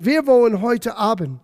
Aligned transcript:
Wir 0.00 0.28
wollen 0.28 0.62
heute 0.62 0.96
Abend 0.96 1.40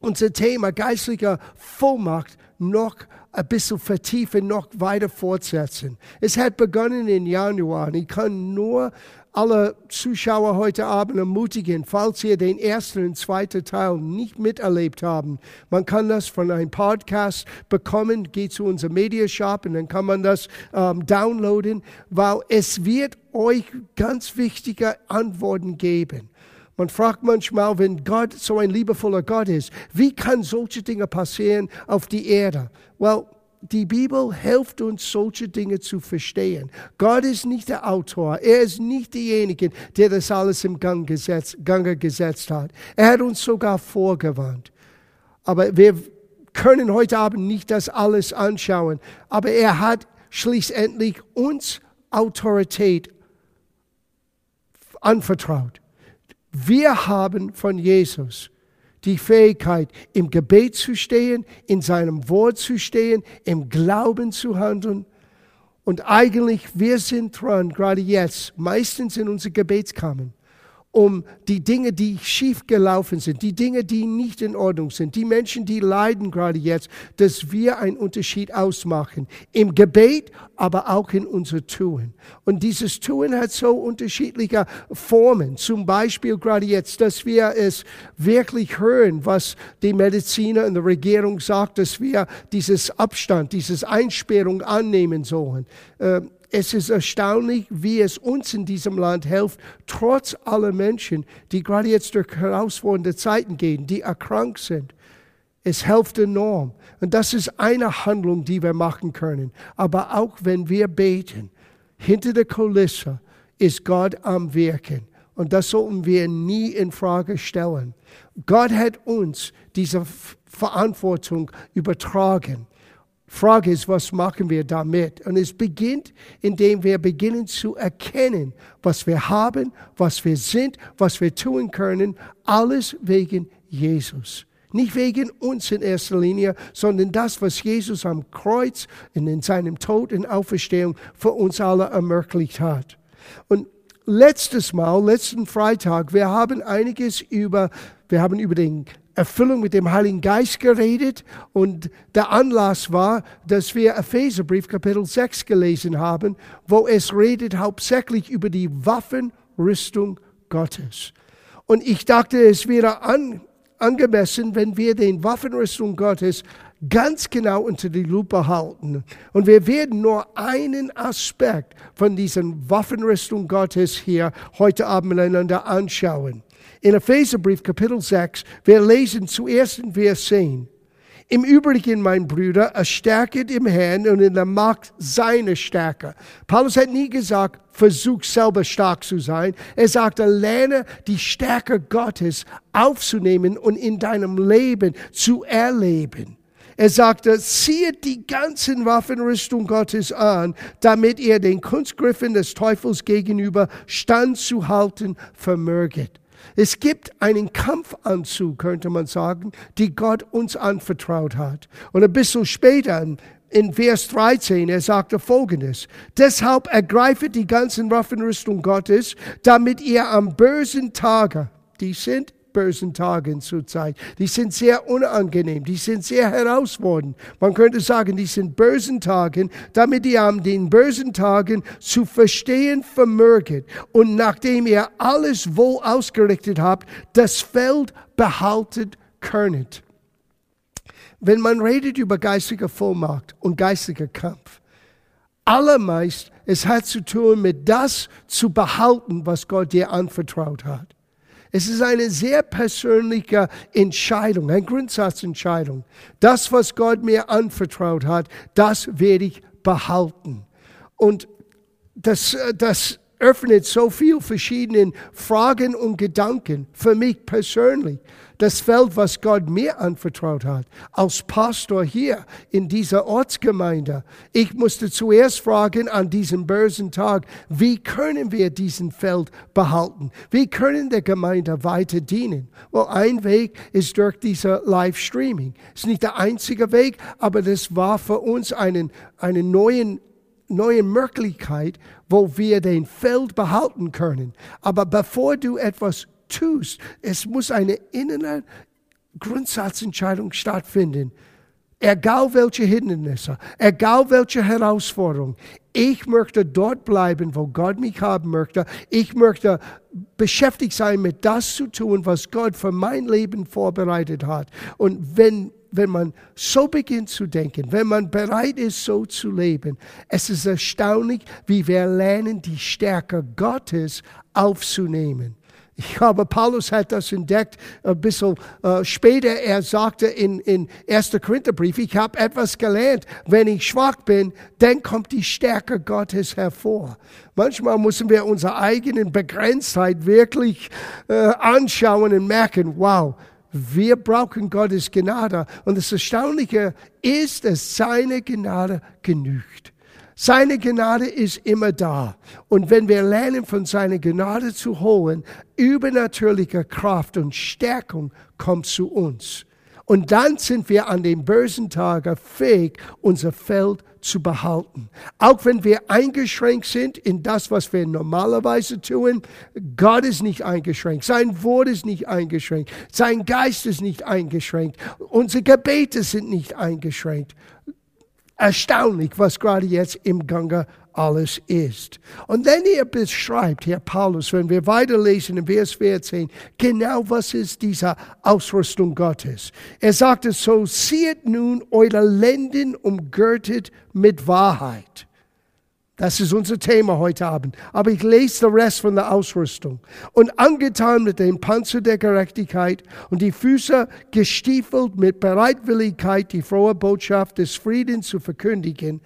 unser 0.00 0.30
Thema 0.30 0.70
geistlicher 0.70 1.38
Vollmacht 1.54 2.36
noch 2.58 2.94
ein 3.32 3.48
bisschen 3.48 3.78
vertiefen, 3.78 4.46
noch 4.46 4.68
weiter 4.74 5.08
fortsetzen. 5.08 5.96
Es 6.20 6.36
hat 6.36 6.58
begonnen 6.58 7.08
im 7.08 7.24
Januar 7.24 7.86
und 7.88 7.94
ich 7.94 8.06
kann 8.06 8.52
nur 8.52 8.92
alle 9.32 9.76
Zuschauer 9.88 10.56
heute 10.56 10.84
Abend 10.84 11.18
ermutigen, 11.18 11.86
falls 11.86 12.22
ihr 12.22 12.36
den 12.36 12.58
ersten 12.58 13.06
und 13.06 13.16
zweiten 13.16 13.64
Teil 13.64 13.96
nicht 13.96 14.38
miterlebt 14.38 15.02
haben. 15.02 15.38
Man 15.70 15.86
kann 15.86 16.10
das 16.10 16.26
von 16.26 16.50
einem 16.50 16.70
Podcast 16.70 17.46
bekommen, 17.70 18.30
geht 18.30 18.52
zu 18.52 18.64
unserem 18.64 18.92
Mediashop 18.92 19.64
und 19.64 19.72
dann 19.72 19.88
kann 19.88 20.04
man 20.04 20.22
das 20.22 20.48
ähm, 20.74 21.06
downloaden, 21.06 21.82
weil 22.10 22.40
es 22.50 22.84
wird 22.84 23.16
euch 23.32 23.64
ganz 23.96 24.36
wichtige 24.36 24.96
Antworten 25.08 25.78
geben. 25.78 26.30
Man 26.76 26.88
fragt 26.90 27.22
manchmal, 27.22 27.78
wenn 27.78 28.04
Gott 28.04 28.34
so 28.34 28.58
ein 28.58 28.70
liebevoller 28.70 29.22
Gott 29.22 29.48
ist, 29.48 29.70
wie 29.94 30.14
kann 30.14 30.42
solche 30.42 30.82
Dinge 30.82 31.06
passieren 31.06 31.70
auf 31.86 32.06
die 32.06 32.28
Erde? 32.28 32.70
Well, 32.98 33.24
die 33.62 33.86
Bibel 33.86 34.34
hilft 34.34 34.80
uns, 34.80 35.10
solche 35.10 35.48
Dinge 35.48 35.80
zu 35.80 36.00
verstehen. 36.00 36.70
Gott 36.98 37.24
ist 37.24 37.46
nicht 37.46 37.68
der 37.68 37.88
Autor. 37.88 38.38
Er 38.38 38.60
ist 38.60 38.78
nicht 38.78 39.14
derjenige, 39.14 39.70
der 39.96 40.10
das 40.10 40.30
alles 40.30 40.62
im 40.64 40.78
Gang 40.78 41.06
gesetzt, 41.06 41.56
Gange 41.64 41.96
gesetzt 41.96 42.50
hat. 42.50 42.70
Er 42.94 43.12
hat 43.12 43.20
uns 43.22 43.42
sogar 43.42 43.78
vorgewarnt. 43.78 44.70
Aber 45.44 45.74
wir 45.76 45.94
können 46.52 46.92
heute 46.92 47.18
Abend 47.18 47.46
nicht 47.46 47.70
das 47.70 47.88
alles 47.88 48.32
anschauen. 48.32 49.00
Aber 49.28 49.50
er 49.50 49.80
hat 49.80 50.06
schließlich 50.30 51.20
uns 51.34 51.80
Autorität 52.10 53.08
anvertraut. 55.00 55.80
Wir 56.58 57.06
haben 57.06 57.52
von 57.52 57.76
Jesus 57.76 58.50
die 59.04 59.18
Fähigkeit, 59.18 59.90
im 60.14 60.30
Gebet 60.30 60.74
zu 60.74 60.96
stehen, 60.96 61.44
in 61.66 61.82
seinem 61.82 62.30
Wort 62.30 62.56
zu 62.56 62.78
stehen, 62.78 63.22
im 63.44 63.68
Glauben 63.68 64.32
zu 64.32 64.58
handeln. 64.58 65.04
Und 65.84 66.08
eigentlich, 66.08 66.66
wir 66.72 66.98
sind 66.98 67.38
dran, 67.38 67.68
gerade 67.68 68.00
jetzt, 68.00 68.54
meistens 68.56 69.18
in 69.18 69.28
unsere 69.28 69.52
Gebetskammern, 69.52 70.32
um 70.96 71.24
die 71.46 71.62
Dinge, 71.62 71.92
die 71.92 72.16
schief 72.22 72.66
gelaufen 72.66 73.20
sind, 73.20 73.42
die 73.42 73.52
Dinge, 73.52 73.84
die 73.84 74.06
nicht 74.06 74.40
in 74.40 74.56
Ordnung 74.56 74.90
sind, 74.90 75.14
die 75.14 75.26
Menschen, 75.26 75.66
die 75.66 75.80
leiden 75.80 76.30
gerade 76.30 76.58
jetzt, 76.58 76.88
dass 77.18 77.52
wir 77.52 77.78
einen 77.80 77.98
Unterschied 77.98 78.54
ausmachen. 78.54 79.28
Im 79.52 79.74
Gebet, 79.74 80.32
aber 80.56 80.88
auch 80.88 81.12
in 81.12 81.26
unser 81.26 81.66
Tun. 81.66 82.14
Und 82.46 82.62
dieses 82.62 82.98
Tun 82.98 83.34
hat 83.34 83.52
so 83.52 83.72
unterschiedliche 83.72 84.64
Formen. 84.90 85.58
Zum 85.58 85.84
Beispiel 85.84 86.38
gerade 86.38 86.64
jetzt, 86.64 87.02
dass 87.02 87.26
wir 87.26 87.52
es 87.54 87.84
wirklich 88.16 88.78
hören, 88.78 89.26
was 89.26 89.54
die 89.82 89.92
Mediziner 89.92 90.64
und 90.64 90.72
die 90.72 90.80
Regierung 90.80 91.40
sagt, 91.40 91.76
dass 91.76 92.00
wir 92.00 92.26
dieses 92.52 92.98
Abstand, 92.98 93.52
dieses 93.52 93.84
Einsperrung 93.84 94.62
annehmen 94.62 95.24
sollen. 95.24 95.66
Ähm, 96.00 96.30
es 96.56 96.72
ist 96.72 96.88
erstaunlich, 96.88 97.66
wie 97.68 98.00
es 98.00 98.16
uns 98.16 98.54
in 98.54 98.64
diesem 98.64 98.96
Land 98.96 99.26
hilft, 99.26 99.60
trotz 99.86 100.34
aller 100.46 100.72
Menschen, 100.72 101.26
die 101.52 101.62
gerade 101.62 101.88
jetzt 101.88 102.14
durch 102.14 102.28
herausfordernde 102.34 103.14
Zeiten 103.14 103.58
gehen, 103.58 103.86
die 103.86 104.00
erkrankt 104.00 104.60
sind. 104.60 104.94
Es 105.64 105.84
hilft 105.84 106.18
enorm. 106.18 106.72
Und 107.00 107.12
das 107.12 107.34
ist 107.34 107.60
eine 107.60 108.06
Handlung, 108.06 108.42
die 108.42 108.62
wir 108.62 108.72
machen 108.72 109.12
können. 109.12 109.52
Aber 109.76 110.16
auch 110.16 110.38
wenn 110.40 110.70
wir 110.70 110.88
beten, 110.88 111.50
hinter 111.98 112.32
der 112.32 112.46
Kulisse 112.46 113.20
ist 113.58 113.84
Gott 113.84 114.16
am 114.24 114.54
Wirken. 114.54 115.06
Und 115.34 115.52
das 115.52 115.68
sollten 115.68 116.06
wir 116.06 116.26
nie 116.26 116.70
in 116.70 116.90
Frage 116.90 117.36
stellen. 117.36 117.92
Gott 118.46 118.70
hat 118.70 118.98
uns 119.06 119.52
diese 119.74 120.06
Verantwortung 120.46 121.50
übertragen. 121.74 122.66
Frage 123.28 123.72
ist, 123.72 123.88
was 123.88 124.12
machen 124.12 124.48
wir 124.50 124.62
damit? 124.64 125.26
Und 125.26 125.36
es 125.36 125.52
beginnt, 125.52 126.14
indem 126.42 126.82
wir 126.82 126.98
beginnen 126.98 127.46
zu 127.46 127.74
erkennen, 127.74 128.52
was 128.82 129.06
wir 129.06 129.28
haben, 129.28 129.72
was 129.96 130.24
wir 130.24 130.36
sind, 130.36 130.78
was 130.96 131.20
wir 131.20 131.34
tun 131.34 131.70
können, 131.70 132.16
alles 132.44 132.96
wegen 133.00 133.48
Jesus. 133.68 134.46
Nicht 134.72 134.94
wegen 134.94 135.30
uns 135.30 135.70
in 135.70 135.82
erster 135.82 136.18
Linie, 136.18 136.54
sondern 136.72 137.10
das, 137.10 137.40
was 137.42 137.62
Jesus 137.62 138.06
am 138.06 138.30
Kreuz 138.30 138.86
und 139.14 139.26
in 139.26 139.42
seinem 139.42 139.78
Tod 139.78 140.12
und 140.12 140.26
Auferstehung 140.26 140.96
für 141.14 141.32
uns 141.32 141.60
alle 141.60 141.84
ermöglicht 141.84 142.60
hat. 142.60 142.98
Und 143.48 143.66
letztes 144.04 144.72
Mal, 144.72 145.04
letzten 145.04 145.46
Freitag, 145.46 146.12
wir 146.12 146.28
haben 146.28 146.62
einiges 146.62 147.20
über, 147.20 147.70
wir 148.08 148.20
haben 148.20 148.38
über 148.38 148.54
den 148.54 148.84
Erfüllung 149.16 149.60
mit 149.60 149.72
dem 149.72 149.90
Heiligen 149.90 150.20
Geist 150.20 150.60
geredet 150.60 151.24
und 151.52 151.90
der 152.14 152.30
Anlass 152.30 152.92
war, 152.92 153.24
dass 153.46 153.74
wir 153.74 153.96
Epheserbrief 153.96 154.68
Kapitel 154.68 155.04
6 155.04 155.46
gelesen 155.46 155.98
haben, 155.98 156.36
wo 156.66 156.86
es 156.86 157.14
redet 157.14 157.56
hauptsächlich 157.56 158.30
über 158.30 158.50
die 158.50 158.68
Waffenrüstung 158.70 160.20
Gottes. 160.50 161.14
Und 161.64 161.82
ich 161.82 162.04
dachte, 162.04 162.38
es 162.46 162.68
wäre 162.68 163.02
an, 163.02 163.40
angemessen, 163.78 164.54
wenn 164.54 164.76
wir 164.76 164.94
den 164.94 165.24
Waffenrüstung 165.24 165.96
Gottes 165.96 166.42
ganz 166.88 167.30
genau 167.30 167.62
unter 167.62 167.88
die 167.88 168.02
Lupe 168.02 168.46
halten. 168.46 169.02
Und 169.32 169.46
wir 169.46 169.66
werden 169.66 170.02
nur 170.02 170.36
einen 170.36 170.94
Aspekt 170.94 171.74
von 171.94 172.16
diesen 172.16 172.68
Waffenrüstung 172.68 173.48
Gottes 173.48 173.96
hier 173.96 174.32
heute 174.58 174.86
Abend 174.86 175.14
miteinander 175.14 175.66
anschauen 175.66 176.42
in 176.80 176.94
Epheserbrief 176.94 177.62
Kapitel 177.62 178.00
6, 178.00 178.44
wir 178.64 178.80
lesen 178.80 179.26
zuerst 179.26 179.78
in 179.78 179.92
Vers 179.92 180.24
10. 180.26 180.68
Im 181.28 181.42
Übrigen, 181.42 182.02
mein 182.02 182.28
Bruder, 182.28 182.66
erstärket 182.66 183.50
im 183.50 183.66
Herrn 183.66 184.06
und 184.06 184.20
in 184.20 184.34
der 184.34 184.44
Macht 184.44 184.94
seiner 184.98 185.56
Stärke. 185.56 186.14
Paulus 186.46 186.76
hat 186.76 186.88
nie 186.88 187.08
gesagt, 187.08 187.60
versuch 187.72 188.22
selber 188.22 188.62
stark 188.62 189.02
zu 189.02 189.18
sein. 189.18 189.52
Er 189.74 189.88
sagte, 189.88 190.24
lerne 190.24 190.84
die 191.08 191.18
Stärke 191.18 191.80
Gottes 191.80 192.44
aufzunehmen 192.72 193.58
und 193.58 193.74
in 193.74 193.98
deinem 193.98 194.38
Leben 194.38 194.94
zu 195.10 195.42
erleben. 195.42 196.36
Er 196.76 196.90
sagte, 196.90 197.38
ziehe 197.40 197.92
die 197.92 198.24
ganzen 198.24 198.84
Waffenrüstung 198.84 199.66
Gottes 199.66 200.12
an, 200.12 200.54
damit 200.80 201.18
ihr 201.18 201.40
den 201.40 201.60
Kunstgriffen 201.60 202.34
des 202.34 202.54
Teufels 202.54 203.04
gegenüber 203.04 203.68
standzuhalten 203.86 205.16
vermöget. 205.32 206.20
Es 206.56 206.80
gibt 206.80 207.10
einen 207.20 207.52
Kampfanzug, 207.52 208.58
könnte 208.58 208.88
man 208.88 209.06
sagen, 209.06 209.52
die 209.76 209.94
Gott 209.94 210.24
uns 210.30 210.56
anvertraut 210.56 211.36
hat. 211.36 211.68
Und 211.92 212.02
ein 212.02 212.12
bisschen 212.12 212.46
später, 212.46 213.06
in 213.50 213.72
Vers 213.72 214.08
13, 214.08 214.68
er 214.68 214.80
sagte 214.80 215.18
folgendes. 215.18 215.86
Deshalb 216.18 216.66
ergreifet 216.72 217.34
die 217.34 217.46
ganzen 217.46 217.90
Waffenrüstung 217.90 218.62
Gottes, 218.62 219.14
damit 219.42 219.80
ihr 219.80 220.08
am 220.08 220.34
bösen 220.34 220.92
Tage, 220.92 221.50
die 221.80 221.92
sind 221.92 222.34
bösen 222.56 222.94
Tagen 222.94 223.42
zurzeit. 223.42 223.98
Die 224.18 224.26
sind 224.26 224.54
sehr 224.54 224.88
unangenehm, 224.88 225.62
die 225.62 225.76
sind 225.76 226.02
sehr 226.02 226.30
herausfordernd. 226.30 227.14
Man 227.38 227.52
könnte 227.52 227.80
sagen, 227.80 228.16
die 228.16 228.24
sind 228.24 228.56
bösen 228.56 228.98
Tagen, 228.98 229.50
damit 229.74 230.06
ihr 230.06 230.22
an 230.22 230.42
den 230.42 230.70
bösen 230.70 231.12
Tagen 231.12 231.62
zu 231.80 232.06
verstehen 232.06 232.82
vermöget 232.82 233.66
und 233.92 234.16
nachdem 234.16 234.66
ihr 234.66 234.88
alles 234.96 235.54
wohl 235.54 235.82
ausgerichtet 235.82 236.58
habt, 236.58 236.88
das 237.12 237.42
Feld 237.42 237.92
behaltet 238.16 238.96
könnet. 239.20 239.82
Wenn 241.20 241.42
man 241.42 241.60
redet 241.60 241.98
über 241.98 242.16
geistige 242.16 242.70
Vollmacht 242.70 243.34
und 243.40 243.58
geistiger 243.58 244.06
Kampf, 244.06 244.62
allermeist 245.44 246.32
es 246.46 246.64
hat 246.64 246.86
zu 246.86 247.04
tun 247.04 247.42
mit 247.42 247.68
das 247.68 248.08
zu 248.26 248.48
behalten, 248.48 249.26
was 249.26 249.46
Gott 249.46 249.74
dir 249.74 249.90
anvertraut 249.90 250.64
hat. 250.64 250.95
Es 251.56 251.68
ist 251.68 251.80
eine 251.80 252.10
sehr 252.10 252.42
persönliche 252.42 253.48
Entscheidung, 253.72 254.50
eine 254.50 254.60
Grundsatzentscheidung. 254.60 255.84
Das, 256.20 256.52
was 256.52 256.74
Gott 256.74 257.02
mir 257.02 257.30
anvertraut 257.30 258.04
hat, 258.04 258.28
das 258.52 258.90
werde 258.92 259.24
ich 259.24 259.40
behalten. 259.62 260.44
Und 260.96 261.26
das, 261.94 262.36
das 262.54 262.98
öffnet 263.20 263.64
so 263.64 263.88
viel 263.88 264.20
verschiedene 264.20 264.92
Fragen 265.14 265.74
und 265.74 265.96
Gedanken 265.96 266.66
für 266.74 266.94
mich 266.94 267.24
persönlich 267.24 268.00
das 268.38 268.60
Feld, 268.60 268.96
was 268.96 269.20
Gott 269.20 269.48
mir 269.48 269.80
anvertraut 269.80 270.44
hat, 270.44 270.66
als 270.92 271.22
Pastor 271.22 271.84
hier 271.84 272.24
in 272.50 272.68
dieser 272.68 273.06
Ortsgemeinde. 273.06 274.04
Ich 274.32 274.54
musste 274.54 274.90
zuerst 274.90 275.40
fragen 275.40 275.88
an 275.88 276.10
diesem 276.10 276.46
bösen 276.46 276.90
Tag, 276.90 277.26
wie 277.48 277.78
können 277.78 278.32
wir 278.32 278.50
diesen 278.50 278.90
Feld 278.90 279.30
behalten? 279.54 280.10
Wie 280.30 280.46
können 280.46 280.90
der 280.90 281.02
Gemeinde 281.02 281.64
weiter 281.64 282.00
dienen? 282.00 282.48
Well, 282.72 282.86
ein 282.88 283.24
Weg 283.24 283.58
ist 283.72 283.96
durch 283.98 284.18
diese 284.18 284.62
Livestreaming. 284.64 285.54
Ist 285.74 285.86
nicht 285.86 286.02
der 286.02 286.18
einzige 286.18 286.72
Weg, 286.72 286.98
aber 287.18 287.42
das 287.42 287.74
war 287.74 287.98
für 287.98 288.20
uns 288.20 288.52
einen, 288.52 288.90
einen 289.18 289.50
neuen 289.50 290.00
neue 290.48 290.82
Möglichkeit, 290.84 291.78
wo 292.08 292.36
wir 292.36 292.60
den 292.60 292.86
Feld 292.86 293.34
behalten 293.34 293.90
können. 293.92 294.32
Aber 294.60 294.86
bevor 294.86 295.36
du 295.36 295.56
etwas 295.56 296.06
tust, 296.28 296.80
es 297.02 297.26
muss 297.26 297.50
eine 297.50 297.74
innere 297.92 298.42
Grundsatzentscheidung 299.18 300.32
stattfinden. 300.32 301.12
Egal 301.78 302.32
welche 302.32 302.64
Hindernisse, 302.64 303.36
egal 303.58 304.08
welche 304.08 304.42
Herausforderung, 304.42 305.36
ich 305.74 306.06
möchte 306.06 306.44
dort 306.44 306.86
bleiben, 306.86 307.34
wo 307.34 307.46
Gott 307.46 307.78
mich 307.78 308.00
haben 308.00 308.30
möchte. 308.30 308.64
Ich 308.88 309.14
möchte 309.14 309.60
beschäftigt 310.16 310.72
sein 310.72 311.02
mit 311.02 311.22
das 311.22 311.54
zu 311.54 311.66
tun, 311.66 312.06
was 312.06 312.30
Gott 312.30 312.56
für 312.56 312.72
mein 312.72 313.06
Leben 313.06 313.44
vorbereitet 313.44 314.24
hat. 314.24 314.48
Und 314.78 315.18
wenn 315.18 315.52
wenn 315.76 315.90
man 315.90 316.14
so 316.34 316.68
beginnt 316.68 317.10
zu 317.10 317.26
denken, 317.26 317.70
wenn 317.70 317.86
man 317.86 318.10
bereit 318.10 318.58
ist, 318.58 318.84
so 318.84 319.04
zu 319.04 319.30
leben, 319.30 319.76
es 320.08 320.30
ist 320.30 320.46
erstaunlich, 320.46 321.22
wie 321.46 321.66
wir 321.66 321.86
lernen, 321.86 322.40
die 322.40 322.58
Stärke 322.58 323.24
Gottes 323.36 324.02
aufzunehmen. 324.32 325.35
Ich 325.78 326.00
habe, 326.00 326.24
Paulus 326.24 326.72
hat 326.72 326.90
das 326.90 327.12
entdeckt, 327.12 327.58
ein 327.82 328.00
bisschen 328.00 328.34
äh, 328.62 328.82
später. 328.82 329.28
Er 329.28 329.60
sagte 329.60 330.06
in, 330.06 330.40
in 330.40 330.68
1. 330.88 331.18
Korintherbrief, 331.22 331.76
ich 331.76 331.94
habe 331.94 332.18
etwas 332.18 332.56
gelernt. 332.56 333.04
Wenn 333.26 333.46
ich 333.46 333.66
schwach 333.66 333.96
bin, 333.96 334.32
dann 334.58 334.82
kommt 334.82 335.12
die 335.12 335.22
Stärke 335.22 335.78
Gottes 335.78 336.34
hervor. 336.36 336.96
Manchmal 337.34 337.76
müssen 337.76 338.08
wir 338.08 338.24
unsere 338.24 338.56
eigenen 338.56 339.12
Begrenztheit 339.12 340.06
wirklich 340.06 340.70
äh, 341.08 341.14
anschauen 341.14 342.14
und 342.14 342.26
merken, 342.26 342.74
wow, 342.78 343.14
wir 343.52 343.96
brauchen 343.96 344.48
Gottes 344.48 344.90
Gnade. 344.90 345.44
Und 345.66 345.76
das 345.76 345.92
Erstaunliche 345.92 346.74
ist, 347.02 347.44
dass 347.44 347.76
seine 347.76 348.22
Gnade 348.22 348.80
genügt. 349.02 349.74
Seine 350.18 350.58
Gnade 350.58 351.06
ist 351.06 351.42
immer 351.44 351.72
da. 351.72 352.16
Und 352.48 352.70
wenn 352.70 352.88
wir 352.88 353.02
lernen, 353.02 353.44
von 353.44 353.66
seiner 353.66 353.98
Gnade 353.98 354.54
zu 354.54 354.80
holen, 354.80 355.24
übernatürliche 355.56 356.64
Kraft 356.64 357.18
und 357.18 357.34
Stärkung 357.34 358.14
kommt 358.38 358.64
zu 358.64 358.90
uns. 358.90 359.44
Und 359.84 360.10
dann 360.10 360.38
sind 360.38 360.70
wir 360.70 360.88
an 360.88 361.02
den 361.02 361.26
bösen 361.26 361.68
Tagen 361.68 362.16
fähig, 362.16 362.78
unser 363.02 363.30
Feld 363.30 363.84
zu 364.00 364.22
behalten. 364.22 364.88
Auch 365.18 365.44
wenn 365.44 365.64
wir 365.64 365.90
eingeschränkt 365.90 366.66
sind 366.66 366.96
in 366.96 367.22
das, 367.22 367.50
was 367.50 367.72
wir 367.74 367.86
normalerweise 367.86 368.80
tun, 368.80 369.20
Gott 369.76 370.06
ist 370.06 370.22
nicht 370.22 370.42
eingeschränkt, 370.42 371.04
sein 371.04 371.42
Wort 371.42 371.68
ist 371.68 371.84
nicht 371.84 372.08
eingeschränkt, 372.08 372.70
sein 372.90 373.26
Geist 373.26 373.66
ist 373.66 373.82
nicht 373.82 374.04
eingeschränkt, 374.04 374.78
unsere 374.98 375.42
Gebete 375.42 376.02
sind 376.02 376.30
nicht 376.30 376.56
eingeschränkt 376.56 377.34
erstaunlich, 378.36 379.12
was 379.16 379.38
gerade 379.38 379.66
jetzt 379.66 379.98
im 380.04 380.26
Gange 380.26 380.66
alles 380.92 381.40
ist. 381.46 382.00
Und 382.26 382.46
dann 382.46 382.62
er 382.64 382.84
beschreibt, 382.84 383.66
Herr 383.66 383.80
Paulus, 383.80 384.32
wenn 384.32 384.48
wir 384.48 384.66
weiterlesen 384.66 385.36
in 385.36 385.46
Vers 385.46 385.72
14, 385.72 386.30
genau 386.58 387.02
was 387.08 387.34
ist 387.34 387.62
diese 387.62 387.96
Ausrüstung 388.22 388.94
Gottes. 388.94 389.52
Er 389.80 389.92
sagte 389.92 390.32
so, 390.32 390.64
sieht 390.66 391.26
nun 391.26 391.62
eure 391.70 392.04
Lenden 392.04 392.74
umgürtet 392.74 393.70
mit 393.92 394.26
Wahrheit 394.26 395.05
das 395.96 396.20
ist 396.20 396.34
unser 396.34 396.58
Thema 396.58 396.98
heute 396.98 397.26
Abend. 397.26 397.56
Aber 397.72 397.90
ich 397.90 398.02
lese 398.02 398.46
den 398.46 398.54
Rest 398.54 398.80
von 398.80 398.94
der 398.94 399.10
Ausrüstung. 399.10 399.80
Und 400.12 400.38
angetan 400.38 401.04
mit 401.04 401.18
dem 401.18 401.40
Panzer 401.40 401.80
der 401.80 401.96
Gerechtigkeit 401.96 402.82
und 403.08 403.22
die 403.22 403.32
Füße 403.32 403.88
gestiefelt 404.10 404.96
mit 404.96 405.20
Bereitwilligkeit, 405.20 406.32
die 406.32 406.42
frohe 406.42 406.74
Botschaft 406.74 407.38
des 407.38 407.54
Friedens 407.54 408.08
zu 408.08 408.20
verkündigen, 408.20 409.00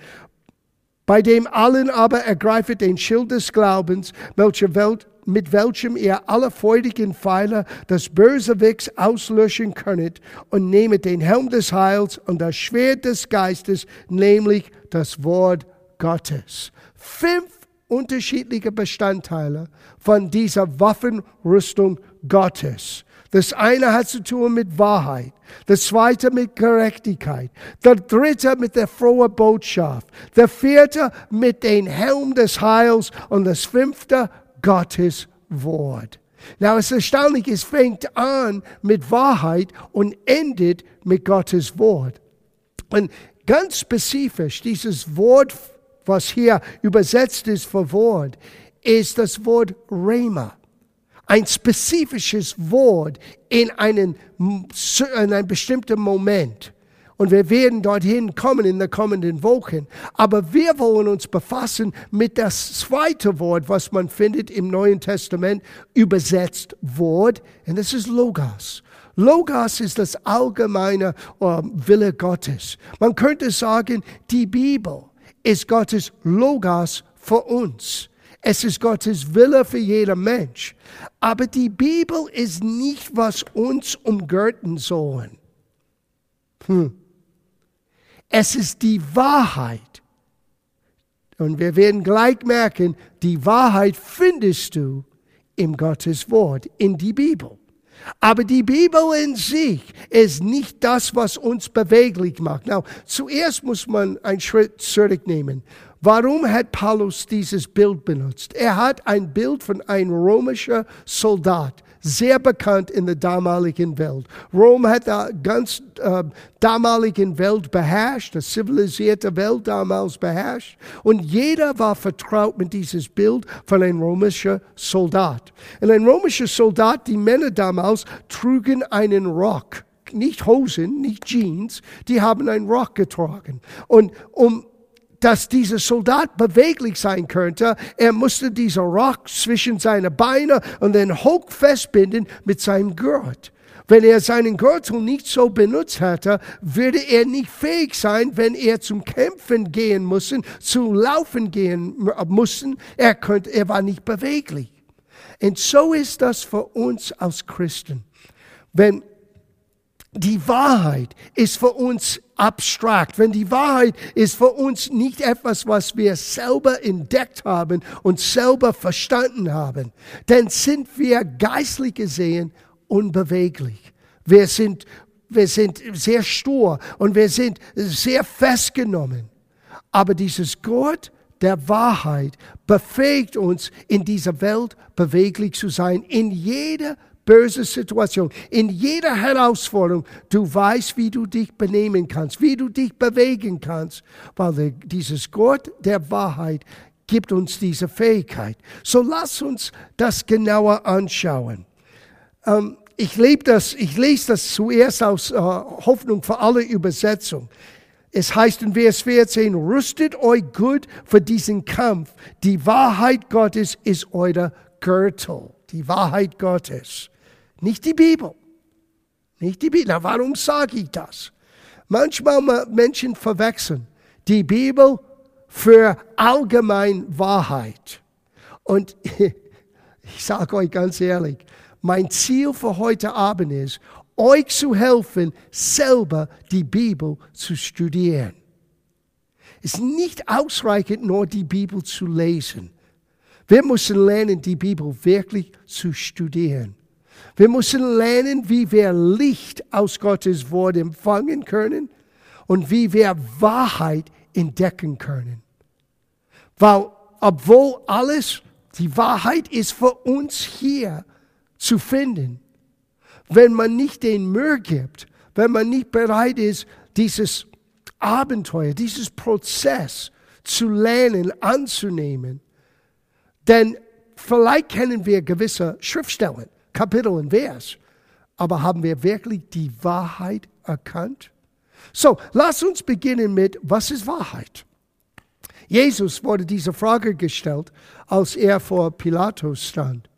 bei 1.07 1.23
dem 1.23 1.47
allen 1.47 1.91
aber 1.91 2.21
ergreifet 2.21 2.81
den 2.81 2.97
Schild 2.97 3.31
des 3.31 3.53
Glaubens, 3.53 4.13
welche 4.37 4.75
Welt, 4.75 5.07
mit 5.27 5.53
welchem 5.53 5.97
ihr 5.97 6.29
alle 6.29 6.51
freudigen 6.51 7.15
Pfeiler 7.15 7.67
des 7.89 8.09
Bösewichts 8.09 8.97
auslöschen 8.97 9.75
könnet 9.75 10.21
und 10.51 10.71
nehmet 10.71 11.05
den 11.05 11.21
Helm 11.21 11.51
des 11.51 11.73
Heils 11.73 12.19
und 12.19 12.41
das 12.41 12.57
Schwert 12.57 13.05
des 13.05 13.29
Geistes, 13.29 13.87
nämlich 14.09 14.71
das 14.91 15.23
Wort 15.23 15.67
Gottes 16.01 16.73
fünf 16.97 17.61
unterschiedliche 17.87 18.73
Bestandteile 18.73 19.69
von 19.99 20.31
dieser 20.31 20.81
Waffenrüstung 20.81 22.01
Gottes. 22.29 23.05
Das 23.31 23.53
eine 23.53 23.93
hat 23.93 24.09
zu 24.09 24.23
tun 24.23 24.55
mit 24.55 24.79
Wahrheit, 24.79 25.33
das 25.67 25.85
zweite 25.85 26.33
mit 26.33 26.57
Gerechtigkeit, 26.57 27.51
der 27.85 27.95
dritte 27.95 28.57
mit 28.57 28.75
der 28.75 28.89
frohen 28.89 29.33
Botschaft, 29.35 30.09
der 30.35 30.49
vierte 30.49 31.13
mit 31.31 31.63
dem 31.63 31.87
Helm 31.87 32.35
des 32.35 32.61
Heils 32.61 33.11
und 33.29 33.45
das 33.45 33.65
fünfte 33.65 34.31
Gottes 34.63 35.29
Wort. 35.49 36.19
Now, 36.59 36.79
es 36.79 36.87
ist 36.87 36.93
erstaunlich, 36.93 37.47
es 37.49 37.63
fängt 37.63 38.17
an 38.17 38.63
mit 38.83 39.11
Wahrheit 39.11 39.69
und 39.93 40.17
endet 40.27 40.85
mit 41.05 41.25
Gottes 41.25 41.79
Wort. 41.79 42.21
Und 42.89 43.13
ganz 43.47 43.79
spezifisch, 43.79 44.63
dieses 44.63 45.17
Wort 45.17 45.55
was 46.07 46.29
hier 46.29 46.61
übersetzt 46.83 47.47
ist 47.49 47.67
für 47.67 47.91
Wort, 47.93 48.39
ist 48.83 49.19
das 49.19 49.45
Wort 49.45 49.75
Rema. 49.91 50.57
Ein 51.27 51.47
spezifisches 51.47 52.55
Wort 52.59 53.19
in 53.49 53.71
einen, 53.73 54.17
in 54.39 54.67
einen 55.15 55.47
bestimmten 55.47 56.01
Moment. 56.01 56.73
Und 57.21 57.31
wir 57.31 57.51
werden 57.51 57.83
dorthin 57.83 58.35
kommen 58.35 58.65
in 58.65 58.79
den 58.79 58.89
kommenden 58.89 59.43
Wochen. 59.43 59.87
Aber 60.15 60.55
wir 60.55 60.79
wollen 60.79 61.07
uns 61.07 61.29
befassen 61.29 61.93
mit 62.11 62.39
das 62.39 62.79
zweite 62.79 63.39
Wort, 63.39 63.69
was 63.69 63.93
man 63.93 64.09
findet 64.09 64.51
im 64.51 64.69
Neuen 64.69 65.01
Testament, 65.01 65.63
übersetzt 65.93 66.75
Wort. 66.81 67.43
Und 67.67 67.77
das 67.77 67.93
ist 67.93 68.07
Logos. 68.07 68.83
Logos 69.17 69.81
ist 69.81 69.99
das 69.99 70.17
allgemeine 70.25 71.15
uh, 71.41 71.61
Wille 71.75 72.15
Gottes. 72.15 72.79
Man 73.01 73.15
könnte 73.15 73.51
sagen, 73.51 74.03
die 74.31 74.47
Bibel 74.47 75.10
ist 75.43 75.69
Gottes 75.69 76.13
Logos 76.23 77.05
für 77.17 77.43
uns. 77.43 78.09
Es 78.43 78.65
ist 78.65 78.81
Gottes 78.81 79.35
Wille 79.35 79.65
für 79.65 79.79
jeder 79.79 80.17
Mensch. 80.17 80.75
Aber 81.21 81.47
die 81.47 81.69
Bibel 81.69 82.27
ist 82.33 82.65
nicht, 82.65 83.15
was 83.15 83.45
uns 83.53 83.97
umgürten 83.97 84.79
sollen. 84.79 85.39
Hm. 86.67 86.97
Es 88.29 88.55
ist 88.55 88.81
die 88.83 89.01
Wahrheit. 89.15 90.03
Und 91.39 91.59
wir 91.59 91.75
werden 91.77 92.03
gleich 92.03 92.43
merken, 92.45 92.97
die 93.23 93.45
Wahrheit 93.45 93.97
findest 93.97 94.77
du 94.77 95.05
im 95.57 95.77
Gottes 95.77 96.31
Wort, 96.31 96.67
in 96.79 96.97
die 96.97 97.13
Bibel. 97.13 97.60
Aber 98.21 98.45
die 98.45 98.63
Bibel 98.63 99.01
in 99.23 99.37
sich 99.37 99.83
ist 100.09 100.43
nicht 100.43 100.83
das, 100.83 101.15
was 101.15 101.37
uns 101.37 101.69
beweglich 101.69 102.39
macht. 102.39 102.67
Now, 102.67 102.85
zuerst 103.05 103.63
muss 103.63 103.87
man 103.87 104.19
einen 104.23 104.41
Schritt 104.41 104.81
zurücknehmen. 104.81 105.63
Warum 106.01 106.51
hat 106.51 106.73
Paulus 106.73 107.27
dieses 107.27 107.69
Bild 107.69 108.05
benutzt? 108.05 108.55
Er 108.55 108.77
hat 108.77 109.07
ein 109.07 109.33
Bild 109.33 109.63
von 109.63 109.83
einem 109.83 110.13
römischen 110.13 110.85
Soldat 111.05 111.83
sehr 112.01 112.39
bekannt 112.39 112.91
in 112.91 113.07
der 113.07 113.15
damaligen 113.15 113.97
Welt. 113.99 114.27
Rom 114.53 114.87
hat 114.87 115.07
die 115.07 115.43
ganz 115.43 115.83
äh, 116.01 116.25
damaligen 116.59 117.39
Welt 117.39 117.71
beherrscht, 117.71 118.35
die 118.35 118.41
zivilisierte 118.41 119.35
Welt 119.37 119.67
damals 119.69 120.17
beherrscht. 120.19 120.79
Und 121.03 121.21
jeder 121.21 121.79
war 121.79 121.95
vertraut 121.95 122.59
mit 122.59 122.73
dieses 122.73 123.09
Bild 123.09 123.47
von 123.67 123.83
einem 123.83 124.03
römischen 124.03 124.61
Soldat. 124.75 125.53
Und 125.81 125.91
ein 125.91 126.07
römischer 126.07 126.47
Soldat, 126.47 127.07
die 127.07 127.17
Männer 127.17 127.51
damals 127.51 128.05
trugen 128.29 128.83
einen 128.85 129.27
Rock 129.27 129.85
nicht 130.13 130.47
Hosen, 130.47 131.01
nicht 131.01 131.25
Jeans, 131.25 131.83
die 132.09 132.21
haben 132.21 132.49
einen 132.49 132.69
Rock 132.69 132.97
getragen. 132.97 133.61
Und 133.87 134.13
um 134.33 134.67
dass 135.21 135.49
dieser 135.49 135.79
Soldat 135.79 136.37
beweglich 136.37 136.99
sein 136.99 137.29
könnte, 137.29 137.77
er 137.97 138.13
musste 138.13 138.51
diesen 138.51 138.83
Rock 138.83 139.29
zwischen 139.29 139.79
seine 139.79 140.11
Beine 140.11 140.61
und 140.81 140.95
den 140.95 141.23
hoch 141.23 141.51
festbinden 141.51 142.27
mit 142.45 142.61
seinem 142.61 142.97
Gurt. 142.97 143.53
Wenn 143.87 144.05
er 144.05 144.21
seinen 144.21 144.57
Gürtel 144.57 145.01
nicht 145.01 145.27
so 145.27 145.51
benutzt 145.51 146.01
hätte, 146.01 146.39
würde 146.61 147.01
er 147.01 147.27
nicht 147.27 147.51
fähig 147.51 147.95
sein, 147.95 148.37
wenn 148.37 148.55
er 148.55 148.81
zum 148.81 149.05
Kämpfen 149.05 149.73
gehen 149.73 150.05
musste, 150.05 150.43
zu 150.61 150.93
laufen 150.93 151.51
gehen 151.51 151.97
musste. 152.29 152.75
Er 152.97 153.17
könnte, 153.17 153.51
er 153.51 153.69
war 153.69 153.83
nicht 153.83 154.05
beweglich. 154.05 154.73
Und 155.43 155.59
so 155.59 155.93
ist 155.93 156.23
das 156.23 156.45
für 156.45 156.67
uns 156.67 157.11
als 157.13 157.45
Christen. 157.45 158.05
Wenn 158.73 159.03
die 160.13 160.47
Wahrheit 160.49 161.15
ist 161.37 161.59
für 161.59 161.73
uns 161.73 162.21
abstrakt, 162.35 163.19
wenn 163.19 163.31
die 163.31 163.51
Wahrheit 163.51 163.95
ist 164.15 164.37
für 164.37 164.51
uns 164.51 164.91
nicht 164.91 165.21
etwas, 165.21 165.67
was 165.67 165.97
wir 165.97 166.17
selber 166.17 166.85
entdeckt 166.85 167.45
haben 167.45 167.83
und 168.03 168.19
selber 168.19 168.73
verstanden 168.73 169.53
haben, 169.53 169.93
dann 170.27 170.49
sind 170.49 170.89
wir 170.99 171.25
geistlich 171.25 171.95
gesehen 171.95 172.53
unbeweglich. 172.89 173.93
Wir 174.25 174.49
sind, 174.49 174.85
wir 175.29 175.47
sind 175.47 175.81
sehr 175.93 176.23
stur 176.25 176.81
und 176.99 177.15
wir 177.15 177.29
sind 177.29 177.61
sehr 177.75 178.25
festgenommen. 178.25 179.29
Aber 179.93 180.15
dieses 180.15 180.61
Gott 180.61 181.13
der 181.41 181.69
Wahrheit 181.69 182.37
befähigt 182.67 183.37
uns, 183.37 183.71
in 183.87 184.05
dieser 184.05 184.41
Welt 184.41 184.77
beweglich 184.97 185.55
zu 185.55 185.69
sein, 185.69 186.03
in 186.03 186.31
jeder 186.31 186.97
böse 187.31 187.63
Situation, 187.63 188.29
in 188.51 188.69
jeder 188.69 189.15
Herausforderung, 189.15 190.05
du 190.31 190.53
weißt, 190.53 190.97
wie 190.97 191.13
du 191.13 191.27
dich 191.27 191.53
benehmen 191.53 192.09
kannst, 192.09 192.41
wie 192.41 192.57
du 192.57 192.69
dich 192.69 192.93
bewegen 192.93 193.61
kannst, 193.61 194.03
weil 194.35 194.73
dieses 194.85 195.31
Gott 195.31 195.71
der 195.79 196.11
Wahrheit 196.11 196.65
gibt 197.07 197.31
uns 197.31 197.61
diese 197.61 197.87
Fähigkeit. 197.87 198.57
So 198.83 199.01
lass 199.01 199.41
uns 199.43 199.71
das 199.97 200.27
genauer 200.27 200.85
anschauen. 200.85 201.67
Ähm, 202.47 202.79
ich, 202.97 203.17
das, 203.45 203.75
ich 203.75 203.97
lese 203.97 204.33
das 204.33 204.53
zuerst 204.53 205.01
aus 205.01 205.31
äh, 205.31 205.37
Hoffnung 205.37 206.25
für 206.25 206.41
alle 206.41 206.63
Übersetzung. 206.63 207.49
Es 208.11 208.35
heißt 208.35 208.63
in 208.63 208.75
Vers 208.75 209.03
14, 209.03 209.55
rüstet 209.55 210.17
euch 210.17 210.43
gut 210.53 210.89
für 211.05 211.21
diesen 211.21 211.65
Kampf. 211.65 212.13
Die 212.43 212.67
Wahrheit 212.67 213.31
Gottes 213.31 213.79
ist 213.85 214.09
euer 214.13 214.53
Gürtel. 214.81 215.51
Die 215.71 215.87
Wahrheit 215.87 216.37
Gottes. 216.37 217.10
Nicht 217.61 217.85
die 217.85 217.95
Bibel. 217.95 218.35
Nicht 219.39 219.63
die 219.63 219.71
Bibel. 219.71 219.87
Na, 219.89 220.03
warum 220.03 220.35
sage 220.35 220.79
ich 220.79 220.91
das? 220.91 221.33
Manchmal 221.89 222.67
Menschen 222.67 223.15
verwechseln 223.15 223.87
die 224.29 224.45
Bibel 224.45 224.99
für 225.49 225.97
allgemein 226.17 227.07
Wahrheit. 227.19 228.01
Und 228.63 228.97
ich 230.03 230.25
sage 230.25 230.57
euch 230.57 230.71
ganz 230.71 231.01
ehrlich, 231.01 231.39
mein 231.83 232.11
Ziel 232.11 232.53
für 232.53 232.77
heute 232.77 233.13
Abend 233.13 233.53
ist, 233.53 233.81
euch 234.17 234.47
zu 234.47 234.75
helfen, 234.75 235.33
selber 235.51 236.29
die 236.53 236.63
Bibel 236.63 237.17
zu 237.33 237.57
studieren. 237.57 238.35
Es 239.63 239.75
ist 239.75 239.81
nicht 239.81 240.29
ausreichend, 240.29 241.05
nur 241.05 241.27
die 241.27 241.45
Bibel 241.45 241.83
zu 241.83 242.07
lesen. 242.07 242.71
Wir 243.47 243.65
müssen 243.65 244.07
lernen, 244.07 244.41
die 244.41 244.57
Bibel 244.57 244.95
wirklich 245.05 245.51
zu 245.67 245.93
studieren. 245.93 246.77
Wir 247.41 247.49
müssen 247.49 247.97
lernen, 247.97 248.51
wie 248.51 248.71
wir 248.71 248.93
Licht 248.93 249.65
aus 249.73 249.99
Gottes 249.99 250.51
Wort 250.51 250.77
empfangen 250.77 251.47
können 251.47 251.89
und 252.47 252.71
wie 252.71 252.93
wir 252.93 253.17
Wahrheit 253.39 254.13
entdecken 254.35 254.99
können. 254.99 255.41
Weil, 256.59 256.89
obwohl 257.19 257.81
alles, 257.87 258.43
die 258.77 258.95
Wahrheit 258.95 259.49
ist 259.49 259.73
für 259.73 259.95
uns 259.95 260.37
hier 260.43 261.07
zu 261.57 261.79
finden, 261.79 262.41
wenn 263.31 263.55
man 263.55 263.75
nicht 263.75 264.03
den 264.03 264.31
Mühe 264.31 264.61
gibt, 264.61 265.07
wenn 265.35 265.51
man 265.51 265.71
nicht 265.71 265.91
bereit 265.93 266.39
ist, 266.39 266.67
dieses 266.99 267.47
Abenteuer, 268.01 268.75
dieses 268.75 269.09
Prozess 269.09 270.13
zu 270.45 270.69
lernen, 270.69 271.33
anzunehmen. 271.41 272.43
Denn 273.49 273.79
vielleicht 274.15 274.69
kennen 274.69 275.07
wir 275.07 275.23
gewisse 275.23 275.79
Schriftstellen, 275.81 276.51
Kapitel 276.73 277.09
und 277.09 277.31
Vers, 277.31 277.77
aber 278.37 278.63
haben 278.63 278.83
wir 278.83 279.03
wirklich 279.03 279.43
die 279.51 279.71
Wahrheit 279.83 280.49
erkannt? 280.65 281.31
So, 281.93 282.19
lass 282.33 282.63
uns 282.63 282.83
beginnen 282.83 283.35
mit, 283.35 283.59
was 283.63 283.91
ist 283.91 284.07
Wahrheit? 284.07 284.65
Jesus 285.69 286.25
wurde 286.25 286.45
diese 286.45 286.73
Frage 286.73 287.15
gestellt, 287.15 287.73
als 288.07 288.35
er 288.35 288.61
vor 288.61 288.91
Pilatus 288.91 289.69
stand. 289.69 290.09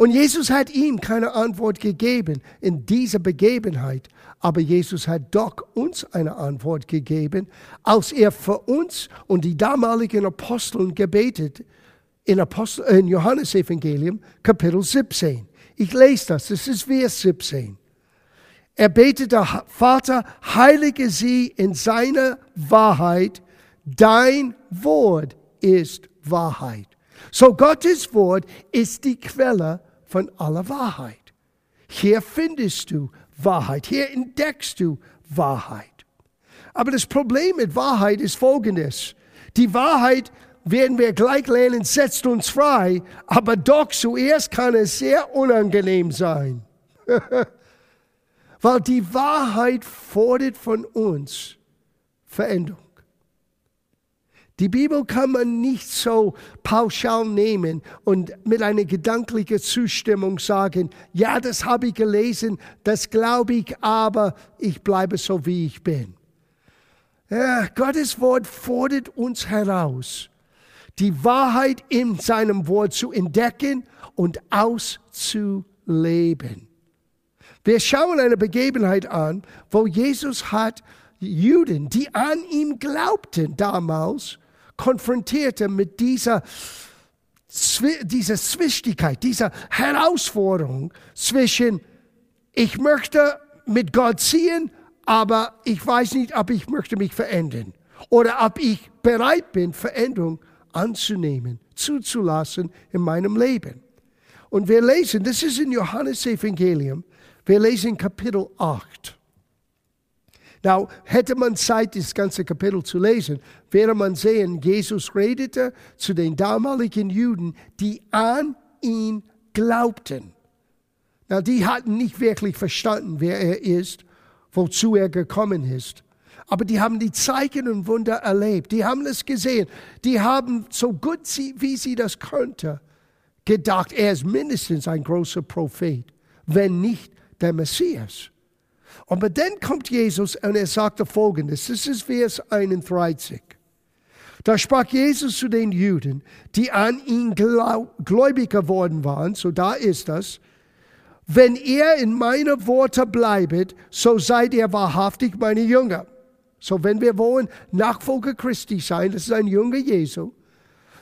Und 0.00 0.12
Jesus 0.12 0.48
hat 0.50 0.70
ihm 0.70 1.00
keine 1.00 1.34
Antwort 1.34 1.78
gegeben 1.78 2.40
in 2.62 2.86
dieser 2.86 3.18
Begebenheit. 3.18 4.08
Aber 4.38 4.60
Jesus 4.60 5.06
hat 5.06 5.34
doch 5.34 5.56
uns 5.74 6.04
eine 6.12 6.36
Antwort 6.36 6.88
gegeben, 6.88 7.48
als 7.82 8.10
er 8.10 8.32
für 8.32 8.60
uns 8.60 9.10
und 9.26 9.44
die 9.44 9.58
damaligen 9.58 10.24
Aposteln 10.24 10.94
gebetet 10.94 11.62
in, 12.24 12.40
Apostel, 12.40 12.86
in 12.86 13.08
Johannes 13.08 13.54
Evangelium 13.54 14.20
Kapitel 14.42 14.82
17. 14.82 15.46
Ich 15.80 15.94
lese 15.94 16.26
das, 16.26 16.48
das 16.48 16.68
ist 16.68 16.82
Vers 16.82 17.22
17. 17.22 17.78
Er 18.74 18.90
betete, 18.90 19.42
Vater, 19.66 20.24
heilige 20.54 21.08
sie 21.08 21.46
in 21.46 21.72
seiner 21.72 22.38
Wahrheit, 22.54 23.40
dein 23.86 24.54
Wort 24.68 25.38
ist 25.62 26.10
Wahrheit. 26.22 26.86
So 27.32 27.54
Gottes 27.54 28.12
Wort 28.12 28.44
ist 28.72 29.04
die 29.04 29.18
Quelle 29.18 29.80
von 30.04 30.30
aller 30.36 30.68
Wahrheit. 30.68 31.32
Hier 31.88 32.20
findest 32.20 32.90
du 32.90 33.10
Wahrheit, 33.38 33.86
hier 33.86 34.10
entdeckst 34.10 34.80
du 34.80 34.98
Wahrheit. 35.30 36.04
Aber 36.74 36.90
das 36.90 37.06
Problem 37.06 37.56
mit 37.56 37.74
Wahrheit 37.74 38.20
ist 38.20 38.36
folgendes. 38.36 39.14
Die 39.56 39.72
Wahrheit 39.72 40.30
werden 40.70 40.98
wir 40.98 41.12
gleich 41.12 41.46
lernen, 41.46 41.84
setzt 41.84 42.26
uns 42.26 42.48
frei, 42.48 43.02
aber 43.26 43.56
doch 43.56 43.88
zuerst 43.88 44.50
kann 44.50 44.74
es 44.74 44.98
sehr 44.98 45.34
unangenehm 45.34 46.12
sein. 46.12 46.62
Weil 48.60 48.80
die 48.80 49.14
Wahrheit 49.14 49.84
fordert 49.84 50.56
von 50.56 50.84
uns 50.84 51.56
Veränderung. 52.26 52.90
Die 54.60 54.68
Bibel 54.68 55.06
kann 55.06 55.30
man 55.30 55.62
nicht 55.62 55.88
so 55.88 56.34
pauschal 56.62 57.24
nehmen 57.24 57.80
und 58.04 58.32
mit 58.46 58.62
einer 58.62 58.84
gedanklichen 58.84 59.58
Zustimmung 59.58 60.38
sagen, 60.38 60.90
ja, 61.14 61.40
das 61.40 61.64
habe 61.64 61.86
ich 61.86 61.94
gelesen, 61.94 62.58
das 62.84 63.08
glaube 63.08 63.54
ich, 63.54 63.74
aber 63.82 64.34
ich 64.58 64.82
bleibe 64.82 65.16
so, 65.16 65.46
wie 65.46 65.64
ich 65.64 65.82
bin. 65.82 66.14
Ja, 67.30 67.68
Gottes 67.74 68.20
Wort 68.20 68.46
fordert 68.46 69.08
uns 69.16 69.46
heraus, 69.46 70.29
die 71.00 71.24
Wahrheit 71.24 71.82
in 71.88 72.18
seinem 72.18 72.68
Wort 72.68 72.92
zu 72.92 73.10
entdecken 73.10 73.84
und 74.14 74.38
auszuleben. 74.50 75.64
Wir 77.64 77.80
schauen 77.80 78.20
eine 78.20 78.36
Begebenheit 78.36 79.06
an, 79.06 79.42
wo 79.70 79.86
Jesus 79.86 80.52
hat 80.52 80.82
Juden, 81.18 81.88
die 81.88 82.14
an 82.14 82.38
ihm 82.50 82.78
glaubten 82.78 83.56
damals, 83.56 84.38
konfrontierte 84.76 85.68
mit 85.68 86.00
dieser, 86.00 86.42
dieser 88.02 88.36
Zwistigkeit, 88.36 89.22
dieser 89.22 89.50
Herausforderung 89.68 90.92
zwischen, 91.14 91.80
ich 92.52 92.78
möchte 92.78 93.38
mit 93.66 93.92
Gott 93.92 94.20
ziehen, 94.20 94.70
aber 95.04 95.60
ich 95.64 95.86
weiß 95.86 96.14
nicht, 96.14 96.36
ob 96.36 96.50
ich 96.50 96.68
möchte 96.68 96.96
mich 96.96 97.14
verändern 97.14 97.74
oder 98.08 98.38
ob 98.44 98.58
ich 98.58 98.90
bereit 99.02 99.52
bin, 99.52 99.74
Veränderung 99.74 100.40
anzunehmen, 100.72 101.60
zuzulassen 101.74 102.70
in 102.92 103.00
meinem 103.00 103.36
Leben. 103.36 103.82
Und 104.50 104.68
wir 104.68 104.82
lesen, 104.82 105.22
das 105.22 105.42
ist 105.42 105.58
in 105.58 105.72
Johannes 105.72 106.26
Evangelium, 106.26 107.04
wir 107.46 107.60
lesen 107.60 107.96
Kapitel 107.96 108.46
8. 108.58 109.18
Now, 110.62 110.88
hätte 111.04 111.36
man 111.36 111.56
Zeit, 111.56 111.96
das 111.96 112.12
ganze 112.14 112.44
Kapitel 112.44 112.82
zu 112.82 112.98
lesen, 112.98 113.40
wäre 113.70 113.94
man 113.94 114.14
sehen, 114.14 114.60
Jesus 114.60 115.14
redete 115.14 115.72
zu 115.96 116.12
den 116.12 116.36
damaligen 116.36 117.08
Juden, 117.08 117.54
die 117.80 118.02
an 118.10 118.56
ihn 118.82 119.22
glaubten. 119.54 120.34
Now, 121.28 121.40
die 121.40 121.64
hatten 121.64 121.96
nicht 121.96 122.20
wirklich 122.20 122.56
verstanden, 122.56 123.20
wer 123.20 123.40
er 123.40 123.62
ist, 123.62 124.04
wozu 124.52 124.96
er 124.96 125.08
gekommen 125.08 125.64
ist. 125.64 126.02
Aber 126.50 126.66
die 126.66 126.80
haben 126.80 126.98
die 126.98 127.12
Zeichen 127.12 127.68
und 127.68 127.86
Wunder 127.86 128.16
erlebt. 128.16 128.72
Die 128.72 128.84
haben 128.84 129.06
es 129.06 129.24
gesehen. 129.24 129.66
Die 130.04 130.20
haben 130.20 130.66
so 130.68 130.92
gut 130.92 131.20
wie 131.56 131.76
sie 131.76 131.94
das 131.94 132.18
konnte 132.18 132.80
gedacht, 133.44 133.92
er 133.92 134.12
ist 134.12 134.24
mindestens 134.24 134.86
ein 134.86 135.02
großer 135.02 135.42
Prophet, 135.42 136.04
wenn 136.46 136.80
nicht 136.80 137.12
der 137.40 137.52
Messias. 137.52 138.30
Aber 139.08 139.28
dann 139.28 139.58
kommt 139.60 139.90
Jesus 139.90 140.36
und 140.36 140.56
er 140.56 140.66
sagte 140.66 141.04
folgendes, 141.06 141.66
das 141.66 141.86
ist 141.88 142.02
Vers 142.02 142.40
31. 142.50 143.42
Da 144.44 144.56
sprach 144.56 144.86
Jesus 144.86 145.36
zu 145.36 145.48
den 145.48 145.72
Juden, 145.72 146.22
die 146.54 146.70
an 146.70 147.02
ihn 147.06 147.34
gläubig 147.34 148.50
geworden 148.50 149.04
waren, 149.04 149.34
so 149.34 149.50
da 149.50 149.72
ist 149.72 150.08
das, 150.08 150.40
wenn 151.26 151.56
ihr 151.56 151.94
in 151.96 152.14
meiner 152.14 152.66
Worte 152.66 153.04
bleibet, 153.04 153.74
so 153.90 154.18
seid 154.18 154.54
ihr 154.54 154.72
wahrhaftig 154.72 155.38
meine 155.38 155.62
Jünger. 155.62 156.06
So 156.60 156.82
wenn 156.84 157.00
wir 157.00 157.16
wollen 157.16 157.48
Nachfolger 157.72 158.34
Christi 158.34 158.78
sein, 158.78 159.12
das 159.12 159.22
ist 159.22 159.32
ein 159.32 159.46
Jünger 159.46 159.78
Jesu, 159.78 160.32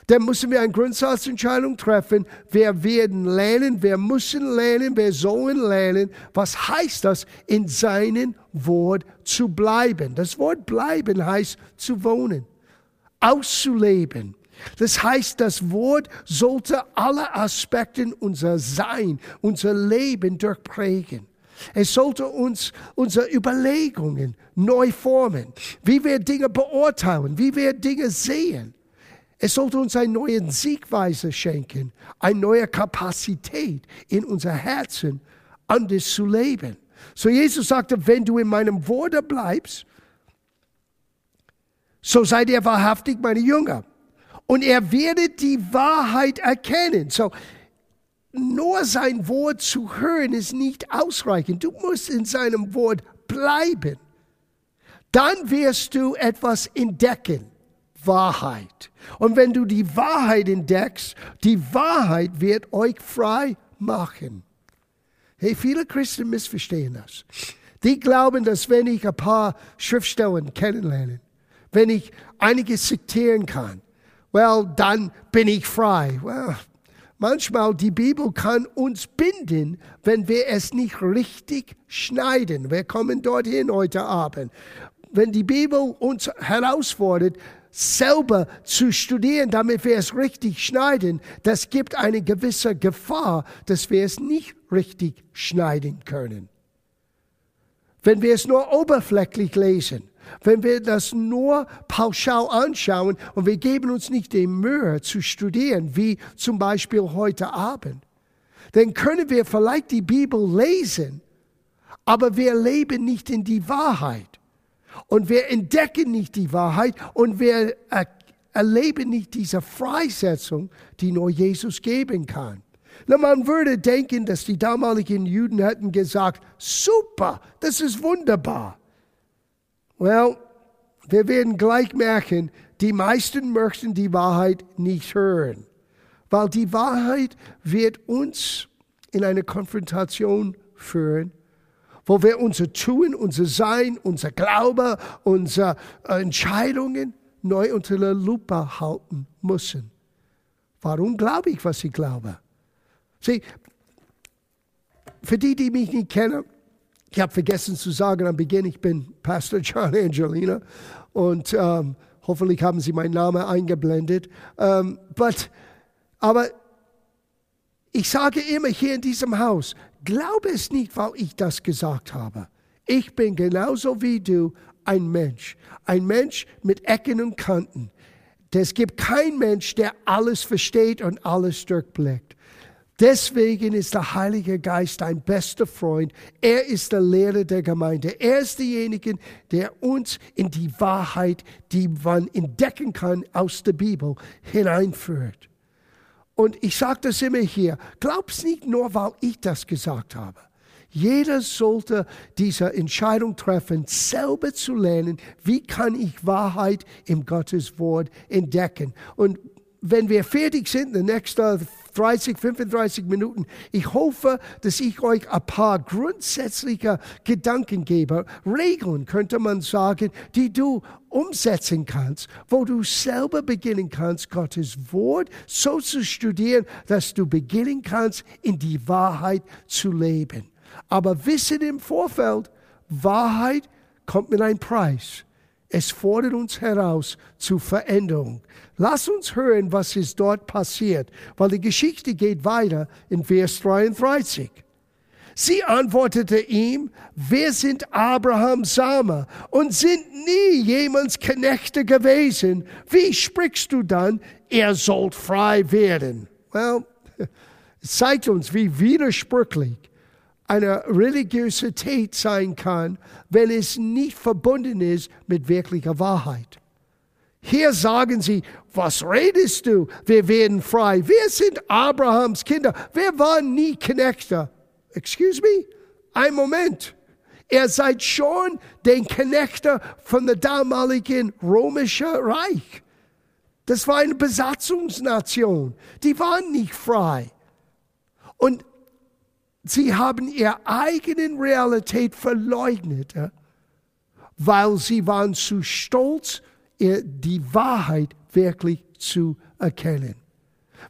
dann 0.07 0.25
müssen 0.25 0.49
wir 0.49 0.61
eine 0.61 0.71
Grundsatzentscheidung 0.71 1.77
treffen. 1.77 2.25
Wir 2.49 2.83
werden 2.83 3.25
lernen, 3.25 3.83
wir 3.83 3.95
müssen 3.95 4.55
lernen, 4.55 4.97
wir 4.97 5.13
sollen 5.13 5.59
lernen. 5.59 6.09
Was 6.33 6.67
heißt 6.67 7.05
das, 7.05 7.27
in 7.45 7.67
seinem 7.67 8.33
Wort 8.51 9.05
zu 9.23 9.47
bleiben? 9.49 10.15
Das 10.15 10.39
Wort 10.39 10.65
bleiben 10.65 11.23
heißt 11.23 11.59
zu 11.77 12.03
wohnen, 12.03 12.47
auszuleben. 13.19 14.33
Das 14.79 15.03
heißt, 15.03 15.39
das 15.39 15.69
Wort 15.69 16.09
sollte 16.25 16.83
alle 16.95 17.35
Aspekte 17.35 18.07
unser 18.19 18.57
Sein, 18.57 19.19
unser 19.41 19.75
Leben 19.75 20.39
durchprägen. 20.39 21.28
Es 21.73 21.93
sollte 21.93 22.25
uns 22.25 22.71
unsere 22.95 23.33
Überlegungen 23.33 24.35
neu 24.55 24.91
formen, 24.91 25.53
wie 25.83 26.03
wir 26.03 26.19
Dinge 26.19 26.49
beurteilen, 26.49 27.37
wie 27.37 27.55
wir 27.55 27.73
Dinge 27.73 28.09
sehen. 28.09 28.73
Es 29.37 29.53
sollte 29.53 29.79
uns 29.79 29.95
eine 29.95 30.11
neue 30.11 30.51
Siegweise 30.51 31.31
schenken, 31.31 31.93
eine 32.19 32.39
neue 32.39 32.67
Kapazität 32.67 33.83
in 34.09 34.25
unser 34.25 34.51
Herzen 34.51 35.21
anders 35.67 36.05
zu 36.05 36.25
leben. 36.25 36.77
So 37.15 37.29
Jesus 37.29 37.69
sagte, 37.69 38.05
wenn 38.07 38.25
du 38.25 38.37
in 38.37 38.47
meinem 38.47 38.85
Worte 38.87 39.23
bleibst, 39.23 39.85
so 42.01 42.23
seid 42.23 42.49
ihr 42.49 42.63
wahrhaftig 42.63 43.19
meine 43.21 43.39
Jünger. 43.39 43.83
Und 44.45 44.63
er 44.63 44.91
werdet 44.91 45.41
die 45.41 45.59
Wahrheit 45.71 46.39
erkennen. 46.39 47.09
So, 47.09 47.31
nur 48.31 48.85
sein 48.85 49.27
Wort 49.27 49.61
zu 49.61 49.97
hören 49.97 50.33
ist 50.33 50.53
nicht 50.53 50.91
ausreichend. 50.91 51.63
Du 51.63 51.71
musst 51.71 52.09
in 52.09 52.25
seinem 52.25 52.73
Wort 52.73 53.01
bleiben. 53.27 53.97
Dann 55.11 55.49
wirst 55.49 55.95
du 55.95 56.15
etwas 56.15 56.67
entdecken. 56.67 57.45
Wahrheit. 58.05 58.91
Und 59.17 59.35
wenn 59.35 59.53
du 59.53 59.65
die 59.65 59.95
Wahrheit 59.95 60.47
entdeckst, 60.47 61.15
die 61.43 61.61
Wahrheit 61.73 62.39
wird 62.39 62.71
euch 62.71 62.95
frei 62.99 63.57
machen. 63.77 64.43
Hey, 65.37 65.55
viele 65.55 65.85
Christen 65.85 66.29
missverstehen 66.29 66.93
das. 66.93 67.25
Die 67.83 67.99
glauben, 67.99 68.43
dass 68.43 68.69
wenn 68.69 68.87
ich 68.87 69.07
ein 69.07 69.15
paar 69.15 69.55
Schriftstellen 69.77 70.53
kennenlerne, 70.53 71.21
wenn 71.71 71.89
ich 71.89 72.11
einiges 72.37 72.87
zitieren 72.87 73.45
kann, 73.45 73.81
well, 74.31 74.69
dann 74.75 75.11
bin 75.31 75.47
ich 75.47 75.65
frei. 75.65 76.19
Well, 76.21 76.55
manchmal 77.19 77.75
die 77.75 77.91
Bibel 77.91 78.31
kann 78.31 78.65
uns 78.65 79.07
binden, 79.07 79.77
wenn 80.03 80.27
wir 80.27 80.47
es 80.47 80.73
nicht 80.73 81.01
richtig 81.01 81.75
schneiden. 81.87 82.71
Wir 82.71 82.83
kommen 82.83 83.21
dorthin 83.21 83.71
heute 83.71 84.01
Abend. 84.01 84.51
Wenn 85.11 85.31
die 85.31 85.43
Bibel 85.43 85.95
uns 85.99 86.29
herausfordert, 86.39 87.37
selber 87.71 88.47
zu 88.63 88.91
studieren, 88.91 89.51
damit 89.51 89.85
wir 89.85 89.97
es 89.97 90.15
richtig 90.15 90.63
schneiden, 90.63 91.21
das 91.43 91.69
gibt 91.69 91.95
eine 91.95 92.21
gewisse 92.21 92.75
Gefahr, 92.75 93.45
dass 93.65 93.89
wir 93.89 94.03
es 94.03 94.19
nicht 94.19 94.55
richtig 94.71 95.23
schneiden 95.33 95.99
können. 96.05 96.49
Wenn 98.01 98.21
wir 98.21 98.33
es 98.33 98.47
nur 98.47 98.73
oberflächlich 98.73 99.55
lesen, 99.55 100.09
wenn 100.43 100.63
wir 100.63 100.81
das 100.81 101.13
nur 101.13 101.67
pauschal 101.87 102.47
anschauen 102.49 103.17
und 103.35 103.45
wir 103.45 103.57
geben 103.57 103.91
uns 103.91 104.09
nicht 104.09 104.33
die 104.33 104.47
Mühe 104.47 105.01
zu 105.01 105.21
studieren, 105.21 105.95
wie 105.95 106.17
zum 106.35 106.59
Beispiel 106.59 107.01
heute 107.01 107.53
Abend, 107.53 108.03
dann 108.71 108.93
können 108.93 109.29
wir 109.29 109.45
vielleicht 109.45 109.91
die 109.91 110.01
Bibel 110.01 110.57
lesen, 110.57 111.21
aber 112.05 112.35
wir 112.37 112.55
leben 112.55 113.05
nicht 113.05 113.29
in 113.29 113.43
die 113.43 113.67
Wahrheit. 113.67 114.39
Und 115.07 115.29
wir 115.29 115.49
entdecken 115.49 116.11
nicht 116.11 116.35
die 116.35 116.51
Wahrheit 116.51 116.95
und 117.13 117.39
wir 117.39 117.75
erleben 118.53 119.09
nicht 119.09 119.33
diese 119.35 119.61
Freisetzung, 119.61 120.69
die 120.99 121.11
nur 121.11 121.29
Jesus 121.29 121.81
geben 121.81 122.25
kann. 122.25 122.63
Na, 123.07 123.17
man 123.17 123.47
würde 123.47 123.77
denken, 123.77 124.25
dass 124.25 124.45
die 124.45 124.57
damaligen 124.57 125.25
Juden 125.25 125.59
hätten 125.59 125.91
gesagt, 125.91 126.43
super, 126.57 127.39
das 127.59 127.79
ist 127.79 128.01
wunderbar. 128.01 128.78
Well, 129.99 130.37
wir 131.09 131.27
werden 131.27 131.57
gleich 131.57 131.93
merken, 131.93 132.51
die 132.79 132.93
meisten 132.93 133.51
möchten 133.51 133.93
die 133.93 134.13
Wahrheit 134.13 134.63
nicht 134.77 135.13
hören, 135.13 135.67
weil 136.29 136.49
die 136.49 136.71
Wahrheit 136.71 137.35
wird 137.63 137.99
uns 138.07 138.69
in 139.11 139.25
eine 139.25 139.43
Konfrontation 139.43 140.55
führen, 140.75 141.31
wo 142.05 142.23
wir 142.23 142.39
unser 142.39 142.71
Tun, 142.71 143.13
unser 143.13 143.45
Sein, 143.45 143.99
unser 144.01 144.31
Glaube, 144.31 144.97
unsere 145.23 145.75
Entscheidungen 146.07 147.13
neu 147.41 147.73
unter 147.73 147.97
der 147.97 148.13
Lupe 148.13 148.79
halten 148.79 149.27
müssen. 149.41 149.91
Warum 150.81 151.17
glaube 151.17 151.49
ich, 151.49 151.63
was 151.65 151.83
ich 151.83 151.91
glaube? 151.91 152.39
Sieh, 153.19 153.41
für 155.21 155.37
die, 155.37 155.55
die 155.55 155.69
mich 155.71 155.91
nicht 155.91 156.09
kennen, 156.09 156.45
ich 157.11 157.19
habe 157.19 157.33
vergessen 157.33 157.75
zu 157.75 157.91
sagen 157.91 158.27
am 158.27 158.35
Beginn, 158.35 158.65
ich 158.65 158.79
bin 158.79 159.13
Pastor 159.23 159.59
John 159.59 159.95
Angelina 159.95 160.61
und 161.13 161.53
ähm, 161.53 161.95
hoffentlich 162.27 162.61
haben 162.61 162.79
Sie 162.79 162.93
meinen 162.93 163.13
Namen 163.13 163.41
eingeblendet. 163.41 164.29
Ähm, 164.57 164.99
but, 165.15 165.49
aber 166.19 166.49
ich 167.91 168.09
sage 168.09 168.41
immer 168.41 168.67
hier 168.67 168.95
in 168.95 169.01
diesem 169.01 169.39
Haus, 169.39 169.75
glaube 170.03 170.49
es 170.49 170.71
nicht, 170.71 170.95
weil 170.95 171.11
ich 171.15 171.35
das 171.35 171.63
gesagt 171.63 172.13
habe. 172.13 172.47
Ich 172.85 173.15
bin 173.15 173.35
genauso 173.35 174.01
wie 174.01 174.19
du 174.19 174.53
ein 174.85 175.11
Mensch, 175.11 175.57
ein 175.85 176.05
Mensch 176.05 176.45
mit 176.63 176.87
Ecken 176.87 177.21
und 177.21 177.37
Kanten. 177.37 177.91
Es 178.53 178.73
gibt 178.73 178.97
keinen 178.97 179.37
Mensch, 179.37 179.75
der 179.75 179.93
alles 180.05 180.41
versteht 180.41 181.01
und 181.01 181.23
alles 181.23 181.65
durchblickt. 181.65 182.35
Deswegen 182.99 183.73
ist 183.73 183.93
der 183.93 184.13
Heilige 184.13 184.59
Geist 184.59 184.99
dein 184.99 185.21
bester 185.21 185.65
Freund. 185.65 186.11
Er 186.41 186.65
ist 186.65 186.91
der 186.91 186.99
Lehrer 186.99 187.45
der 187.45 187.61
Gemeinde. 187.61 188.19
Er 188.19 188.39
ist 188.39 188.59
derjenige, 188.59 189.15
der 189.51 189.81
uns 189.81 190.19
in 190.35 190.51
die 190.51 190.69
Wahrheit, 190.79 191.45
die 191.71 191.87
man 191.87 192.27
entdecken 192.33 192.91
kann 192.91 193.23
aus 193.31 193.63
der 193.63 193.73
Bibel, 193.73 194.15
hineinführt. 194.41 195.49
Und 196.35 196.57
ich 196.61 196.75
sage 196.77 196.99
das 197.03 197.21
immer 197.21 197.39
hier, 197.39 197.77
glaub's 197.99 198.43
nicht 198.43 198.65
nur, 198.65 198.93
weil 198.93 199.11
ich 199.21 199.39
das 199.39 199.65
gesagt 199.65 200.15
habe. 200.15 200.39
Jeder 200.89 201.41
sollte 201.41 202.05
diese 202.37 202.73
Entscheidung 202.73 203.35
treffen, 203.35 203.85
selber 203.87 204.53
zu 204.53 204.75
lernen, 204.75 205.17
wie 205.43 205.61
kann 205.61 205.95
ich 205.95 206.25
Wahrheit 206.25 206.83
im 207.05 207.25
Gottes 207.25 207.77
Wort 207.77 208.09
entdecken. 208.27 208.93
Und 209.15 209.37
wenn 209.81 210.09
wir 210.09 210.23
fertig 210.23 210.67
sind, 210.67 210.95
in 210.95 211.05
den 211.05 211.15
nächsten 211.15 211.67
30, 211.93 212.37
35 212.37 213.05
Minuten, 213.05 213.45
ich 213.71 213.93
hoffe, 213.93 214.39
dass 214.61 214.79
ich 214.79 215.01
euch 215.01 215.29
ein 215.29 215.45
paar 215.45 215.79
grundsätzliche 215.79 216.99
Gedanken 217.23 217.85
gebe, 217.85 218.25
Regeln 218.45 219.05
könnte 219.05 219.39
man 219.39 219.61
sagen, 219.61 220.11
die 220.35 220.51
du 220.51 220.81
umsetzen 221.09 221.85
kannst, 221.85 222.27
wo 222.47 222.65
du 222.65 222.83
selber 222.83 223.41
beginnen 223.41 223.89
kannst, 223.89 224.29
Gottes 224.29 224.77
Wort 224.91 225.29
so 225.47 225.79
zu 225.79 226.03
studieren, 226.03 226.65
dass 226.87 227.13
du 227.13 227.25
beginnen 227.25 227.81
kannst, 227.81 228.23
in 228.41 228.59
die 228.59 228.87
Wahrheit 228.87 229.43
zu 229.67 229.91
leben. 229.91 230.49
Aber 230.87 231.25
wissen 231.25 231.61
im 231.61 231.79
Vorfeld, 231.79 232.49
Wahrheit 232.89 233.69
kommt 234.05 234.29
mit 234.29 234.41
einem 234.41 234.59
Preis. 234.59 235.25
Es 235.69 235.91
fordert 235.91 236.33
uns 236.33 236.61
heraus 236.61 237.17
zu 237.37 237.59
Veränderung. 237.59 238.41
Lass 238.77 239.07
uns 239.07 239.35
hören, 239.35 239.71
was 239.71 239.95
ist 239.95 240.19
dort 240.19 240.47
passiert, 240.47 241.11
weil 241.37 241.49
die 241.49 241.61
Geschichte 241.61 242.15
geht 242.15 242.43
weiter 242.43 242.87
in 243.09 243.23
Vers 243.23 243.59
33. 243.59 244.49
Sie 245.35 245.63
antwortete 245.63 246.39
ihm, 246.39 246.89
wir 247.15 247.53
sind 247.53 247.93
Abrahams 247.93 248.75
Same 248.75 249.27
und 249.51 249.73
sind 249.73 250.05
nie 250.25 250.63
jemands 250.63 251.19
Knechte 251.19 251.85
gewesen. 251.85 252.65
Wie 252.89 253.13
sprichst 253.13 253.71
du 253.71 253.83
dann, 253.83 254.19
er 254.49 254.73
soll 254.73 255.11
frei 255.11 255.71
werden? 255.71 256.27
Well, 256.51 256.83
zeigt 257.81 258.27
uns, 258.27 258.53
wie 258.53 258.79
widersprüchlich 258.79 259.77
eine 260.49 260.83
Religiosität 260.87 262.15
sein 262.15 262.55
kann, 262.55 262.97
wenn 263.29 263.51
es 263.51 263.77
nicht 263.77 264.17
verbunden 264.17 264.81
ist 264.81 265.09
mit 265.27 265.47
wirklicher 265.47 265.99
Wahrheit. 265.99 266.59
Hier 267.41 267.71
sagen 267.71 268.21
sie, 268.21 268.41
was 268.73 269.03
redest 269.03 269.65
du? 269.65 269.87
Wir 270.05 270.27
werden 270.27 270.61
frei. 270.61 271.07
Wir 271.07 271.29
sind 271.29 271.69
Abrahams 271.69 272.43
Kinder. 272.43 272.73
Wir 272.93 273.17
waren 273.17 273.53
nie 273.53 273.75
Knechte. 273.75 274.49
Excuse 274.93 275.41
me? 275.41 275.65
Ein 276.13 276.33
Moment. 276.33 276.95
Ihr 277.51 277.69
seid 277.69 278.03
schon 278.03 278.59
den 278.85 279.05
Knechte 279.05 279.79
von 280.03 280.25
der 280.25 280.35
damaligen 280.35 281.33
römischen 281.41 282.07
Reich. 282.07 282.83
Das 283.65 283.87
war 283.87 283.97
eine 283.97 284.15
Besatzungsnation. 284.15 285.75
Die 286.03 286.17
waren 286.19 286.51
nicht 286.51 286.73
frei. 286.73 287.31
Und 288.37 288.65
Sie 289.63 289.93
haben 289.93 290.27
ihre 290.27 290.65
eigene 290.65 291.39
Realität 291.39 292.15
verleugnet, 292.15 293.13
weil 294.37 294.77
sie 294.77 295.05
waren 295.05 295.33
zu 295.33 295.61
stolz, 295.61 296.41
die 296.79 297.41
Wahrheit 297.53 298.15
wirklich 298.31 298.83
zu 298.97 299.35
erkennen. 299.59 300.15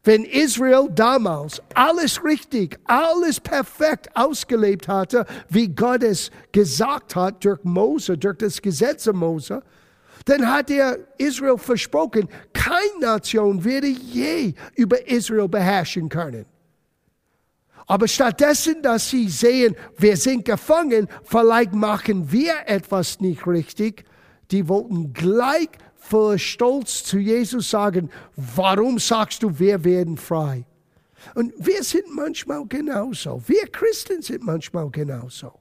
Wenn 0.03 0.23
Israel 0.23 0.87
damals 0.91 1.61
alles 1.73 2.23
richtig, 2.23 2.79
alles 2.85 3.39
perfekt 3.39 4.07
ausgelebt 4.15 4.87
hatte, 4.87 5.25
wie 5.49 5.67
Gott 5.67 6.03
es 6.03 6.29
gesagt 6.51 7.15
hat 7.15 7.43
durch 7.43 7.63
Mose, 7.63 8.17
durch 8.17 8.37
das 8.37 8.61
Gesetz 8.61 9.07
Mose, 9.07 9.63
dann 10.25 10.47
hat 10.47 10.69
er 10.69 10.99
Israel 11.17 11.57
versprochen, 11.57 12.29
keine 12.53 12.99
Nation 13.01 13.63
werde 13.63 13.87
je 13.87 14.53
über 14.75 15.07
Israel 15.07 15.47
beherrschen 15.47 16.07
können. 16.07 16.45
Aber 17.89 18.07
stattdessen, 18.07 18.83
dass 18.83 19.09
sie 19.09 19.27
sehen, 19.29 19.75
wir 19.97 20.15
sind 20.15 20.45
gefangen, 20.45 21.07
vielleicht 21.23 21.73
machen 21.73 22.31
wir 22.31 22.53
etwas 22.67 23.19
nicht 23.19 23.47
richtig, 23.47 24.05
die 24.51 24.67
wollten 24.67 25.11
gleich 25.11 25.69
voll 25.95 26.37
Stolz 26.37 27.03
zu 27.03 27.17
Jesus 27.17 27.71
sagen, 27.71 28.11
warum 28.35 28.99
sagst 28.99 29.41
du, 29.41 29.57
wir 29.57 29.83
werden 29.83 30.17
frei? 30.17 30.65
Und 31.33 31.51
wir 31.57 31.83
sind 31.83 32.13
manchmal 32.13 32.63
genauso. 32.67 33.41
Wir 33.47 33.65
Christen 33.65 34.21
sind 34.21 34.43
manchmal 34.43 34.91
genauso. 34.91 35.53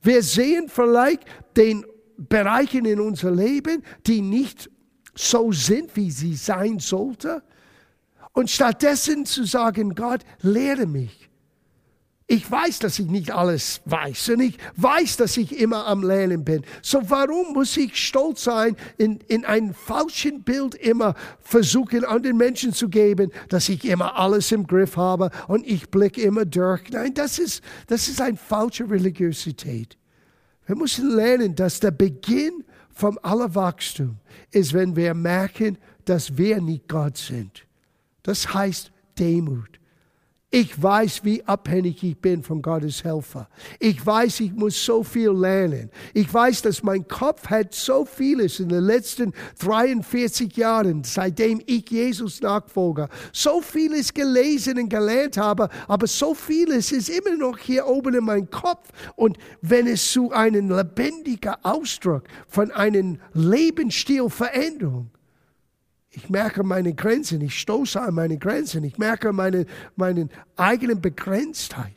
Wir 0.00 0.22
sehen 0.22 0.68
vielleicht 0.68 1.24
den 1.56 1.84
Bereichen 2.16 2.84
in 2.84 3.00
unser 3.00 3.32
Leben, 3.32 3.82
die 4.06 4.20
nicht 4.20 4.70
so 5.16 5.50
sind, 5.50 5.96
wie 5.96 6.12
sie 6.12 6.36
sein 6.36 6.78
sollten. 6.78 7.42
Und 8.34 8.50
stattdessen 8.50 9.26
zu 9.26 9.42
sagen, 9.42 9.96
Gott, 9.96 10.20
lehre 10.42 10.86
mich. 10.86 11.25
Ich 12.28 12.50
weiß, 12.50 12.80
dass 12.80 12.98
ich 12.98 13.06
nicht 13.06 13.30
alles 13.30 13.80
weiß 13.84 14.30
und 14.30 14.40
ich 14.40 14.58
weiß, 14.74 15.16
dass 15.16 15.36
ich 15.36 15.60
immer 15.60 15.86
am 15.86 16.02
Lernen 16.02 16.44
bin. 16.44 16.64
So 16.82 17.00
warum 17.08 17.52
muss 17.52 17.76
ich 17.76 17.96
stolz 17.96 18.42
sein, 18.42 18.76
in, 18.98 19.20
in 19.28 19.44
einem 19.44 19.72
falschen 19.72 20.42
Bild 20.42 20.74
immer 20.74 21.14
versuchen, 21.40 22.04
an 22.04 22.24
den 22.24 22.36
Menschen 22.36 22.72
zu 22.72 22.88
geben, 22.88 23.30
dass 23.48 23.68
ich 23.68 23.84
immer 23.84 24.16
alles 24.16 24.50
im 24.50 24.66
Griff 24.66 24.96
habe 24.96 25.30
und 25.46 25.64
ich 25.68 25.88
blicke 25.88 26.20
immer 26.20 26.44
durch. 26.44 26.90
Nein, 26.90 27.14
das 27.14 27.38
ist, 27.38 27.62
das 27.86 28.08
ist 28.08 28.20
eine 28.20 28.36
falsche 28.36 28.90
Religiosität. 28.90 29.96
Wir 30.66 30.74
müssen 30.74 31.08
lernen, 31.10 31.54
dass 31.54 31.78
der 31.78 31.92
Beginn 31.92 32.64
vom 32.92 33.20
aller 33.22 33.54
Wachstum 33.54 34.16
ist, 34.50 34.72
wenn 34.72 34.96
wir 34.96 35.14
merken, 35.14 35.78
dass 36.04 36.36
wir 36.36 36.60
nicht 36.60 36.88
Gott 36.88 37.18
sind. 37.18 37.66
Das 38.24 38.52
heißt 38.52 38.90
Demut. 39.16 39.78
Ich 40.50 40.80
weiß, 40.80 41.24
wie 41.24 41.42
abhängig 41.44 42.04
ich 42.04 42.16
bin 42.16 42.40
von 42.40 42.62
Gottes 42.62 43.02
Helfer. 43.02 43.48
Ich 43.80 44.06
weiß, 44.06 44.38
ich 44.40 44.52
muss 44.52 44.82
so 44.82 45.02
viel 45.02 45.30
lernen. 45.30 45.90
Ich 46.14 46.32
weiß, 46.32 46.62
dass 46.62 46.84
mein 46.84 47.08
Kopf 47.08 47.48
hat 47.48 47.74
so 47.74 48.04
vieles 48.04 48.60
in 48.60 48.68
den 48.68 48.84
letzten 48.84 49.32
43 49.58 50.56
Jahren, 50.56 51.02
seitdem 51.02 51.60
ich 51.66 51.90
Jesus 51.90 52.40
nachfolge, 52.40 53.08
so 53.32 53.60
vieles 53.60 54.14
gelesen 54.14 54.78
und 54.78 54.88
gelernt 54.88 55.36
habe, 55.36 55.68
aber 55.88 56.06
so 56.06 56.32
vieles 56.32 56.92
ist 56.92 57.08
immer 57.08 57.36
noch 57.36 57.58
hier 57.58 57.84
oben 57.88 58.14
in 58.14 58.24
meinem 58.24 58.48
Kopf. 58.48 58.88
Und 59.16 59.38
wenn 59.62 59.88
es 59.88 60.12
zu 60.12 60.30
einem 60.30 60.70
lebendigen 60.70 61.56
Ausdruck 61.64 62.22
von 62.46 62.70
einem 62.70 63.18
Lebensstilveränderung 63.34 65.10
ich 66.16 66.30
merke 66.30 66.62
meine 66.62 66.94
Grenzen, 66.94 67.42
ich 67.42 67.60
stoße 67.60 68.00
an 68.00 68.14
meine 68.14 68.38
Grenzen, 68.38 68.82
ich 68.84 68.96
merke 68.96 69.34
meine, 69.34 69.66
meine 69.96 70.28
eigene 70.56 70.96
Begrenztheit. 70.96 71.94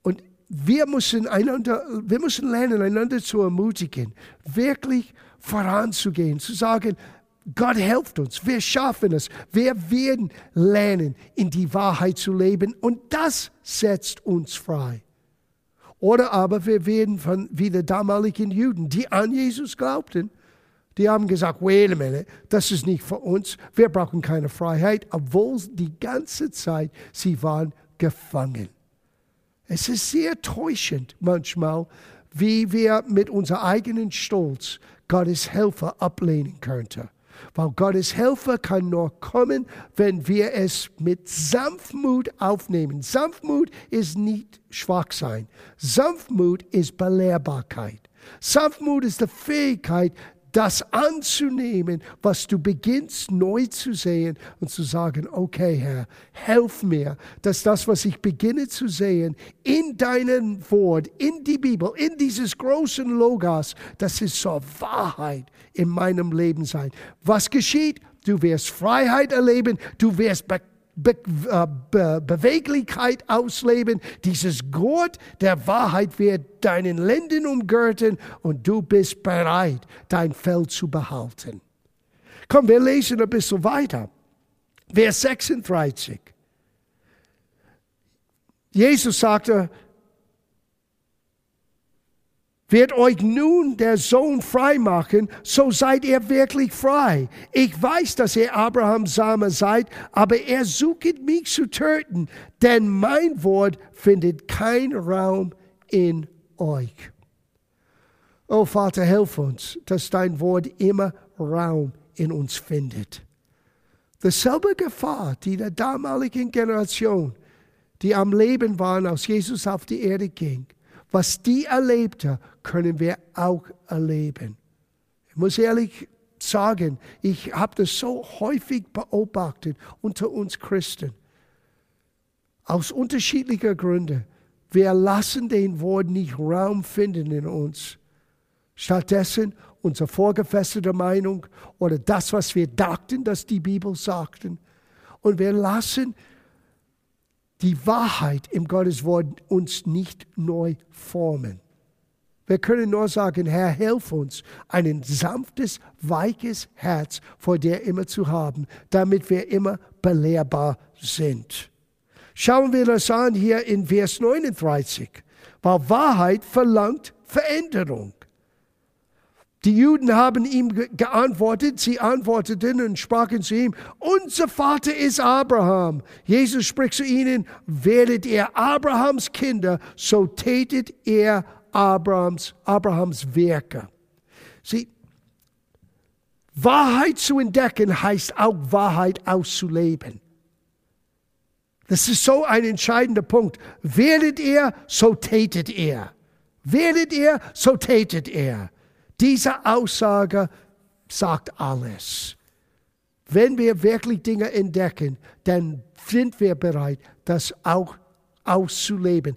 Und 0.00 0.22
wir 0.48 0.86
müssen, 0.86 1.28
einander, 1.28 1.84
wir 2.02 2.18
müssen 2.18 2.50
lernen, 2.50 2.80
einander 2.80 3.22
zu 3.22 3.42
ermutigen, 3.42 4.14
wirklich 4.46 5.12
voranzugehen, 5.38 6.40
zu 6.40 6.54
sagen, 6.54 6.96
Gott 7.54 7.76
hilft 7.76 8.18
uns, 8.18 8.46
wir 8.46 8.60
schaffen 8.62 9.12
es, 9.12 9.28
wir 9.52 9.74
werden 9.90 10.32
lernen, 10.54 11.16
in 11.34 11.50
die 11.50 11.72
Wahrheit 11.74 12.16
zu 12.16 12.32
leben. 12.32 12.74
Und 12.80 13.00
das 13.10 13.50
setzt 13.62 14.24
uns 14.24 14.54
frei. 14.54 15.02
Oder 15.98 16.32
aber 16.32 16.64
wir 16.64 16.86
werden 16.86 17.18
von 17.18 17.50
wie 17.52 17.68
die 17.68 17.84
damaligen 17.84 18.50
Juden, 18.50 18.88
die 18.88 19.12
an 19.12 19.32
Jesus 19.32 19.76
glaubten, 19.76 20.30
die 20.98 21.08
haben 21.08 21.26
gesagt, 21.28 21.62
wait 21.62 21.92
a 21.92 21.94
minute, 21.94 22.26
das 22.48 22.70
ist 22.70 22.86
nicht 22.86 23.02
für 23.02 23.18
uns, 23.18 23.56
wir 23.74 23.88
brauchen 23.88 24.22
keine 24.22 24.48
Freiheit, 24.48 25.06
obwohl 25.10 25.58
die 25.72 25.98
ganze 25.98 26.50
Zeit 26.50 26.90
sie 27.12 27.42
waren 27.42 27.72
gefangen. 27.98 28.68
Es 29.66 29.88
ist 29.88 30.10
sehr 30.10 30.40
täuschend 30.42 31.14
manchmal, 31.20 31.86
wie 32.32 32.72
wir 32.72 33.04
mit 33.06 33.30
unserem 33.30 33.62
eigenen 33.62 34.10
Stolz 34.10 34.80
Gottes 35.06 35.52
Helfer 35.52 36.00
ablehnen 36.00 36.60
könnten. 36.60 37.08
Weil 37.54 37.70
Gottes 37.70 38.16
Helfer 38.16 38.58
kann 38.58 38.90
nur 38.90 39.18
kommen, 39.20 39.66
wenn 39.96 40.26
wir 40.28 40.52
es 40.54 40.90
mit 40.98 41.28
Sanftmut 41.28 42.30
aufnehmen. 42.38 43.02
Sanftmut 43.02 43.70
ist 43.90 44.18
nicht 44.18 44.60
schwach 44.70 45.12
sein. 45.12 45.48
Sanftmut 45.76 46.62
ist 46.64 46.96
Belehrbarkeit. 46.96 48.10
Sanftmut 48.40 49.04
ist 49.04 49.20
die 49.20 49.26
Fähigkeit, 49.26 50.12
das 50.52 50.82
anzunehmen, 50.92 52.02
was 52.22 52.46
du 52.46 52.58
beginnst 52.58 53.30
neu 53.30 53.66
zu 53.66 53.92
sehen 53.92 54.38
und 54.60 54.70
zu 54.70 54.82
sagen, 54.82 55.28
okay 55.30 55.76
Herr, 55.76 56.06
helf 56.32 56.82
mir, 56.82 57.16
dass 57.42 57.62
das, 57.62 57.86
was 57.86 58.04
ich 58.04 58.20
beginne 58.20 58.68
zu 58.68 58.88
sehen, 58.88 59.36
in 59.62 59.96
deinem 59.96 60.58
Wort, 60.70 61.08
in 61.18 61.44
die 61.44 61.58
Bibel, 61.58 61.92
in 61.96 62.16
dieses 62.18 62.56
großen 62.56 63.08
Logos, 63.08 63.74
das 63.98 64.20
ist 64.20 64.40
so 64.40 64.60
Wahrheit 64.78 65.46
in 65.72 65.88
meinem 65.88 66.32
Leben 66.32 66.64
sein. 66.64 66.90
Was 67.22 67.50
geschieht? 67.50 68.00
Du 68.26 68.42
wirst 68.42 68.68
Freiheit 68.68 69.32
erleben, 69.32 69.78
du 69.96 70.18
wirst 70.18 70.46
Be 71.02 71.16
äh, 71.50 71.66
Be 71.90 72.20
Beweglichkeit 72.24 73.28
ausleben. 73.28 74.00
Dieses 74.24 74.70
Gurt 74.70 75.18
der 75.40 75.66
Wahrheit 75.66 76.18
wird 76.18 76.64
deinen 76.64 76.98
Lenden 76.98 77.46
umgürten 77.46 78.18
und 78.42 78.66
du 78.66 78.82
bist 78.82 79.22
bereit, 79.22 79.80
dein 80.08 80.32
Feld 80.32 80.70
zu 80.70 80.88
behalten. 80.88 81.60
Komm, 82.48 82.68
wir 82.68 82.80
lesen 82.80 83.20
ein 83.20 83.30
bisschen 83.30 83.62
weiter. 83.62 84.10
Vers 84.92 85.20
36. 85.20 86.20
Jesus 88.72 89.20
sagte, 89.20 89.70
wird 92.70 92.92
euch 92.92 93.20
nun 93.20 93.76
der 93.76 93.96
Sohn 93.96 94.42
frei 94.42 94.78
machen, 94.78 95.28
so 95.42 95.70
seid 95.70 96.04
ihr 96.04 96.28
wirklich 96.28 96.72
frei. 96.72 97.28
Ich 97.52 97.80
weiß, 97.80 98.16
dass 98.16 98.36
ihr 98.36 98.54
Abrahams 98.54 99.14
Same 99.14 99.50
seid, 99.50 99.88
aber 100.12 100.40
er 100.40 100.64
sucht 100.64 101.20
mich 101.24 101.46
zu 101.46 101.66
töten, 101.66 102.28
denn 102.62 102.88
mein 102.88 103.42
Wort 103.42 103.78
findet 103.92 104.48
keinen 104.48 104.96
Raum 104.96 105.52
in 105.88 106.26
euch. 106.56 106.94
Oh 108.48 108.64
Vater, 108.64 109.04
hilf 109.04 109.38
uns, 109.38 109.78
dass 109.86 110.10
dein 110.10 110.40
Wort 110.40 110.66
immer 110.78 111.12
Raum 111.38 111.92
in 112.16 112.32
uns 112.32 112.56
findet. 112.56 113.22
Dasselbe 114.22 114.74
Gefahr, 114.74 115.36
die 115.42 115.56
der 115.56 115.70
damaligen 115.70 116.50
Generation, 116.50 117.34
die 118.02 118.14
am 118.14 118.32
Leben 118.32 118.78
waren, 118.78 119.06
als 119.06 119.26
Jesus 119.26 119.66
auf 119.66 119.86
die 119.86 120.02
Erde 120.02 120.28
ging, 120.28 120.66
was 121.10 121.42
die 121.42 121.64
erlebte, 121.64 122.38
können 122.62 122.98
wir 123.00 123.18
auch 123.34 123.64
erleben. 123.86 124.56
Ich 125.28 125.36
muss 125.36 125.58
ehrlich 125.58 126.08
sagen, 126.38 126.98
ich 127.22 127.52
habe 127.54 127.74
das 127.76 127.98
so 127.98 128.24
häufig 128.40 128.86
beobachtet 128.92 129.76
unter 130.00 130.30
uns 130.30 130.58
Christen. 130.58 131.12
Aus 132.64 132.90
unterschiedlicher 132.92 133.74
Gründe. 133.74 134.26
Wir 134.70 134.94
lassen 134.94 135.48
den 135.48 135.80
Wort 135.80 136.06
nicht 136.06 136.38
Raum 136.38 136.84
finden 136.84 137.32
in 137.32 137.46
uns. 137.46 137.98
Stattdessen 138.74 139.54
unsere 139.82 140.08
vorgefestigte 140.08 140.92
Meinung 140.92 141.46
oder 141.78 141.98
das, 141.98 142.32
was 142.32 142.54
wir 142.54 142.66
dachten, 142.66 143.24
dass 143.24 143.46
die 143.46 143.60
Bibel 143.60 143.94
sagten. 143.94 144.58
Und 145.20 145.38
wir 145.38 145.52
lassen 145.52 146.14
die 147.62 147.86
Wahrheit 147.86 148.48
im 148.50 148.66
Gottes 148.66 149.04
Wort 149.04 149.42
uns 149.48 149.86
nicht 149.86 150.26
neu 150.36 150.74
formen. 150.90 151.60
Wir 152.46 152.58
können 152.58 152.90
nur 152.90 153.06
sagen, 153.06 153.46
Herr, 153.46 153.70
hilf 153.70 154.10
uns, 154.10 154.42
ein 154.66 155.02
sanftes, 155.04 155.78
weiches 156.00 156.68
Herz 156.74 157.20
vor 157.38 157.58
dir 157.58 157.82
immer 157.82 158.06
zu 158.08 158.26
haben, 158.26 158.66
damit 158.90 159.30
wir 159.30 159.48
immer 159.52 159.78
belehrbar 160.02 160.76
sind. 161.00 161.70
Schauen 162.34 162.72
wir 162.72 162.84
das 162.84 163.10
an 163.10 163.34
hier 163.34 163.66
in 163.66 163.86
Vers 163.86 164.18
39. 164.18 165.08
Weil 165.62 165.88
Wahrheit 165.88 166.44
verlangt 166.44 167.14
Veränderung. 167.24 168.14
Die 169.64 169.76
Juden 169.76 170.14
haben 170.14 170.46
ihm 170.46 170.68
geantwortet, 170.96 171.80
sie 171.80 172.00
antworteten 172.00 172.80
und 172.80 172.98
sprachen 172.98 173.42
zu 173.42 173.54
ihm, 173.54 173.74
unser 173.98 174.48
Vater 174.48 174.96
ist 174.96 175.20
Abraham. 175.20 176.02
Jesus 176.24 176.64
spricht 176.64 176.94
zu 176.94 177.04
ihnen, 177.04 177.46
werdet 177.66 178.24
ihr 178.24 178.56
Abrahams 178.56 179.30
Kinder, 179.32 179.78
so 179.96 180.26
tätet 180.26 180.94
ihr 181.04 181.44
Abrahams, 181.72 182.54
Abrahams 182.64 183.34
Werke. 183.34 183.88
Sie, 184.62 184.88
Wahrheit 186.54 187.18
zu 187.18 187.38
entdecken 187.38 188.02
heißt 188.02 188.38
auch 188.38 188.56
Wahrheit 188.70 189.26
auszuleben. 189.26 190.22
Das 191.86 192.08
ist 192.08 192.24
so 192.24 192.44
ein 192.44 192.64
entscheidender 192.64 193.22
Punkt. 193.22 193.58
Werdet 193.82 194.38
ihr, 194.40 194.72
so 194.86 195.14
tätet 195.14 195.68
ihr. 195.68 196.12
Werdet 196.62 197.12
ihr, 197.12 197.40
so 197.52 197.76
tätet 197.76 198.28
ihr. 198.28 198.70
Diese 199.20 199.64
Aussage 199.66 200.48
sagt 201.08 201.60
alles. 201.60 202.36
Wenn 203.28 203.58
wir 203.58 203.82
wirklich 203.82 204.22
Dinge 204.22 204.52
entdecken, 204.52 205.18
dann 205.44 205.82
sind 206.06 206.40
wir 206.40 206.54
bereit, 206.54 206.98
das 207.24 207.54
auch 207.62 207.96
auszuleben, 208.44 209.36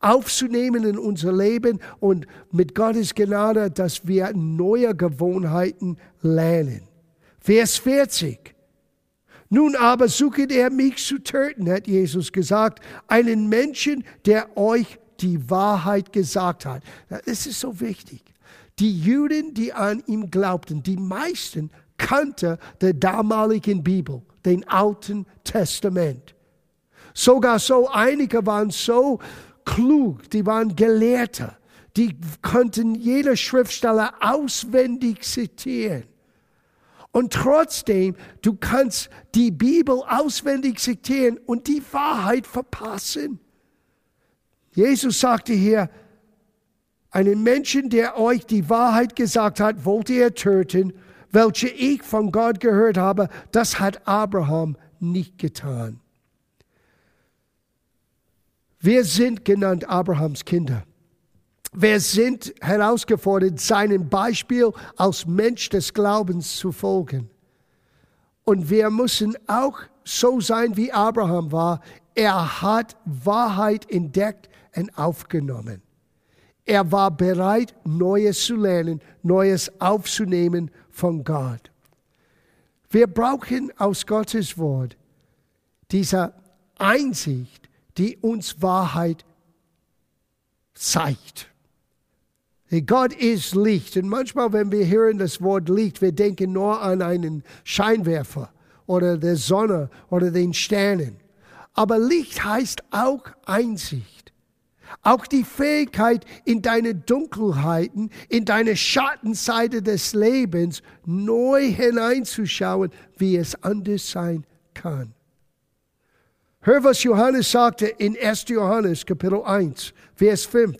aufzunehmen 0.00 0.84
in 0.84 0.98
unser 0.98 1.32
Leben 1.32 1.80
und 1.98 2.26
mit 2.52 2.74
Gottes 2.74 3.14
Gnade, 3.14 3.70
dass 3.70 4.06
wir 4.06 4.32
neue 4.34 4.94
Gewohnheiten 4.94 5.96
lernen. 6.22 6.82
Vers 7.40 7.78
40. 7.78 8.54
Nun 9.48 9.74
aber 9.74 10.08
sucht 10.08 10.52
er 10.52 10.70
mich 10.70 11.04
zu 11.04 11.18
töten, 11.18 11.70
hat 11.70 11.88
Jesus 11.88 12.30
gesagt, 12.30 12.84
einen 13.08 13.48
Menschen, 13.48 14.04
der 14.24 14.56
euch 14.56 14.98
die 15.20 15.50
Wahrheit 15.50 16.12
gesagt 16.12 16.64
hat. 16.66 16.82
Das 17.08 17.46
ist 17.46 17.58
so 17.58 17.80
wichtig. 17.80 18.22
Die 18.80 18.98
Juden, 18.98 19.54
die 19.54 19.72
an 19.72 20.02
ihm 20.06 20.30
glaubten, 20.30 20.82
die 20.82 20.96
meisten 20.96 21.70
kannte 21.98 22.58
der 22.80 22.94
damaligen 22.94 23.84
Bibel, 23.84 24.22
den 24.44 24.66
Alten 24.66 25.26
Testament. 25.44 26.34
Sogar 27.12 27.58
so 27.58 27.88
einige 27.88 28.44
waren 28.46 28.70
so 28.70 29.18
klug, 29.66 30.30
die 30.30 30.46
waren 30.46 30.74
Gelehrte, 30.74 31.56
die 31.96 32.16
konnten 32.40 32.94
jeder 32.94 33.36
Schriftsteller 33.36 34.14
auswendig 34.20 35.22
zitieren. 35.24 36.04
Und 37.12 37.32
trotzdem, 37.32 38.14
du 38.40 38.54
kannst 38.54 39.10
die 39.34 39.50
Bibel 39.50 40.02
auswendig 40.08 40.78
zitieren 40.78 41.38
und 41.44 41.66
die 41.66 41.82
Wahrheit 41.90 42.46
verpassen. 42.46 43.40
Jesus 44.72 45.20
sagte 45.20 45.52
hier, 45.52 45.90
einen 47.10 47.42
Menschen, 47.42 47.90
der 47.90 48.18
euch 48.18 48.46
die 48.46 48.68
Wahrheit 48.68 49.16
gesagt 49.16 49.60
hat, 49.60 49.84
wollt 49.84 50.10
ihr 50.10 50.34
töten, 50.34 50.92
welche 51.32 51.68
ich 51.68 52.02
von 52.02 52.32
Gott 52.32 52.60
gehört 52.60 52.96
habe, 52.96 53.28
das 53.52 53.80
hat 53.80 54.06
Abraham 54.06 54.76
nicht 54.98 55.38
getan. 55.38 56.00
Wir 58.80 59.04
sind 59.04 59.44
genannt 59.44 59.88
Abrahams 59.88 60.44
Kinder. 60.44 60.84
Wir 61.72 62.00
sind 62.00 62.52
herausgefordert, 62.60 63.60
seinem 63.60 64.08
Beispiel 64.08 64.72
als 64.96 65.26
Mensch 65.26 65.68
des 65.68 65.94
Glaubens 65.94 66.56
zu 66.56 66.72
folgen. 66.72 67.30
Und 68.44 68.70
wir 68.70 68.90
müssen 68.90 69.36
auch 69.46 69.78
so 70.02 70.40
sein, 70.40 70.76
wie 70.76 70.90
Abraham 70.90 71.52
war. 71.52 71.80
Er 72.14 72.62
hat 72.62 72.96
Wahrheit 73.04 73.88
entdeckt 73.90 74.48
und 74.74 74.96
aufgenommen. 74.98 75.82
Er 76.70 76.92
war 76.92 77.10
bereit, 77.10 77.74
Neues 77.84 78.44
zu 78.44 78.54
lernen, 78.54 79.00
Neues 79.24 79.72
aufzunehmen 79.80 80.70
von 80.88 81.24
Gott. 81.24 81.72
Wir 82.90 83.08
brauchen 83.08 83.72
aus 83.76 84.06
Gottes 84.06 84.56
Wort 84.56 84.96
diese 85.90 86.32
Einsicht, 86.78 87.68
die 87.98 88.18
uns 88.18 88.62
Wahrheit 88.62 89.24
zeigt. 90.72 91.48
Gott 92.86 93.14
ist 93.14 93.56
Licht. 93.56 93.96
Und 93.96 94.08
manchmal, 94.08 94.52
wenn 94.52 94.70
wir 94.70 94.86
hören 94.86 95.18
das 95.18 95.42
Wort 95.42 95.68
Licht, 95.68 96.00
wir 96.00 96.12
denken 96.12 96.52
nur 96.52 96.80
an 96.80 97.02
einen 97.02 97.42
Scheinwerfer 97.64 98.52
oder 98.86 99.18
der 99.18 99.34
Sonne 99.34 99.90
oder 100.08 100.30
den 100.30 100.54
Sternen. 100.54 101.16
Aber 101.74 101.98
Licht 101.98 102.44
heißt 102.44 102.84
auch 102.92 103.24
Einsicht. 103.44 104.29
Auch 105.02 105.26
die 105.26 105.44
Fähigkeit, 105.44 106.24
in 106.44 106.62
deine 106.62 106.94
Dunkelheiten, 106.94 108.10
in 108.28 108.44
deine 108.44 108.76
Schattenseite 108.76 109.82
des 109.82 110.12
Lebens 110.14 110.82
neu 111.06 111.62
hineinzuschauen, 111.62 112.90
wie 113.16 113.36
es 113.36 113.62
anders 113.62 114.10
sein 114.10 114.44
kann. 114.74 115.14
Hör, 116.62 116.84
was 116.84 117.02
Johannes 117.02 117.50
sagte 117.50 117.86
in 117.86 118.18
1. 118.18 118.44
Johannes 118.48 119.06
Kapitel 119.06 119.42
1, 119.42 119.94
Vers 120.14 120.44
5. 120.44 120.76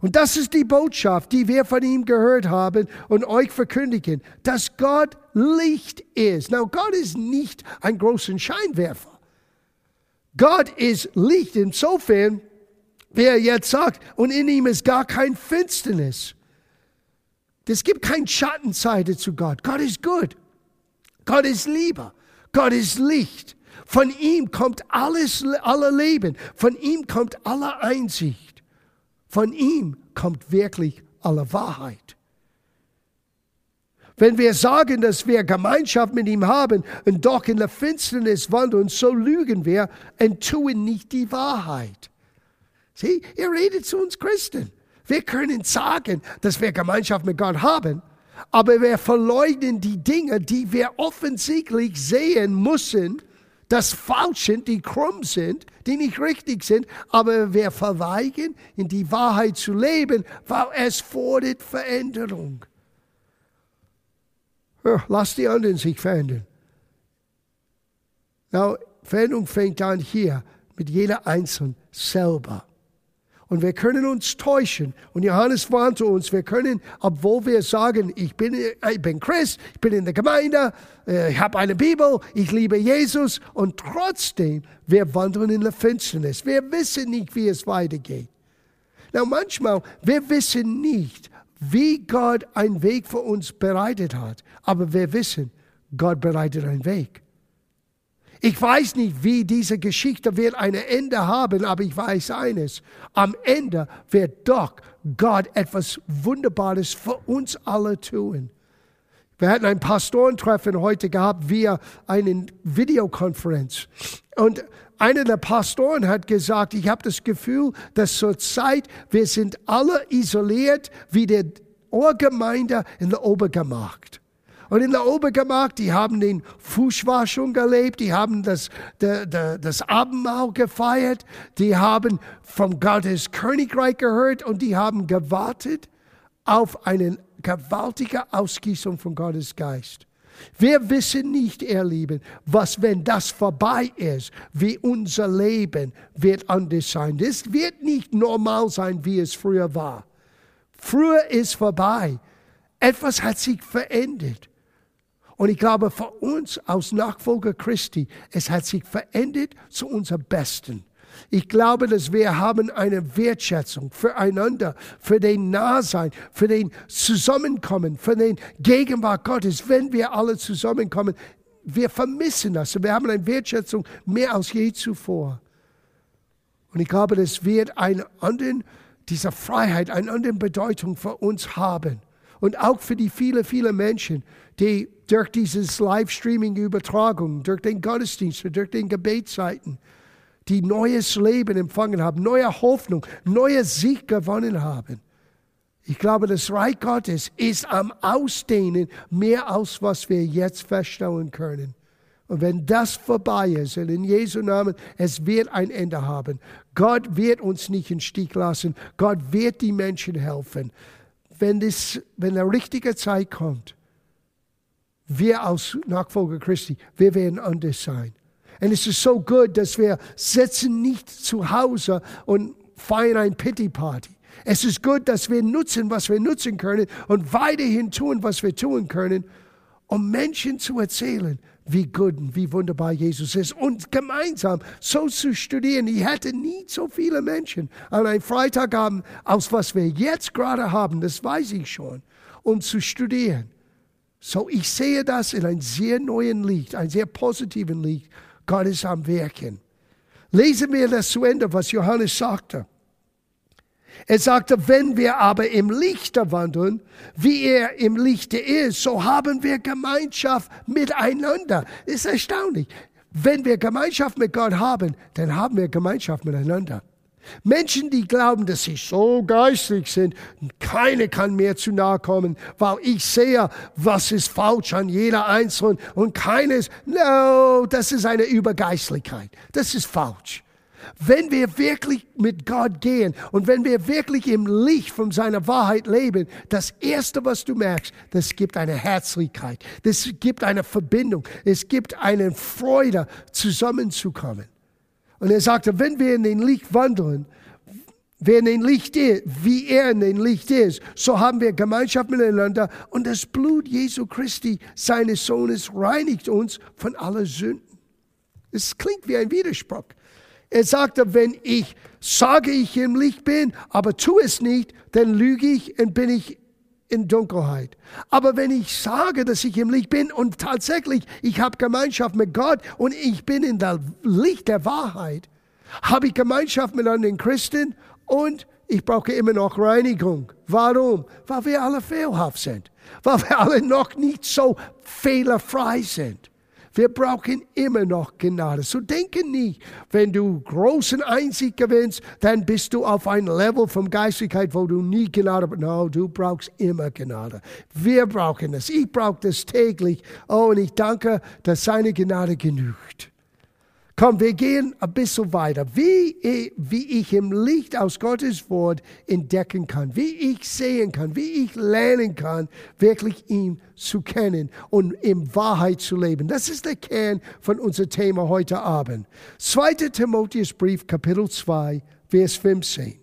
Und 0.00 0.14
das 0.14 0.36
ist 0.36 0.54
die 0.54 0.64
Botschaft, 0.64 1.32
die 1.32 1.48
wir 1.48 1.64
von 1.64 1.82
ihm 1.82 2.04
gehört 2.04 2.48
haben 2.48 2.86
und 3.08 3.24
euch 3.24 3.50
verkündigen, 3.50 4.22
dass 4.44 4.76
Gott 4.76 5.16
Licht 5.34 6.00
ist. 6.14 6.52
Now, 6.52 6.66
Gott 6.66 6.94
ist 6.94 7.16
nicht 7.16 7.64
ein 7.80 7.98
großer 7.98 8.38
Scheinwerfer. 8.38 9.18
Gott 10.36 10.70
ist 10.76 11.10
Licht 11.14 11.56
insofern, 11.56 12.40
wie 13.10 13.24
er 13.24 13.38
jetzt 13.38 13.70
sagt, 13.70 14.00
und 14.16 14.30
in 14.30 14.48
ihm 14.48 14.66
ist 14.66 14.84
gar 14.84 15.04
kein 15.04 15.34
Finsternis. 15.36 16.34
Es 17.66 17.84
gibt 17.84 18.02
keine 18.02 18.26
Schattenseite 18.26 19.16
zu 19.16 19.34
Gott. 19.34 19.62
Gott 19.62 19.80
ist 19.80 20.02
gut. 20.02 20.36
Gott 21.24 21.44
ist 21.44 21.66
Liebe. 21.66 22.12
Gott 22.52 22.72
ist 22.72 22.98
Licht. 22.98 23.56
Von 23.84 24.12
ihm 24.18 24.50
kommt 24.50 24.82
alles, 24.88 25.44
aller 25.62 25.90
Leben. 25.90 26.36
Von 26.54 26.76
ihm 26.76 27.06
kommt 27.06 27.46
aller 27.46 27.82
Einsicht. 27.82 28.62
Von 29.28 29.52
ihm 29.52 29.96
kommt 30.14 30.50
wirklich 30.50 31.02
alle 31.20 31.52
Wahrheit. 31.52 32.16
Wenn 34.16 34.36
wir 34.36 34.52
sagen, 34.52 35.00
dass 35.00 35.26
wir 35.26 35.44
Gemeinschaft 35.44 36.12
mit 36.12 36.28
ihm 36.28 36.46
haben 36.46 36.82
und 37.04 37.24
doch 37.24 37.44
in 37.44 37.56
der 37.58 37.68
Finsternis 37.68 38.50
wandeln, 38.50 38.88
so 38.88 39.12
lügen 39.12 39.64
wir 39.64 39.88
und 40.18 40.46
tun 40.46 40.84
nicht 40.84 41.12
die 41.12 41.30
Wahrheit. 41.30 42.10
Sieh, 43.00 43.22
ihr 43.36 43.52
redet 43.52 43.86
zu 43.86 43.96
uns 43.98 44.18
Christen. 44.18 44.72
Wir 45.06 45.22
können 45.22 45.62
sagen, 45.62 46.20
dass 46.40 46.60
wir 46.60 46.72
Gemeinschaft 46.72 47.24
mit 47.24 47.38
Gott 47.38 47.62
haben, 47.62 48.02
aber 48.50 48.82
wir 48.82 48.98
verleugnen 48.98 49.80
die 49.80 49.98
Dinge, 49.98 50.40
die 50.40 50.72
wir 50.72 50.90
offensichtlich 50.96 51.96
sehen 51.96 52.60
müssen, 52.60 53.22
das 53.68 53.92
falsch 53.92 54.46
sind, 54.46 54.66
die 54.66 54.80
krumm 54.80 55.22
sind, 55.22 55.64
die 55.86 55.96
nicht 55.96 56.18
richtig 56.18 56.64
sind, 56.64 56.88
aber 57.10 57.54
wir 57.54 57.70
verweigern, 57.70 58.56
in 58.74 58.88
die 58.88 59.08
Wahrheit 59.12 59.56
zu 59.56 59.74
leben, 59.74 60.24
weil 60.48 60.66
es 60.74 61.00
fordert 61.00 61.62
Veränderung. 61.62 62.64
Ja, 64.82 65.04
lass 65.06 65.36
die 65.36 65.46
anderen 65.46 65.76
sich 65.76 66.00
verändern. 66.00 66.44
Now, 68.50 68.76
Veränderung 69.04 69.46
fängt 69.46 69.80
an 69.82 70.00
hier 70.00 70.42
mit 70.76 70.90
jeder 70.90 71.28
Einzelnen 71.28 71.76
selber. 71.92 72.64
Und 73.48 73.62
wir 73.62 73.72
können 73.72 74.04
uns 74.04 74.36
täuschen. 74.36 74.92
Und 75.14 75.24
Johannes 75.24 75.72
warnte 75.72 76.04
uns, 76.04 76.32
wir 76.32 76.42
können, 76.42 76.82
obwohl 77.00 77.46
wir 77.46 77.62
sagen, 77.62 78.12
ich 78.14 78.34
bin, 78.34 78.54
ich 78.54 79.00
bin 79.00 79.20
Christ, 79.20 79.58
ich 79.72 79.80
bin 79.80 79.94
in 79.94 80.04
der 80.04 80.12
Gemeinde, 80.12 80.72
äh, 81.06 81.32
ich 81.32 81.40
habe 81.40 81.58
eine 81.58 81.74
Bibel, 81.74 82.20
ich 82.34 82.52
liebe 82.52 82.76
Jesus, 82.76 83.40
und 83.54 83.78
trotzdem, 83.78 84.62
wir 84.86 85.14
wandeln 85.14 85.50
in 85.50 85.62
der 85.62 85.72
Finsternis. 85.72 86.44
Wir 86.44 86.70
wissen 86.70 87.10
nicht, 87.10 87.34
wie 87.34 87.48
es 87.48 87.66
weitergeht. 87.66 88.28
Na, 89.12 89.24
manchmal, 89.24 89.82
wir 90.02 90.28
wissen 90.28 90.82
nicht, 90.82 91.30
wie 91.58 92.00
Gott 92.00 92.46
einen 92.54 92.82
Weg 92.82 93.06
für 93.06 93.20
uns 93.20 93.52
bereitet 93.52 94.14
hat. 94.14 94.44
Aber 94.62 94.92
wir 94.92 95.12
wissen, 95.14 95.50
Gott 95.96 96.20
bereitet 96.20 96.64
einen 96.64 96.84
Weg. 96.84 97.22
Ich 98.40 98.60
weiß 98.60 98.96
nicht, 98.96 99.24
wie 99.24 99.44
diese 99.44 99.78
Geschichte 99.78 100.36
wird 100.36 100.54
ein 100.54 100.74
Ende 100.74 101.26
haben, 101.26 101.64
aber 101.64 101.82
ich 101.82 101.96
weiß 101.96 102.30
eines. 102.30 102.82
Am 103.12 103.34
Ende 103.44 103.88
wird 104.10 104.48
doch 104.48 104.74
Gott 105.16 105.48
etwas 105.54 106.00
Wunderbares 106.06 106.94
für 106.94 107.16
uns 107.26 107.56
alle 107.64 107.98
tun. 107.98 108.50
Wir 109.38 109.50
hatten 109.50 109.64
ein 109.64 109.80
Pastorentreffen 109.80 110.80
heute 110.80 111.10
gehabt 111.10 111.48
via 111.48 111.78
eine 112.06 112.46
Videokonferenz. 112.64 113.88
Und 114.36 114.64
einer 114.98 115.22
der 115.22 115.36
Pastoren 115.36 116.08
hat 116.08 116.26
gesagt, 116.26 116.74
ich 116.74 116.88
habe 116.88 117.02
das 117.02 117.22
Gefühl, 117.22 117.72
dass 117.94 118.18
zurzeit 118.18 118.88
wir 119.10 119.26
sind 119.26 119.58
alle 119.66 120.04
isoliert 120.10 120.90
wie 121.10 121.26
der 121.26 121.44
Ohrgemeinde 121.90 122.84
in 122.98 123.10
der 123.10 123.24
Obergemacht. 123.24 124.17
Und 124.68 124.82
in 124.82 124.90
der 124.90 125.06
Obergemach, 125.06 125.72
die 125.72 125.92
haben 125.92 126.20
den 126.20 126.42
Fußwaschung 126.58 127.52
gelebt, 127.52 128.00
die 128.00 128.12
haben 128.12 128.42
das, 128.42 128.68
de, 129.00 129.26
de, 129.26 129.58
das 129.58 129.82
Abendmahl 129.82 130.52
gefeiert, 130.52 131.24
die 131.58 131.76
haben 131.76 132.20
vom 132.42 132.78
Gottes 132.78 133.30
Königreich 133.30 133.96
gehört 133.96 134.42
und 134.42 134.60
die 134.60 134.76
haben 134.76 135.06
gewartet 135.06 135.88
auf 136.44 136.86
eine 136.86 137.18
gewaltige 137.42 138.32
Ausgießung 138.32 138.98
von 138.98 139.14
Gottes 139.14 139.54
Geist. 139.54 140.06
Wir 140.58 140.88
wissen 140.88 141.32
nicht, 141.32 141.62
ihr 141.62 141.84
Lieben, 141.84 142.20
was, 142.46 142.80
wenn 142.80 143.02
das 143.02 143.30
vorbei 143.30 143.92
ist, 143.96 144.30
wie 144.52 144.78
unser 144.78 145.28
Leben 145.28 145.92
wird 146.14 146.48
anders 146.48 146.90
sein. 146.90 147.16
Das 147.16 147.52
wird 147.52 147.82
nicht 147.82 148.14
normal 148.14 148.68
sein, 148.68 149.04
wie 149.04 149.20
es 149.20 149.34
früher 149.34 149.74
war. 149.74 150.04
Früher 150.70 151.28
ist 151.30 151.56
vorbei. 151.56 152.18
Etwas 152.80 153.22
hat 153.22 153.38
sich 153.38 153.62
verändert. 153.62 154.47
Und 155.38 155.50
ich 155.50 155.56
glaube, 155.56 155.92
für 155.92 156.10
uns 156.10 156.58
als 156.66 156.90
Nachfolger 156.90 157.54
Christi, 157.54 158.08
es 158.32 158.50
hat 158.50 158.66
sich 158.66 158.82
verändert 158.84 159.54
zu 159.70 159.86
unserem 159.86 160.24
Besten. 160.24 160.84
Ich 161.30 161.48
glaube, 161.48 161.86
dass 161.86 162.12
wir 162.12 162.38
haben 162.38 162.70
eine 162.70 163.16
Wertschätzung 163.16 163.92
füreinander, 163.92 164.74
für 164.98 165.20
den 165.20 165.50
Nahsein, 165.50 166.10
für 166.32 166.48
den 166.48 166.72
Zusammenkommen, 166.88 167.96
für 167.96 168.16
den 168.16 168.36
Gegenwart 168.58 169.24
Gottes, 169.24 169.68
wenn 169.68 169.92
wir 169.92 170.12
alle 170.12 170.36
zusammenkommen. 170.36 171.14
Wir 171.62 171.88
vermissen 171.88 172.54
das. 172.54 172.74
Wir 172.82 172.92
haben 172.92 173.08
eine 173.08 173.24
Wertschätzung 173.24 173.86
mehr 174.06 174.34
als 174.34 174.52
je 174.52 174.72
zuvor. 174.72 175.40
Und 176.72 176.80
ich 176.80 176.88
glaube, 176.88 177.14
das 177.14 177.44
wird 177.44 177.78
eine 177.78 178.06
andere, 178.18 178.58
diese 179.08 179.30
Freiheit, 179.30 179.88
eine 179.88 180.10
andere 180.10 180.32
Bedeutung 180.32 180.96
für 180.96 181.16
uns 181.16 181.56
haben. 181.56 182.00
Und 182.40 182.58
auch 182.58 182.80
für 182.80 182.96
die 182.96 183.10
viele, 183.10 183.44
viele 183.44 183.72
Menschen, 183.72 184.22
die 184.60 184.88
durch 185.08 185.30
dieses 185.30 185.78
Livestreaming-Übertragung, 185.80 187.42
durch 187.42 187.60
den 187.60 187.80
Gottesdienst, 187.80 188.44
durch 188.50 188.70
den 188.70 188.88
Gebetszeiten, 188.88 189.78
die 190.48 190.62
neues 190.62 191.16
Leben 191.16 191.56
empfangen 191.56 192.02
haben, 192.02 192.22
neue 192.22 192.48
Hoffnung, 192.62 193.06
neue 193.24 193.64
Sieg 193.64 194.08
gewonnen 194.08 194.62
haben. 194.62 195.00
Ich 195.84 195.98
glaube, 195.98 196.26
das 196.26 196.50
Reich 196.50 196.78
Gottes 196.80 197.30
ist 197.36 197.66
am 197.66 197.92
Ausdehnen 198.02 198.88
mehr 199.10 199.50
als 199.50 199.80
was 199.80 200.08
wir 200.08 200.24
jetzt 200.24 200.62
feststellen 200.68 201.30
können. 201.30 201.74
Und 202.26 202.42
wenn 202.42 202.66
das 202.66 202.94
vorbei 202.94 203.48
ist, 203.48 203.78
und 203.78 203.88
in 203.88 204.04
Jesu 204.04 204.42
Namen, 204.42 204.74
es 204.98 205.24
wird 205.24 205.48
ein 205.48 205.70
Ende 205.70 206.02
haben. 206.06 206.40
Gott 206.74 207.16
wird 207.16 207.40
uns 207.40 207.70
nicht 207.70 207.90
in 207.90 208.00
Stich 208.00 208.34
lassen. 208.34 208.74
Gott 208.98 209.32
wird 209.32 209.62
die 209.62 209.72
Menschen 209.72 210.14
helfen. 210.14 210.70
Wenn, 211.38 211.60
das, 211.60 212.00
wenn 212.16 212.34
der 212.34 212.50
richtige 212.50 212.94
Zeit 212.94 213.30
kommt, 213.30 213.74
wir 215.06 215.42
als 215.42 215.76
Nachfolger 215.86 216.38
Christi, 216.38 216.76
wir 216.96 217.14
werden 217.14 217.38
anders 217.38 217.82
sein. 217.82 218.12
Und 218.60 218.72
es 218.72 218.86
ist 218.86 219.02
so 219.02 219.20
gut, 219.20 219.56
dass 219.56 219.78
wir 219.78 219.98
sitzen 220.16 220.82
nicht 220.82 221.08
zu 221.08 221.50
Hause 221.50 222.02
und 222.26 222.54
feiern 222.76 223.16
ein 223.16 223.36
Pity 223.36 223.68
Party. 223.68 224.10
Es 224.44 224.64
ist 224.64 224.82
gut, 224.82 225.08
dass 225.08 225.30
wir 225.30 225.42
nutzen, 225.42 225.90
was 225.90 226.08
wir 226.08 226.20
nutzen 226.20 226.56
können 226.56 226.86
und 227.08 227.32
weiterhin 227.32 227.90
tun, 227.90 228.22
was 228.22 228.42
wir 228.42 228.54
tun 228.54 228.88
können, 228.88 229.24
um 229.86 230.10
Menschen 230.10 230.58
zu 230.58 230.78
erzählen, 230.78 231.38
wie 231.68 231.86
gut 231.86 232.16
und 232.16 232.34
wie 232.34 232.52
wunderbar 232.52 232.92
Jesus 232.92 233.34
ist. 233.34 233.52
Und 233.52 233.92
gemeinsam 233.92 234.60
so 234.80 235.08
zu 235.08 235.34
studieren. 235.34 235.86
Ich 235.86 236.04
hätte 236.04 236.36
nie 236.36 236.64
so 236.66 236.88
viele 236.88 237.22
Menschen 237.22 237.70
an 237.90 238.06
einem 238.06 238.22
Freitagabend, 238.22 239.04
aus 239.24 239.52
was 239.52 239.74
wir 239.74 239.88
jetzt 239.88 240.34
gerade 240.34 240.72
haben, 240.72 241.00
das 241.00 241.22
weiß 241.22 241.52
ich 241.52 241.70
schon, 241.70 242.02
um 242.42 242.60
zu 242.60 242.80
studieren. 242.80 243.50
So, 244.20 244.48
ich 244.48 244.68
sehe 244.68 245.04
das 245.04 245.32
in 245.32 245.44
einem 245.44 245.60
sehr 245.60 246.00
neuen 246.00 246.42
Licht, 246.42 246.74
einem 246.74 246.90
sehr 246.90 247.06
positiven 247.06 247.82
Licht. 247.82 248.10
Gott 248.46 248.66
ist 248.66 248.84
am 248.84 249.06
Wirken. 249.06 249.60
Lesen 250.32 250.72
wir 250.72 250.88
das 250.88 251.08
zu 251.08 251.24
Ende, 251.24 251.52
was 251.52 251.70
Johannes 251.70 252.16
sagte. 252.16 252.66
Er 254.06 254.18
sagte, 254.18 254.68
wenn 254.68 254.96
wir 254.96 255.18
aber 255.18 255.50
im 255.50 255.70
Lichte 255.70 256.30
wandeln, 256.32 256.80
wie 257.16 257.44
er 257.44 257.78
im 257.78 257.96
Lichte 257.96 258.38
ist, 258.38 258.82
so 258.82 259.04
haben 259.04 259.42
wir 259.42 259.58
Gemeinschaft 259.58 260.50
miteinander. 260.66 261.64
Ist 261.86 262.06
erstaunlich. 262.06 262.68
Wenn 263.10 263.44
wir 263.44 263.58
Gemeinschaft 263.58 264.18
mit 264.18 264.32
Gott 264.32 264.54
haben, 264.54 264.94
dann 265.14 265.34
haben 265.34 265.56
wir 265.56 265.68
Gemeinschaft 265.68 266.24
miteinander. 266.24 266.82
Menschen, 267.44 267.90
die 267.90 268.06
glauben, 268.06 268.46
dass 268.46 268.64
sie 268.64 268.76
so 268.76 269.22
geistig 269.22 269.90
sind, 269.90 270.14
keine 270.60 271.08
kann 271.08 271.34
mir 271.34 271.56
zu 271.56 271.72
nahe 271.72 271.98
kommen, 271.98 272.36
weil 272.58 272.76
ich 272.82 273.04
sehe, 273.04 273.48
was 273.76 274.12
ist 274.12 274.28
falsch 274.28 274.72
an 274.72 274.88
jeder 274.88 275.26
Einzelnen 275.26 275.78
und 275.94 276.14
keines, 276.14 276.70
no, 276.86 277.66
das 277.66 277.92
ist 277.92 278.06
eine 278.06 278.24
Übergeistlichkeit. 278.24 279.30
Das 279.52 279.74
ist 279.74 279.86
falsch. 279.86 280.42
Wenn 280.98 281.30
wir 281.30 281.58
wirklich 281.58 282.06
mit 282.16 282.46
Gott 282.46 282.80
gehen 282.80 283.14
und 283.32 283.46
wenn 283.46 283.64
wir 283.64 283.86
wirklich 283.86 284.26
im 284.28 284.46
Licht 284.46 284.90
von 284.90 285.10
seiner 285.10 285.46
Wahrheit 285.46 285.86
leben, 285.86 286.26
das 286.48 286.72
Erste, 286.80 287.24
was 287.24 287.44
du 287.44 287.54
merkst, 287.54 287.92
das 288.10 288.34
gibt 288.34 288.56
eine 288.56 288.74
Herzlichkeit, 288.74 289.64
das 289.82 290.08
gibt 290.20 290.44
eine 290.44 290.64
Verbindung, 290.64 291.26
es 291.44 291.68
gibt 291.68 291.98
eine 291.98 292.32
Freude, 292.32 293.06
zusammenzukommen. 293.32 294.46
Und 295.20 295.30
er 295.30 295.40
sagte, 295.40 295.78
wenn 295.78 295.98
wir 295.98 296.14
in 296.14 296.22
den 296.22 296.40
Licht 296.40 296.72
wandeln, 296.72 297.26
wer 298.20 298.38
in 298.38 298.44
den 298.44 298.62
Licht 298.62 298.96
ist, 298.96 299.22
wie 299.26 299.68
er 299.68 299.90
in 299.90 300.00
den 300.00 300.18
Licht 300.18 300.50
ist, 300.50 300.80
so 300.94 301.18
haben 301.18 301.40
wir 301.40 301.52
Gemeinschaft 301.52 302.10
miteinander 302.10 302.68
und 302.90 303.06
das 303.06 303.26
Blut 303.26 303.68
Jesu 303.68 304.06
Christi, 304.06 304.58
seines 304.74 305.24
Sohnes, 305.26 305.70
reinigt 305.74 306.28
uns 306.28 306.58
von 306.76 306.94
aller 306.96 307.26
Sünden. 307.26 307.78
Es 308.50 308.76
klingt 308.76 309.06
wie 309.06 309.16
ein 309.16 309.30
Widerspruch. 309.30 309.84
Er 310.50 310.64
sagte, 310.64 311.14
wenn 311.14 311.36
ich 311.42 311.76
sage, 312.00 312.50
ich 312.50 312.76
im 312.76 312.96
Licht 312.96 313.24
bin, 313.24 313.52
aber 313.70 313.96
tue 313.96 314.22
es 314.22 314.40
nicht, 314.40 314.72
dann 314.92 315.14
lüge 315.14 315.46
ich 315.46 315.78
und 315.78 315.94
bin 315.94 316.08
ich 316.08 316.38
in 316.88 317.06
Dunkelheit. 317.06 317.76
Aber 318.08 318.36
wenn 318.36 318.50
ich 318.50 318.76
sage, 318.76 319.24
dass 319.24 319.44
ich 319.44 319.56
im 319.58 319.70
Licht 319.70 319.90
bin 319.90 320.10
und 320.10 320.38
tatsächlich 320.38 321.04
ich 321.22 321.40
habe 321.40 321.58
Gemeinschaft 321.58 322.14
mit 322.14 322.32
Gott 322.32 322.60
und 322.78 322.94
ich 322.94 323.26
bin 323.26 323.42
in 323.42 323.58
der 323.58 323.80
Licht 324.02 324.48
der 324.48 324.64
Wahrheit, 324.64 325.28
habe 325.82 326.06
ich 326.06 326.14
Gemeinschaft 326.14 326.74
mit 326.74 326.86
anderen 326.86 327.18
Christen 327.18 327.74
und 328.06 328.46
ich 328.68 328.84
brauche 328.84 329.12
immer 329.12 329.32
noch 329.32 329.58
Reinigung. 329.58 330.32
Warum? 330.46 331.04
Weil 331.26 331.44
wir 331.46 331.62
alle 331.62 331.80
fehlhaft 331.80 332.38
sind. 332.38 332.70
Weil 333.02 333.20
wir 333.22 333.38
alle 333.38 333.62
noch 333.62 333.96
nicht 333.96 334.24
so 334.24 334.56
fehlerfrei 334.80 335.82
sind. 335.82 336.30
Wir 336.78 336.88
brauchen 336.88 337.42
immer 337.54 337.84
noch 337.84 338.16
Gnade. 338.18 338.62
So 338.62 338.78
denke 338.78 339.28
nicht, 339.28 339.60
wenn 339.90 340.12
du 340.12 340.40
großen 340.42 341.02
Einsicht 341.02 341.56
gewinnst, 341.56 342.02
dann 342.20 342.46
bist 342.46 342.72
du 342.72 342.86
auf 342.86 343.08
ein 343.08 343.26
Level 343.26 343.66
von 343.66 343.90
Geistigkeit, 343.90 344.54
wo 344.54 344.64
du 344.64 344.80
nie 344.80 345.10
Gnade 345.10 345.48
brauchst. 345.48 345.60
No, 345.60 345.88
du 345.88 346.08
brauchst 346.08 346.52
immer 346.58 346.92
Gnade. 346.92 347.42
Wir 347.74 348.06
brauchen 348.06 348.54
es. 348.54 348.70
Ich 348.70 348.92
brauche 348.92 349.18
das 349.22 349.44
täglich. 349.44 350.04
Oh, 350.28 350.50
und 350.50 350.58
ich 350.58 350.72
danke, 350.72 351.20
dass 351.42 351.64
seine 351.64 351.92
Gnade 351.92 352.36
genügt. 352.36 353.10
Komm, 353.98 354.20
wir 354.20 354.32
gehen 354.32 354.76
ein 354.78 354.92
bisschen 354.92 355.32
weiter. 355.32 355.66
Wie, 355.74 356.52
wie 356.56 357.00
ich 357.00 357.12
im 357.12 357.32
Licht 357.32 357.76
aus 357.76 357.98
Gottes 357.98 358.48
Wort 358.48 358.80
entdecken 359.08 359.66
kann, 359.66 359.96
wie 359.96 360.14
ich 360.14 360.48
sehen 360.48 360.92
kann, 360.92 361.16
wie 361.16 361.42
ich 361.42 361.56
lernen 361.56 362.14
kann, 362.14 362.48
wirklich 362.78 363.28
ihn 363.28 363.60
zu 363.74 364.00
kennen 364.00 364.50
und 364.70 364.92
in 364.92 365.34
Wahrheit 365.34 365.80
zu 365.80 365.96
leben. 365.96 366.28
Das 366.28 366.48
ist 366.48 366.64
der 366.64 366.76
Kern 366.76 367.20
von 367.40 367.58
unserem 367.58 367.90
Thema 367.90 368.28
heute 368.28 368.60
Abend. 368.60 369.08
2. 369.38 369.74
Timotheusbrief, 369.88 370.86
Kapitel 370.86 371.28
2, 371.28 371.82
Vers 372.06 372.36
15. 372.36 373.00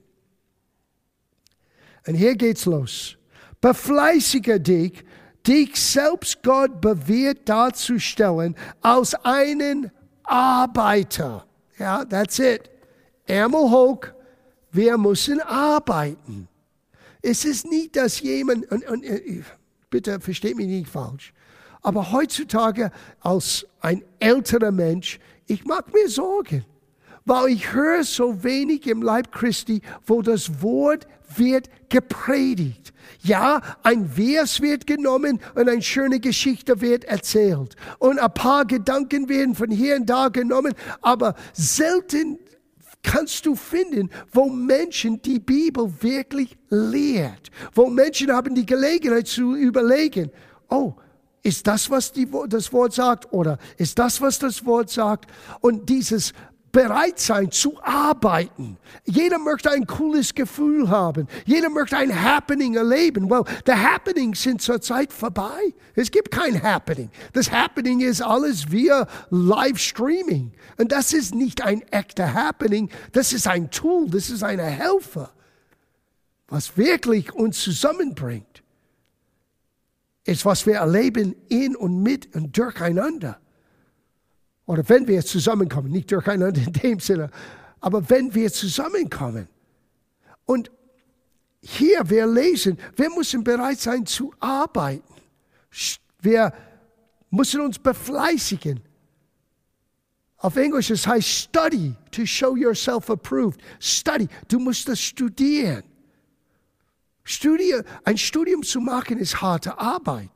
Und 2.08 2.16
hier 2.16 2.38
geht's 2.38 2.64
los. 2.64 3.18
Befleißige 3.60 4.60
dich, 4.60 5.04
dich 5.46 5.76
selbst 5.76 6.42
Gott 6.42 6.80
bewährt 6.80 7.50
darzustellen, 7.50 8.56
als 8.80 9.14
einen 9.26 9.92
Arbeiter. 10.26 11.46
Ja, 11.78 12.06
that's 12.06 12.40
it. 12.40 12.70
Ärmel 13.26 13.70
hoch, 13.70 14.02
wir 14.72 14.98
müssen 14.98 15.42
arbeiten. 15.42 16.48
Es 17.22 17.44
ist 17.44 17.66
nicht, 17.66 17.96
dass 17.96 18.20
jemand, 18.22 18.72
und, 18.72 18.88
und, 18.88 19.04
äh, 19.04 19.42
bitte 19.90 20.20
versteht 20.20 20.56
mich 20.56 20.68
nicht 20.68 20.90
falsch, 20.90 21.34
aber 21.82 22.12
heutzutage 22.12 22.92
als 23.20 23.66
ein 23.80 24.04
älterer 24.20 24.72
Mensch, 24.72 25.20
ich 25.48 25.66
mag 25.66 25.92
mir 25.94 26.10
Sorgen, 26.10 26.66
weil 27.26 27.50
ich 27.50 27.74
höre 27.74 28.04
so 28.04 28.44
wenig 28.44 28.88
im 28.88 29.02
Leib 29.02 29.32
Christi, 29.32 29.82
wo 30.06 30.22
das 30.22 30.62
Wort 30.62 31.08
wird 31.36 31.70
gepredigt. 31.90 32.94
Ja, 33.22 33.62
ein 33.84 34.10
Vers 34.10 34.62
wird 34.62 34.86
genommen 34.86 35.40
und 35.56 35.68
eine 35.68 35.82
schöne 35.82 36.20
Geschichte 36.20 36.82
wird 36.82 37.04
erzählt. 37.06 37.76
Und 37.98 38.20
ein 38.20 38.34
paar 38.34 38.66
Gedanken 38.66 39.28
werden 39.28 39.56
von 39.56 39.72
hier 39.72 39.96
und 39.96 40.08
da 40.08 40.30
genommen, 40.30 40.74
aber 41.02 41.36
selten 41.54 42.38
kannst 43.02 43.46
du 43.46 43.56
finden, 43.56 44.10
wo 44.32 44.50
Menschen 44.50 45.22
die 45.22 45.40
Bibel 45.40 45.92
wirklich 46.02 46.58
lehrt, 46.70 47.52
wo 47.74 47.88
Menschen 47.88 48.32
haben 48.32 48.56
die 48.56 48.66
Gelegenheit 48.66 49.28
zu 49.28 49.56
überlegen, 49.56 50.32
oh, 50.70 50.94
ist 51.44 51.68
das, 51.68 51.92
was 51.92 52.12
die, 52.12 52.28
das 52.48 52.74
Wort 52.74 52.94
sagt 52.94 53.32
oder 53.32 53.60
ist 53.78 54.00
das, 54.00 54.20
was 54.20 54.40
das 54.40 54.66
Wort 54.66 54.90
sagt? 54.90 55.30
Und 55.62 55.90
dieses 55.90 56.34
bereit 56.76 57.20
sein 57.20 57.52
zu 57.52 57.82
arbeiten. 57.82 58.78
Jeder 59.06 59.40
möchte 59.40 59.72
ein 59.72 59.88
cooles 59.88 60.36
Gefühl 60.36 60.90
haben. 60.90 61.26
Jeder 61.46 61.70
möchte 61.70 61.96
ein 61.96 62.22
Happening 62.22 62.76
erleben. 62.76 63.30
Well, 63.30 63.46
the 63.66 63.72
Happenings 63.72 64.44
sind 64.44 64.62
zurzeit 64.62 65.14
vorbei. 65.14 65.74
Es 65.96 66.12
gibt 66.12 66.32
kein 66.32 66.62
Happening. 66.62 67.10
Das 67.32 67.50
Happening 67.50 68.02
ist 68.02 68.22
alles 68.22 68.70
via 68.72 69.08
Livestreaming. 69.30 70.52
Und 70.76 70.92
das 70.92 71.14
ist 71.14 71.34
nicht 71.34 71.62
ein 71.62 71.82
echter 71.94 72.34
Happening. 72.34 72.90
Das 73.14 73.32
ist 73.32 73.48
ein 73.48 73.72
Tool. 73.72 74.10
Das 74.10 74.30
ist 74.30 74.44
eine 74.44 74.64
Helfer. 74.64 75.32
Was 76.50 76.76
wirklich 76.76 77.34
uns 77.34 77.62
zusammenbringt, 77.62 78.64
ist, 80.26 80.44
was 80.44 80.66
wir 80.66 80.76
erleben 80.76 81.36
in 81.48 81.74
und 81.78 82.04
mit 82.04 82.36
und 82.36 82.58
durcheinander. 82.58 83.40
Oder 84.66 84.88
wenn 84.90 85.08
wir 85.08 85.24
zusammenkommen, 85.24 85.92
nicht 85.92 86.12
durcheinander 86.12 86.62
in 86.62 86.74
dem 86.74 87.00
Sinne, 87.00 87.30
aber 87.80 88.10
wenn 88.10 88.34
wir 88.34 88.52
zusammenkommen. 88.52 89.48
Und 90.46 90.72
hier 91.62 92.10
wir 92.10 92.28
lesen, 92.28 92.78
wir 92.96 93.10
müssen 93.10 93.44
bereit 93.44 93.80
sein 93.80 94.06
zu 94.06 94.34
arbeiten. 94.40 95.04
Wir 96.22 96.54
müssen 97.30 97.62
uns 97.62 97.80
befleißigen. 97.80 98.82
Auf 100.38 100.56
Englisch 100.58 100.92
es 100.92 101.08
heißt 101.08 101.28
study, 101.28 101.96
to 102.12 102.26
show 102.26 102.56
yourself 102.56 103.10
approved. 103.10 103.60
Study, 103.80 104.28
du 104.48 104.60
musst 104.60 104.88
das 104.88 105.00
studieren. 105.00 105.84
Studie, 107.24 107.82
ein 108.04 108.18
Studium 108.18 108.62
zu 108.62 108.80
machen 108.80 109.18
ist 109.18 109.42
harte 109.42 109.78
Arbeit. 109.80 110.30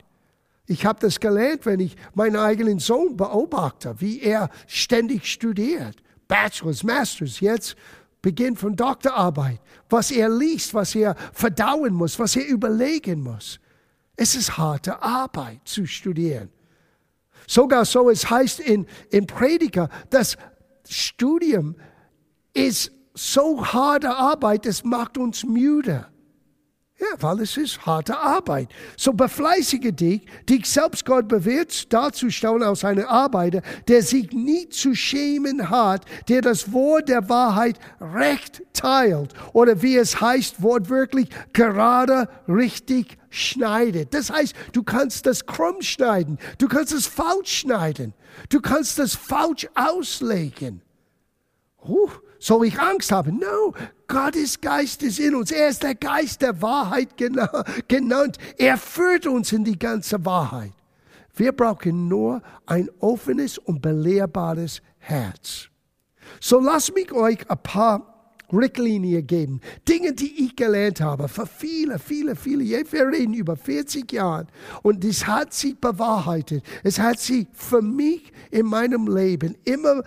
Ich 0.70 0.86
habe 0.86 1.00
das 1.00 1.18
gelernt, 1.18 1.66
wenn 1.66 1.80
ich 1.80 1.96
meinen 2.14 2.36
eigenen 2.36 2.78
Sohn 2.78 3.16
beobachte, 3.16 3.96
wie 3.98 4.20
er 4.20 4.50
ständig 4.68 5.26
studiert. 5.26 5.96
Bachelors, 6.28 6.84
Masters, 6.84 7.40
jetzt 7.40 7.74
Beginn 8.22 8.54
von 8.54 8.76
Doktorarbeit. 8.76 9.60
Was 9.88 10.12
er 10.12 10.28
liest, 10.28 10.72
was 10.72 10.94
er 10.94 11.16
verdauen 11.32 11.92
muss, 11.92 12.20
was 12.20 12.36
er 12.36 12.46
überlegen 12.46 13.20
muss. 13.20 13.58
Es 14.14 14.36
ist 14.36 14.58
harte 14.58 15.02
Arbeit 15.02 15.62
zu 15.64 15.86
studieren. 15.86 16.50
Sogar 17.48 17.84
so, 17.84 18.08
es 18.08 18.30
heißt 18.30 18.60
in, 18.60 18.86
in 19.10 19.26
Prediger, 19.26 19.88
das 20.08 20.36
Studium 20.88 21.74
ist 22.54 22.92
so 23.12 23.66
harte 23.66 24.14
Arbeit, 24.14 24.66
es 24.66 24.84
macht 24.84 25.18
uns 25.18 25.42
müde. 25.42 26.06
Ja, 27.00 27.06
weil 27.20 27.40
es 27.40 27.56
ist 27.56 27.86
harte 27.86 28.18
Arbeit. 28.18 28.68
So 28.94 29.14
befleißige 29.14 29.90
dich, 29.92 30.26
dich 30.46 30.66
selbst 30.66 31.06
Gott 31.06 31.28
bewährt 31.28 31.90
darzustellen 31.90 32.62
aus 32.62 32.84
einer 32.84 33.08
Arbeiter, 33.08 33.62
der 33.88 34.02
sich 34.02 34.30
nie 34.32 34.68
zu 34.68 34.94
schämen 34.94 35.70
hat, 35.70 36.04
der 36.28 36.42
das 36.42 36.74
Wort 36.74 37.08
der 37.08 37.30
Wahrheit 37.30 37.78
recht 38.02 38.62
teilt. 38.74 39.32
Oder 39.54 39.80
wie 39.80 39.96
es 39.96 40.20
heißt, 40.20 40.62
wortwörtlich 40.62 41.30
gerade 41.54 42.28
richtig 42.46 43.16
schneidet. 43.30 44.12
Das 44.12 44.30
heißt, 44.30 44.54
du 44.72 44.82
kannst 44.82 45.24
das 45.24 45.46
krumm 45.46 45.80
schneiden, 45.80 46.38
du 46.58 46.68
kannst 46.68 46.92
es 46.92 47.06
falsch 47.06 47.60
schneiden, 47.60 48.12
du 48.50 48.60
kannst 48.60 48.98
es 48.98 49.14
falsch 49.14 49.66
auslegen. 49.74 50.82
Huh, 51.82 52.10
soll 52.38 52.66
ich 52.66 52.78
Angst 52.78 53.10
haben? 53.10 53.38
No, 53.38 53.72
Gottes 54.10 54.60
Geist 54.60 55.04
ist 55.04 55.20
in 55.20 55.36
uns. 55.36 55.52
Er 55.52 55.68
ist 55.68 55.84
der 55.84 55.94
Geist 55.94 56.42
der 56.42 56.60
Wahrheit 56.60 57.16
genannt. 57.16 58.38
Er 58.58 58.76
führt 58.76 59.26
uns 59.26 59.52
in 59.52 59.62
die 59.62 59.78
ganze 59.78 60.24
Wahrheit. 60.24 60.72
Wir 61.36 61.52
brauchen 61.52 62.08
nur 62.08 62.42
ein 62.66 62.90
offenes 62.98 63.56
und 63.56 63.80
belehrbares 63.80 64.82
Herz. 64.98 65.68
So 66.40 66.58
lasst 66.58 66.92
mich 66.94 67.12
euch 67.12 67.48
ein 67.48 67.62
paar 67.62 68.34
Richtlinien 68.52 69.24
geben. 69.24 69.60
Dinge, 69.88 70.12
die 70.12 70.44
ich 70.44 70.56
gelernt 70.56 71.00
habe 71.00 71.28
für 71.28 71.46
viele, 71.46 72.00
viele, 72.00 72.34
viele 72.34 72.64
Jahre. 72.64 72.90
Wir 72.90 73.06
reden 73.06 73.34
über 73.34 73.56
40 73.56 74.10
Jahre. 74.10 74.48
Und 74.82 75.04
das 75.04 75.28
hat 75.28 75.54
sich 75.54 75.78
bewahrheitet. 75.78 76.64
Es 76.82 76.98
hat 76.98 77.20
sich 77.20 77.46
für 77.52 77.80
mich 77.80 78.32
in 78.50 78.66
meinem 78.66 79.06
Leben 79.06 79.56
immer 79.64 80.02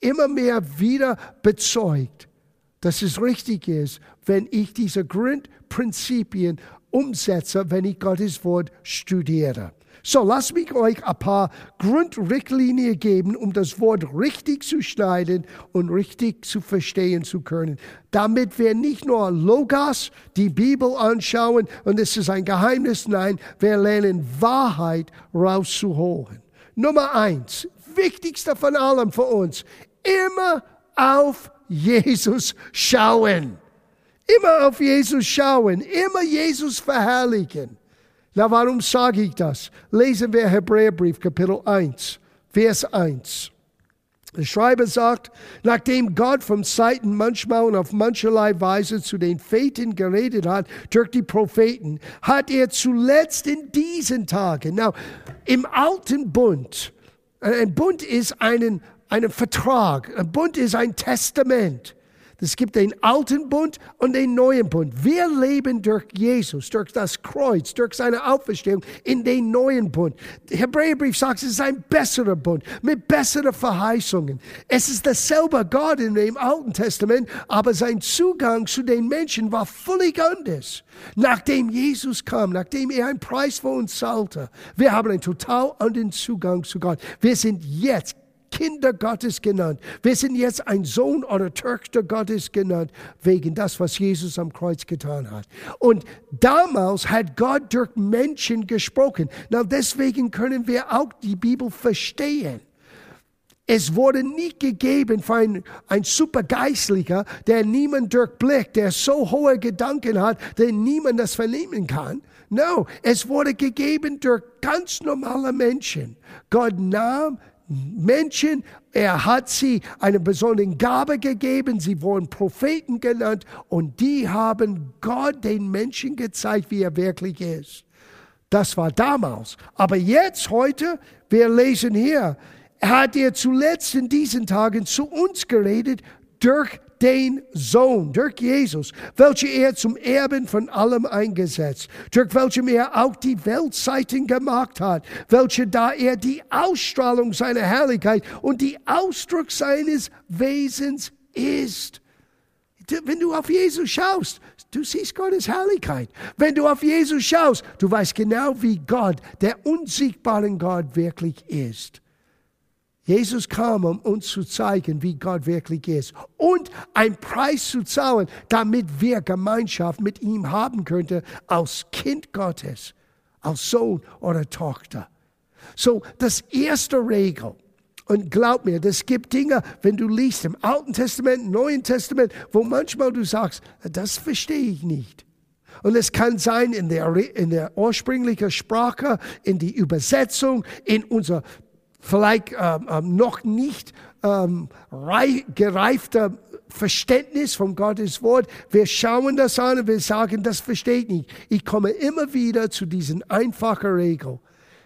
immer 0.00 0.28
mehr 0.28 0.62
wieder 0.78 1.16
bezeugt, 1.42 2.29
dass 2.80 3.02
es 3.02 3.20
richtig 3.20 3.68
ist, 3.68 4.00
wenn 4.24 4.48
ich 4.50 4.72
diese 4.72 5.04
Grundprinzipien 5.04 6.60
umsetze, 6.90 7.70
wenn 7.70 7.84
ich 7.84 7.98
Gottes 7.98 8.44
Wort 8.44 8.72
studiere. 8.82 9.72
So, 10.02 10.22
lasst 10.24 10.54
mich 10.54 10.72
euch 10.74 11.04
ein 11.04 11.16
paar 11.16 11.50
Grundrichtlinien 11.78 12.98
geben, 12.98 13.36
um 13.36 13.52
das 13.52 13.78
Wort 13.80 14.04
richtig 14.14 14.62
zu 14.62 14.80
schneiden 14.80 15.46
und 15.72 15.90
richtig 15.90 16.44
zu 16.44 16.62
verstehen 16.62 17.22
zu 17.22 17.42
können. 17.42 17.76
Damit 18.10 18.58
wir 18.58 18.74
nicht 18.74 19.04
nur 19.04 19.30
Logos, 19.30 20.10
die 20.36 20.48
Bibel 20.48 20.96
anschauen 20.96 21.68
und 21.84 22.00
es 22.00 22.16
ist 22.16 22.30
ein 22.30 22.46
Geheimnis, 22.46 23.08
nein, 23.08 23.38
wir 23.58 23.76
lernen 23.76 24.26
Wahrheit 24.38 25.12
rauszuholen. 25.34 26.40
Nummer 26.76 27.14
eins, 27.14 27.68
wichtigste 27.94 28.56
von 28.56 28.76
allem 28.76 29.12
für 29.12 29.24
uns, 29.24 29.64
immer 30.02 30.62
auf 30.96 31.50
Jesus 31.70 32.54
schauen. 32.72 33.56
Immer 34.26 34.66
auf 34.66 34.80
Jesus 34.80 35.24
schauen, 35.24 35.80
immer 35.80 36.22
Jesus 36.22 36.78
verherrlichen. 36.80 37.76
Na, 38.34 38.50
warum 38.50 38.80
sage 38.80 39.22
ich 39.22 39.34
das? 39.34 39.70
Lesen 39.90 40.32
wir 40.32 40.48
Hebräerbrief 40.48 41.18
Kapitel 41.18 41.60
1, 41.64 42.18
Vers 42.48 42.84
1. 42.84 43.50
Der 44.36 44.44
Schreiber 44.44 44.86
sagt, 44.86 45.32
nachdem 45.64 46.14
Gott 46.14 46.44
vom 46.44 46.62
Seiten 46.62 47.16
manchmal 47.16 47.64
und 47.64 47.74
auf 47.74 47.92
mancherlei 47.92 48.60
Weise 48.60 49.02
zu 49.02 49.18
den 49.18 49.40
Vätern 49.40 49.96
geredet 49.96 50.46
hat, 50.46 50.68
durch 50.90 51.10
die 51.10 51.22
Propheten, 51.22 51.98
hat 52.22 52.50
er 52.50 52.68
zuletzt 52.68 53.48
in 53.48 53.72
diesen 53.72 54.28
Tagen, 54.28 54.76
now, 54.76 54.92
im 55.46 55.66
alten 55.66 56.30
Bund, 56.30 56.92
ein 57.40 57.74
Bund 57.74 58.02
ist 58.02 58.40
einen 58.40 58.82
einen 59.10 59.30
Vertrag. 59.30 60.10
Ein 60.18 60.32
Bund 60.32 60.56
ist 60.56 60.74
ein 60.74 60.96
Testament. 60.96 61.94
Es 62.42 62.56
gibt 62.56 62.74
den 62.74 62.94
alten 63.02 63.48
Bund 63.50 63.78
und 63.98 64.14
den 64.14 64.34
neuen 64.34 64.68
Bund. 64.68 65.04
Wir 65.04 65.28
leben 65.28 65.82
durch 65.82 66.04
Jesus, 66.16 66.70
durch 66.70 66.90
das 66.92 67.20
Kreuz, 67.20 67.74
durch 67.74 67.94
seine 67.94 68.24
Auferstehung 68.24 68.82
in 69.04 69.22
den 69.22 69.50
neuen 69.50 69.90
Bund. 69.90 70.14
Der 70.48 70.58
Hebräerbrief 70.58 71.18
sagt, 71.18 71.42
es 71.42 71.50
ist 71.50 71.60
ein 71.60 71.84
besserer 71.88 72.36
Bund 72.36 72.64
mit 72.80 73.06
besseren 73.06 73.52
Verheißungen. 73.52 74.40
Es 74.68 74.88
ist 74.88 75.06
dasselbe 75.06 75.66
Gott 75.66 76.00
in 76.00 76.14
dem 76.14 76.36
Alten 76.38 76.72
Testament, 76.72 77.28
aber 77.46 77.74
sein 77.74 78.00
Zugang 78.00 78.66
zu 78.66 78.82
den 78.82 79.06
Menschen 79.06 79.52
war 79.52 79.66
völlig 79.66 80.18
anders. 80.22 80.82
Nachdem 81.16 81.68
Jesus 81.68 82.24
kam, 82.24 82.52
nachdem 82.52 82.90
er 82.90 83.08
einen 83.08 83.20
Preis 83.20 83.58
für 83.58 83.68
uns 83.68 83.98
zahlte, 83.98 84.48
wir 84.76 84.92
haben 84.92 85.10
einen 85.10 85.20
total 85.20 85.72
anderen 85.78 86.10
Zugang 86.10 86.64
zu 86.64 86.80
Gott. 86.80 86.98
Wir 87.20 87.36
sind 87.36 87.62
jetzt 87.62 88.16
Kinder 88.50 88.92
Gottes 88.92 89.40
genannt. 89.40 89.80
Wir 90.02 90.16
sind 90.16 90.34
jetzt 90.36 90.66
ein 90.66 90.84
Sohn 90.84 91.24
oder 91.24 91.52
Tochter 91.52 92.02
Gottes 92.02 92.52
genannt, 92.52 92.90
wegen 93.22 93.54
das, 93.54 93.80
was 93.80 93.98
Jesus 93.98 94.38
am 94.38 94.52
Kreuz 94.52 94.86
getan 94.86 95.30
hat. 95.30 95.46
Und 95.78 96.04
damals 96.30 97.08
hat 97.08 97.36
Gott 97.36 97.72
durch 97.72 97.90
Menschen 97.96 98.66
gesprochen. 98.66 99.28
Na, 99.48 99.62
deswegen 99.62 100.30
können 100.30 100.66
wir 100.66 100.92
auch 100.92 101.12
die 101.22 101.36
Bibel 101.36 101.70
verstehen. 101.70 102.60
Es 103.72 103.94
wurde 103.94 104.24
nicht 104.24 104.58
gegeben 104.58 105.22
für 105.22 105.34
einen, 105.34 105.64
ein 105.86 106.02
Supergeistlicher, 106.02 107.24
der 107.46 107.64
niemand 107.64 108.12
durchblickt, 108.12 108.74
der 108.74 108.90
so 108.90 109.30
hohe 109.30 109.60
Gedanken 109.60 110.20
hat, 110.20 110.38
den 110.58 110.82
niemand 110.82 111.20
das 111.20 111.36
vernehmen 111.36 111.86
kann. 111.86 112.20
No, 112.48 112.88
es 113.02 113.28
wurde 113.28 113.54
gegeben 113.54 114.18
durch 114.18 114.42
ganz 114.60 115.00
normale 115.02 115.52
Menschen. 115.52 116.16
Gott 116.50 116.80
nahm 116.80 117.38
Menschen, 117.70 118.64
er 118.90 119.24
hat 119.24 119.48
sie 119.48 119.80
eine 120.00 120.18
besondere 120.18 120.66
Gabe 120.76 121.20
gegeben, 121.20 121.78
sie 121.78 122.02
wurden 122.02 122.28
Propheten 122.28 122.98
genannt 122.98 123.44
und 123.68 124.00
die 124.00 124.28
haben 124.28 124.92
Gott 125.00 125.44
den 125.44 125.70
Menschen 125.70 126.16
gezeigt, 126.16 126.72
wie 126.72 126.82
er 126.82 126.96
wirklich 126.96 127.40
ist. 127.40 127.84
Das 128.50 128.76
war 128.76 128.90
damals. 128.90 129.56
Aber 129.76 129.94
jetzt, 129.94 130.50
heute, 130.50 130.98
wir 131.28 131.48
lesen 131.48 131.94
hier, 131.94 132.36
hat 132.82 133.14
er 133.14 133.34
zuletzt 133.34 133.94
in 133.94 134.08
diesen 134.08 134.46
Tagen 134.46 134.84
zu 134.84 135.04
uns 135.04 135.46
geredet 135.46 136.02
durch 136.40 136.80
den 137.00 137.42
Sohn, 137.52 138.12
durch 138.12 138.40
Jesus, 138.40 138.92
welche 139.16 139.48
er 139.48 139.74
zum 139.74 139.96
Erben 139.96 140.46
von 140.46 140.68
allem 140.68 141.06
eingesetzt, 141.06 141.88
durch 142.10 142.34
welchem 142.34 142.68
er 142.68 142.96
auch 142.96 143.16
die 143.16 143.44
Weltzeiten 143.44 144.26
gemacht 144.26 144.80
hat, 144.80 145.04
welche 145.28 145.66
da 145.66 145.92
er 145.92 146.16
die 146.16 146.42
Ausstrahlung 146.50 147.32
seiner 147.32 147.62
Herrlichkeit 147.62 148.22
und 148.42 148.60
die 148.60 148.78
Ausdruck 148.86 149.50
seines 149.50 150.10
Wesens 150.28 151.12
ist. 151.32 152.00
Wenn 153.04 153.20
du 153.20 153.34
auf 153.34 153.48
Jesus 153.48 153.88
schaust, 153.90 154.40
du 154.72 154.82
siehst 154.82 155.14
Gottes 155.14 155.46
Herrlichkeit. 155.46 156.08
Wenn 156.36 156.54
du 156.54 156.66
auf 156.66 156.82
Jesus 156.82 157.22
schaust, 157.24 157.64
du 157.78 157.90
weißt 157.90 158.14
genau, 158.14 158.60
wie 158.60 158.78
Gott, 158.78 159.16
der 159.40 159.64
unsichtbare 159.64 160.50
Gott 160.56 160.96
wirklich 160.96 161.44
ist. 161.48 162.00
Jesus 163.10 163.48
kam, 163.48 163.84
um 163.84 163.98
uns 163.98 164.28
zu 164.28 164.44
zeigen, 164.44 165.02
wie 165.02 165.16
Gott 165.16 165.44
wirklich 165.44 165.88
ist 165.88 166.14
und 166.36 166.70
einen 166.94 167.16
Preis 167.16 167.68
zu 167.68 167.82
zahlen, 167.82 168.28
damit 168.48 168.86
wir 169.00 169.20
Gemeinschaft 169.20 170.00
mit 170.00 170.22
ihm 170.22 170.48
haben 170.52 170.84
könnten 170.84 171.22
als 171.48 171.86
Kind 171.90 172.32
Gottes, 172.32 172.94
als 173.40 173.68
Sohn 173.68 174.00
oder 174.20 174.48
Tochter. 174.48 175.08
So, 175.74 176.02
das 176.18 176.42
erste 176.52 176.98
Regel. 176.98 177.56
Und 178.04 178.30
glaub 178.30 178.64
mir, 178.64 178.78
das 178.78 179.04
gibt 179.04 179.32
Dinge, 179.32 179.60
wenn 179.82 179.96
du 179.96 180.06
liest 180.06 180.44
im 180.44 180.56
Alten 180.60 180.92
Testament, 180.92 181.50
Neuen 181.50 181.82
Testament, 181.82 182.32
wo 182.52 182.62
manchmal 182.62 183.12
du 183.12 183.24
sagst, 183.24 183.60
das 183.82 184.18
verstehe 184.18 184.70
ich 184.70 184.84
nicht. 184.84 185.26
Und 185.82 185.96
es 185.96 186.12
kann 186.12 186.38
sein 186.38 186.72
in 186.74 186.88
der, 186.88 187.12
in 187.36 187.50
der 187.50 187.76
ursprünglichen 187.76 188.52
Sprache, 188.52 189.18
in 189.42 189.58
die 189.58 189.74
Übersetzung, 189.74 190.64
in 190.84 191.02
unser 191.04 191.42
vielleicht 192.00 192.52
ähm, 192.58 192.86
ähm, 192.88 193.16
noch 193.16 193.44
nicht 193.44 193.92
ähm, 194.22 194.68
gereifter 195.54 196.32
Verständnis 196.68 197.54
von 197.54 197.74
Gottes 197.74 198.22
Wort. 198.22 198.46
Wir 198.70 198.86
schauen 198.86 199.36
das 199.36 199.58
an 199.58 199.80
und 199.80 199.86
wir 199.88 200.00
sagen, 200.00 200.42
das 200.42 200.60
versteht 200.60 201.10
nicht. 201.10 201.30
Ich 201.48 201.64
komme 201.64 201.90
immer 201.90 202.32
wieder 202.32 202.70
zu 202.70 202.86
diesen 202.86 203.28
einfachen 203.30 203.92
Regeln. 203.92 204.38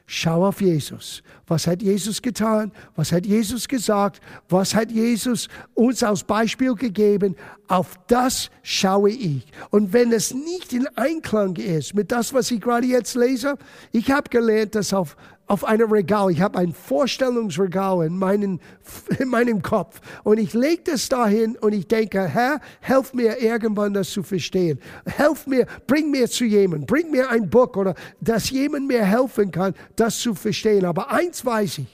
Schau 0.06 0.46
auf 0.46 0.60
Jesus. 0.60 1.22
Was 1.46 1.66
hat 1.66 1.80
Jesus 1.80 2.20
getan? 2.20 2.72
Was 2.94 3.10
hat 3.10 3.24
Jesus 3.24 3.66
gesagt? 3.66 4.20
Was 4.50 4.74
hat 4.74 4.90
Jesus 4.90 5.48
uns 5.72 6.02
als 6.02 6.24
Beispiel 6.24 6.74
gegeben? 6.74 7.36
Auf 7.68 7.98
das 8.06 8.50
schaue 8.62 9.08
ich. 9.10 9.46
Und 9.70 9.94
wenn 9.94 10.12
es 10.12 10.34
nicht 10.34 10.74
in 10.74 10.86
Einklang 10.96 11.56
ist 11.56 11.94
mit 11.94 12.12
das, 12.12 12.34
was 12.34 12.50
ich 12.50 12.60
gerade 12.60 12.86
jetzt 12.86 13.14
lese, 13.14 13.56
ich 13.92 14.10
habe 14.10 14.28
gelernt, 14.28 14.74
dass 14.74 14.92
auf 14.92 15.16
auf 15.46 15.64
einem 15.64 15.90
Regal. 15.90 16.30
Ich 16.30 16.40
habe 16.40 16.58
ein 16.58 16.72
Vorstellungsregal 16.72 18.06
in, 18.06 18.18
meinen, 18.18 18.60
in 19.18 19.28
meinem 19.28 19.62
Kopf. 19.62 20.00
Und 20.22 20.38
ich 20.38 20.54
lege 20.54 20.82
das 20.84 21.08
dahin 21.08 21.56
und 21.56 21.72
ich 21.72 21.86
denke, 21.86 22.26
Herr, 22.26 22.60
helf 22.80 23.12
mir 23.14 23.40
irgendwann 23.40 23.94
das 23.94 24.10
zu 24.10 24.22
verstehen. 24.22 24.78
Helf 25.06 25.46
mir, 25.46 25.66
bring 25.86 26.10
mir 26.10 26.28
zu 26.28 26.44
jemandem, 26.44 26.86
bring 26.86 27.10
mir 27.10 27.30
ein 27.30 27.48
Buch 27.48 27.76
oder 27.76 27.94
dass 28.20 28.50
jemand 28.50 28.86
mir 28.86 29.04
helfen 29.04 29.50
kann, 29.50 29.74
das 29.96 30.18
zu 30.18 30.34
verstehen. 30.34 30.84
Aber 30.84 31.10
eins 31.10 31.44
weiß 31.44 31.78
ich. 31.78 31.93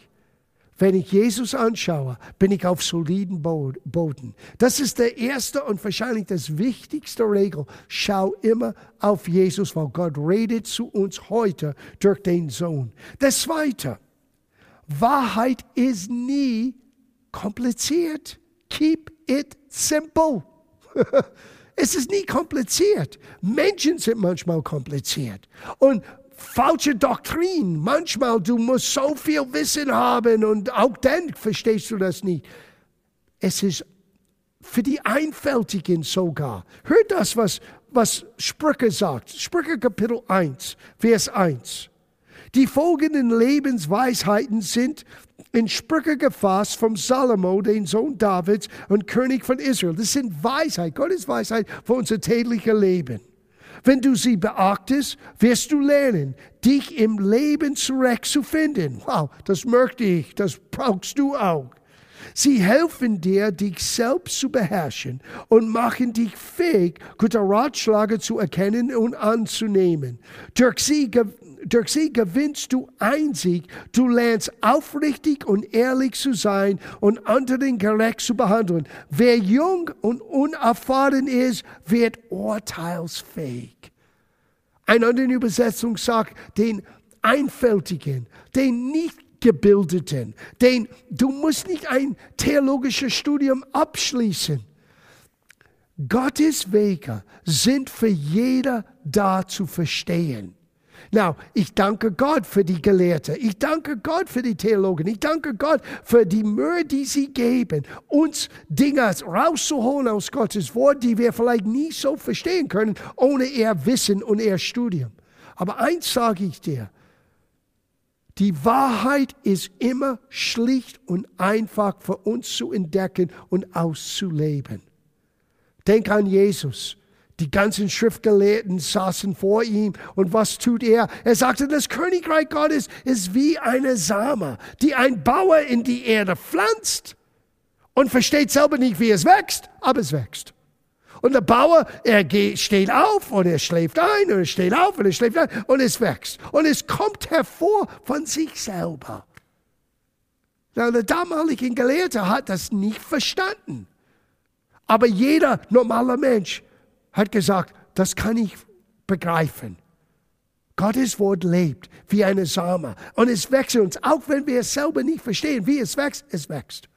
Wenn 0.81 0.95
ich 0.95 1.13
Jesus 1.13 1.55
anschaue, 1.55 2.17
bin 2.39 2.53
ich 2.53 2.65
auf 2.65 2.83
soliden 2.83 3.43
Boden. 3.43 4.35
Das 4.57 4.81
ist 4.81 4.99
der 4.99 5.19
erste 5.19 5.63
und 5.63 5.85
wahrscheinlich 5.85 6.25
das 6.25 6.57
wichtigste 6.57 7.25
Regel. 7.25 7.67
Schau 7.87 8.33
immer 8.41 8.75
auf 8.99 9.29
Jesus, 9.29 9.77
weil 9.77 9.89
Gott 9.89 10.17
redet 10.17 10.67
zu 10.67 10.89
uns 10.89 11.29
heute 11.29 11.75
durch 11.99 12.23
den 12.23 12.49
Sohn. 12.49 12.93
Das 13.19 13.43
zweite, 13.43 13.99
Wahrheit 14.87 15.67
ist 15.75 16.11
nie 16.11 16.75
kompliziert. 17.31 18.41
Keep 18.71 19.13
it 19.27 19.59
simple. 19.69 20.43
es 21.77 21.95
ist 21.95 22.11
nie 22.11 22.25
kompliziert. 22.25 23.19
Menschen 23.43 23.99
sind 23.99 24.19
manchmal 24.19 24.63
kompliziert. 24.63 25.47
Und 25.79 26.03
falsche 26.41 26.97
Doktrin. 26.97 27.79
Manchmal, 27.79 28.41
du 28.41 28.59
musst 28.59 28.93
so 28.93 29.15
viel 29.15 29.53
Wissen 29.53 29.93
haben 29.93 30.45
und 30.45 30.73
auch 30.73 30.97
dann 30.97 31.33
verstehst 31.35 31.91
du 31.91 31.97
das 31.97 32.25
nicht. 32.25 32.45
Es 33.39 33.63
ist 33.63 33.85
für 34.63 34.83
die 34.83 35.01
Einfältigen 35.05 36.03
sogar. 36.03 36.65
Hört 36.85 37.11
das, 37.11 37.37
was, 37.37 37.61
was 37.91 38.27
Sprüche 38.37 38.91
sagt. 38.91 39.31
Sprüche 39.31 39.79
Kapitel 39.79 40.21
1, 40.29 40.77
Vers 40.99 41.29
1. 41.29 41.89
Die 42.55 42.67
folgenden 42.67 43.31
Lebensweisheiten 43.31 44.61
sind 44.61 45.05
in 45.53 45.69
Sprüche 45.69 46.17
gefasst 46.17 46.77
vom 46.77 46.97
Salomo, 46.97 47.63
den 47.63 47.87
Sohn 47.87 48.19
Davids 48.19 48.69
und 48.89 49.07
König 49.07 49.45
von 49.45 49.59
Israel. 49.59 49.95
Das 49.95 50.13
sind 50.13 50.43
Weisheit, 50.43 50.95
Gottes 50.95 51.27
Weisheit 51.29 51.67
für 51.85 51.95
unser 51.95 52.21
tägliches 52.21 52.79
Leben. 52.79 53.21
Wenn 53.85 54.01
du 54.01 54.15
sie 54.15 54.37
beachtest, 54.37 55.17
wirst 55.39 55.73
du 55.73 55.81
lernen, 55.81 56.35
dich 56.65 56.99
im 56.99 57.19
Leben 57.19 57.77
zurechtzufinden. 57.77 59.03
Wow, 59.05 59.31
das 59.45 59.65
möchte 59.65 60.05
ich, 60.05 60.35
das 60.35 60.59
brauchst 60.71 61.19
du 61.19 61.37
auch. 61.37 61.71
Sie 62.35 62.61
helfen 62.61 63.21
dir, 63.21 63.51
dich 63.51 63.83
selbst 63.83 64.39
zu 64.39 64.51
beherrschen 64.51 65.21
und 65.49 65.69
machen 65.69 66.13
dich 66.13 66.37
fähig, 66.37 66.99
gute 67.19 67.39
Ratschläge 67.39 68.19
zu 68.19 68.39
erkennen 68.39 68.95
und 68.95 69.15
anzunehmen. 69.15 70.19
Durch 70.55 70.79
sie 70.81 71.11
durch 71.65 71.89
sie 71.89 72.13
gewinnst 72.13 72.73
du 72.73 72.89
Einsicht. 72.99 73.67
Du 73.93 74.09
lernst 74.09 74.53
aufrichtig 74.63 75.47
und 75.47 75.73
ehrlich 75.75 76.13
zu 76.13 76.33
sein 76.33 76.79
und 77.01 77.27
anderen 77.27 77.79
gerecht 77.79 78.21
zu 78.21 78.35
behandeln. 78.35 78.89
Wer 79.11 79.39
jung 79.39 79.91
und 80.01 80.21
unerfahren 80.21 81.27
ist, 81.27 81.65
wird 81.87 82.19
urteilsfähig. 82.31 83.77
Eine 84.87 85.09
andere 85.09 85.27
Übersetzung 85.27 85.97
sagt, 85.97 86.37
den 86.59 86.83
Einfältigen, 87.23 88.27
den 88.55 88.91
nicht 88.91 89.19
Gebildeten, 89.41 90.35
den 90.61 90.89
du 91.11 91.31
musst 91.31 91.67
nicht 91.67 91.89
ein 91.89 92.17
theologisches 92.37 93.15
Studium 93.15 93.65
abschließen. 93.73 94.63
Gottes 96.09 96.73
Wege 96.73 97.25
sind 97.45 97.91
für 97.91 98.09
jeder 98.09 98.85
da 99.05 99.47
zu 99.47 99.67
verstehen. 99.67 100.55
Now, 101.13 101.35
ich 101.55 101.75
danke 101.75 102.13
Gott 102.13 102.47
für 102.47 102.65
die 102.65 102.81
Gelehrten. 102.81 103.35
Ich 103.41 103.59
danke 103.59 103.97
Gott 103.97 104.29
für 104.29 104.43
die 104.43 104.55
Theologen. 104.55 105.09
Ich 105.09 105.19
danke 105.19 105.55
Gott 105.55 105.81
für 106.05 106.25
die 106.25 106.45
Mühe, 106.45 106.85
die 106.85 107.05
sie 107.05 107.33
geben, 107.33 107.85
uns 108.07 108.49
Dinge 108.69 109.11
rauszuholen 109.21 110.07
aus 110.07 110.31
Gottes 110.31 110.73
Wort, 110.77 111.03
die 111.03 111.19
wir 111.19 111.33
vielleicht 111.33 111.67
nie 111.67 111.91
so 111.91 112.17
verstehen 112.17 112.69
können, 112.69 112.95
ohne 113.17 113.45
ihr 113.45 113.75
Wissen 113.87 114.23
und 114.23 114.41
ihr 114.41 114.59
Studium. 114.59 115.11
Aber 115.57 115.81
eins 115.81 116.13
sage 116.13 116.45
ich 116.45 116.61
dir. 116.61 116.91
Die 118.39 118.65
Wahrheit 118.65 119.35
ist 119.43 119.73
immer 119.81 120.21
schlicht 120.29 121.01
und 121.07 121.29
einfach 121.39 122.01
für 122.01 122.17
uns 122.19 122.57
zu 122.57 122.73
entdecken 122.73 123.33
und 123.49 123.75
auszuleben. 123.75 124.81
Denk 125.87 126.09
an 126.09 126.27
Jesus. 126.27 126.97
Die 127.41 127.51
ganzen 127.51 127.89
Schriftgelehrten 127.89 128.79
saßen 128.79 129.35
vor 129.35 129.63
ihm 129.63 129.95
und 130.15 130.35
was 130.35 130.59
tut 130.59 130.83
er? 130.83 131.09
Er 131.25 131.35
sagte, 131.35 131.67
das 131.67 131.89
Königreich 131.89 132.51
Gottes 132.51 132.89
ist 133.05 133.33
wie 133.33 133.59
eine 133.59 133.97
Same, 133.97 134.59
die 134.83 134.95
ein 134.95 135.25
Bauer 135.25 135.61
in 135.61 135.83
die 135.83 136.05
Erde 136.05 136.37
pflanzt 136.37 137.17
und 137.95 138.11
versteht 138.11 138.51
selber 138.51 138.77
nicht, 138.77 139.01
wie 139.01 139.11
es 139.11 139.25
wächst, 139.25 139.71
aber 139.81 140.01
es 140.01 140.13
wächst. 140.13 140.53
Und 141.23 141.35
der 141.35 141.41
Bauer, 141.41 141.87
er 142.05 142.25
geht, 142.25 142.59
steht 142.59 142.91
auf 142.91 143.33
und 143.33 143.47
er 143.47 143.59
schläft 143.59 143.99
ein 143.99 144.31
und 144.31 144.39
er 144.39 144.45
steht 144.45 144.75
auf 144.75 144.99
und 144.99 145.07
er 145.07 145.13
schläft 145.13 145.39
ein 145.39 145.65
und 145.67 145.81
es 145.81 145.99
wächst. 146.01 146.39
Und 146.53 146.67
es 146.67 146.87
kommt 146.87 147.31
hervor 147.31 147.89
von 148.05 148.27
sich 148.27 148.61
selber. 148.61 149.25
Na, 150.75 150.91
der 150.91 151.03
damalige 151.05 151.71
Gelehrte 151.71 152.29
hat 152.29 152.51
das 152.51 152.71
nicht 152.71 153.01
verstanden. 153.01 153.87
Aber 154.87 155.07
jeder 155.07 155.61
normale 155.71 156.17
Mensch 156.17 156.63
hat 157.13 157.33
gesagt, 157.33 157.75
das 157.95 158.17
kann 158.17 158.37
ich 158.37 158.57
begreifen. 159.07 159.77
Gottes 160.77 161.19
Wort 161.19 161.45
lebt 161.45 161.91
wie 162.09 162.25
eine 162.25 162.47
Same 162.47 162.95
und 163.15 163.29
es 163.29 163.51
wächst 163.53 163.77
uns, 163.77 164.03
auch 164.03 164.23
wenn 164.29 164.47
wir 164.47 164.61
es 164.61 164.73
selber 164.73 165.03
nicht 165.03 165.23
verstehen, 165.23 165.67
wie 165.67 165.79
es 165.79 165.97
wächst, 165.97 166.25
es 166.31 166.49
wächst. 166.49 166.89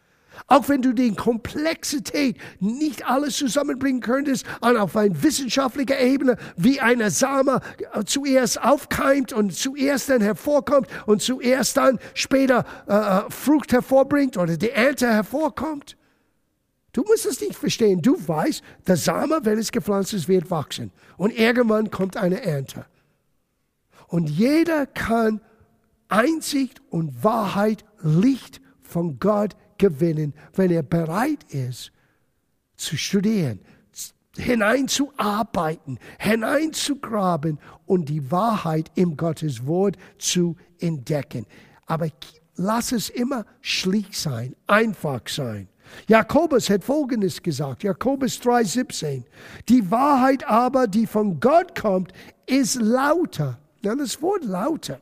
Auch 0.47 0.70
wenn 0.70 0.82
du 0.82 0.93
die 0.93 1.14
Komplexität 1.14 2.38
nicht 2.59 3.05
alles 3.05 3.38
zusammenbringen 3.38 4.01
könntest 4.01 4.45
und 4.61 4.78
auf 4.78 4.95
einer 4.95 5.22
wissenschaftlichen 5.22 5.97
Ebene, 5.99 6.38
wie 6.55 6.80
eine 6.80 7.11
Same 7.11 7.61
zuerst 8.05 8.61
aufkeimt 8.64 9.34
und 9.34 9.53
zuerst 9.53 10.09
dann 10.09 10.22
hervorkommt 10.22 10.88
und 11.05 11.22
zuerst 11.22 11.78
dann 11.78 11.99
später 12.14 12.66
äh, 12.88 13.30
Frucht 13.32 13.74
hervorbringt 13.74 14.38
oder 14.38 14.57
die 14.57 14.72
Ernte 14.72 15.07
hervorkommt. 15.07 15.97
Du 16.93 17.03
musst 17.03 17.25
es 17.25 17.41
nicht 17.41 17.55
verstehen. 17.55 18.01
Du 18.01 18.15
weißt, 18.27 18.63
der 18.87 18.97
Same, 18.97 19.39
wenn 19.43 19.57
es 19.57 19.71
gepflanzt 19.71 20.13
ist, 20.13 20.27
wird 20.27 20.49
wachsen. 20.49 20.91
Und 21.17 21.37
irgendwann 21.37 21.91
kommt 21.91 22.17
eine 22.17 22.43
Ernte. 22.43 22.85
Und 24.07 24.29
jeder 24.29 24.85
kann 24.85 25.41
Einsicht 26.07 26.81
und 26.89 27.23
Wahrheit, 27.23 27.83
Licht 28.01 28.61
von 28.83 29.19
Gott 29.19 29.55
gewinnen, 29.79 30.35
wenn 30.53 30.69
er 30.69 30.83
bereit 30.83 31.43
ist, 31.51 31.91
zu 32.75 32.95
studieren, 32.95 33.59
hineinzuarbeiten, 34.37 35.97
hineinzugraben 36.19 37.59
und 37.87 38.09
die 38.09 38.31
Wahrheit 38.31 38.91
im 38.93 39.17
Gottes 39.17 39.65
Wort 39.65 39.97
zu 40.19 40.55
entdecken. 40.79 41.47
Aber 41.87 42.07
lass 42.55 42.91
es 42.91 43.09
immer 43.09 43.45
schlicht 43.61 44.13
sein, 44.13 44.55
einfach 44.67 45.27
sein. 45.27 45.69
Jakobus 46.07 46.69
hat 46.69 46.83
Folgendes 46.83 47.41
gesagt, 47.41 47.83
Jakobus 47.83 48.39
3,17. 48.39 49.23
Die 49.69 49.89
Wahrheit 49.91 50.47
aber, 50.47 50.87
die 50.87 51.07
von 51.07 51.39
Gott 51.39 51.79
kommt, 51.79 52.13
ist 52.45 52.75
lauter. 52.75 53.59
Ja, 53.81 53.95
das 53.95 54.21
Wort 54.21 54.43
lauter 54.43 54.99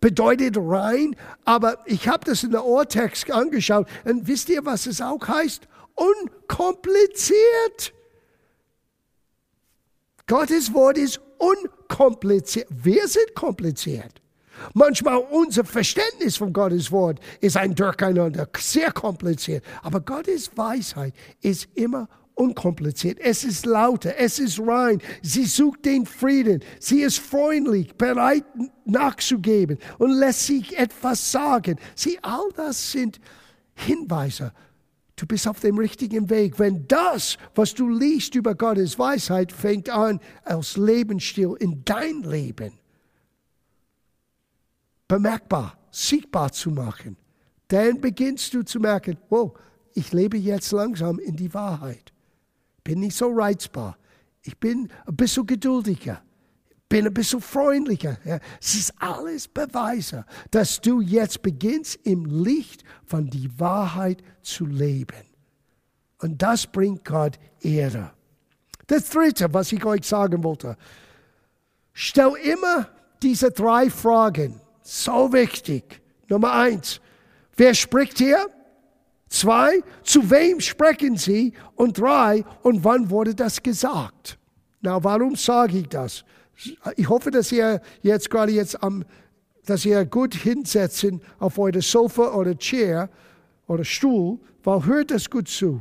bedeutet 0.00 0.56
rein, 0.58 1.16
aber 1.44 1.78
ich 1.86 2.08
habe 2.08 2.24
das 2.24 2.42
in 2.42 2.50
der 2.52 2.64
Ohrtext 2.64 3.30
angeschaut 3.30 3.86
und 4.04 4.26
wisst 4.26 4.48
ihr, 4.48 4.64
was 4.64 4.86
es 4.86 5.00
auch 5.00 5.26
heißt? 5.26 5.68
Unkompliziert. 5.94 7.92
Gottes 10.26 10.72
Wort 10.72 10.96
ist 10.96 11.20
unkompliziert. 11.38 12.68
Wir 12.70 13.08
sind 13.08 13.34
kompliziert. 13.34 14.20
Manchmal 14.74 15.18
unser 15.18 15.64
Verständnis 15.64 16.36
von 16.36 16.52
Gottes 16.52 16.90
Wort 16.92 17.20
ist 17.40 17.56
ein 17.56 17.74
Durcheinander, 17.74 18.48
sehr 18.58 18.92
kompliziert. 18.92 19.64
Aber 19.82 20.00
Gottes 20.00 20.50
Weisheit 20.56 21.14
ist 21.40 21.68
immer 21.74 22.08
unkompliziert. 22.34 23.18
Es 23.20 23.44
ist 23.44 23.66
lauter, 23.66 24.16
es 24.16 24.38
ist 24.38 24.58
rein. 24.60 25.00
Sie 25.22 25.44
sucht 25.44 25.84
den 25.84 26.06
Frieden. 26.06 26.64
Sie 26.78 27.02
ist 27.02 27.18
freundlich, 27.18 27.94
bereit 27.96 28.44
nachzugeben 28.86 29.78
und 29.98 30.18
lässt 30.18 30.46
sich 30.46 30.76
etwas 30.78 31.30
sagen. 31.30 31.76
Sie, 31.94 32.18
all 32.22 32.48
das 32.56 32.92
sind 32.92 33.20
Hinweise. 33.74 34.52
Du 35.16 35.26
bist 35.26 35.46
auf 35.46 35.60
dem 35.60 35.76
richtigen 35.76 36.30
Weg. 36.30 36.58
Wenn 36.58 36.88
das, 36.88 37.36
was 37.54 37.74
du 37.74 37.90
liest 37.90 38.34
über 38.34 38.54
Gottes 38.54 38.98
Weisheit, 38.98 39.52
fängt 39.52 39.90
an 39.90 40.18
als 40.44 40.78
Lebensstil 40.78 41.56
in 41.60 41.84
dein 41.84 42.22
Leben 42.22 42.79
bemerkbar, 45.10 45.76
sichtbar 45.90 46.52
zu 46.52 46.70
machen. 46.70 47.16
Dann 47.66 48.00
beginnst 48.00 48.54
du 48.54 48.62
zu 48.62 48.78
merken, 48.78 49.18
wow, 49.28 49.52
ich 49.92 50.12
lebe 50.12 50.38
jetzt 50.38 50.70
langsam 50.70 51.18
in 51.18 51.34
die 51.34 51.52
Wahrheit. 51.52 52.12
Bin 52.84 53.00
nicht 53.00 53.16
so 53.16 53.28
reizbar. 53.32 53.98
Ich 54.42 54.56
bin 54.56 54.88
ein 55.06 55.16
bisschen 55.16 55.44
geduldiger. 55.46 56.22
Bin 56.88 57.06
ein 57.06 57.14
bisschen 57.14 57.40
freundlicher. 57.40 58.18
Es 58.60 58.74
ist 58.74 58.94
alles 58.98 59.48
Beweise, 59.48 60.24
dass 60.52 60.80
du 60.80 61.00
jetzt 61.00 61.42
beginnst, 61.42 61.98
im 62.04 62.24
Licht 62.24 62.84
von 63.04 63.28
die 63.28 63.50
Wahrheit 63.58 64.22
zu 64.42 64.64
leben. 64.64 65.24
Und 66.18 66.40
das 66.40 66.68
bringt 66.68 67.04
Gott 67.04 67.36
Ehre. 67.60 68.12
Das 68.86 69.10
Dritte, 69.10 69.52
was 69.52 69.72
ich 69.72 69.84
euch 69.84 70.04
sagen 70.04 70.44
wollte, 70.44 70.76
stell 71.92 72.32
immer 72.44 72.88
diese 73.22 73.50
drei 73.50 73.90
Fragen. 73.90 74.59
So 74.92 75.32
wichtig. 75.32 76.02
Nummer 76.28 76.52
eins, 76.52 77.00
wer 77.56 77.74
spricht 77.74 78.18
hier? 78.18 78.44
Zwei, 79.28 79.84
zu 80.02 80.28
wem 80.28 80.58
sprechen 80.58 81.16
sie? 81.16 81.52
Und 81.76 82.00
drei, 82.00 82.44
und 82.62 82.82
wann 82.82 83.08
wurde 83.08 83.32
das 83.32 83.62
gesagt? 83.62 84.36
Na, 84.80 85.02
warum 85.04 85.36
sage 85.36 85.78
ich 85.78 85.88
das? 85.88 86.24
Ich 86.96 87.08
hoffe, 87.08 87.30
dass 87.30 87.52
ihr 87.52 87.80
jetzt 88.02 88.30
gerade 88.30 88.50
jetzt 88.50 88.82
am, 88.82 89.04
dass 89.64 89.84
ihr 89.84 90.04
gut 90.04 90.34
hinsetzen 90.34 91.22
auf 91.38 91.56
eure 91.56 91.82
Sofa 91.82 92.34
oder 92.34 92.58
Chair 92.58 93.08
oder 93.68 93.84
Stuhl, 93.84 94.40
weil 94.64 94.84
hört 94.86 95.12
das 95.12 95.30
gut 95.30 95.46
zu. 95.46 95.80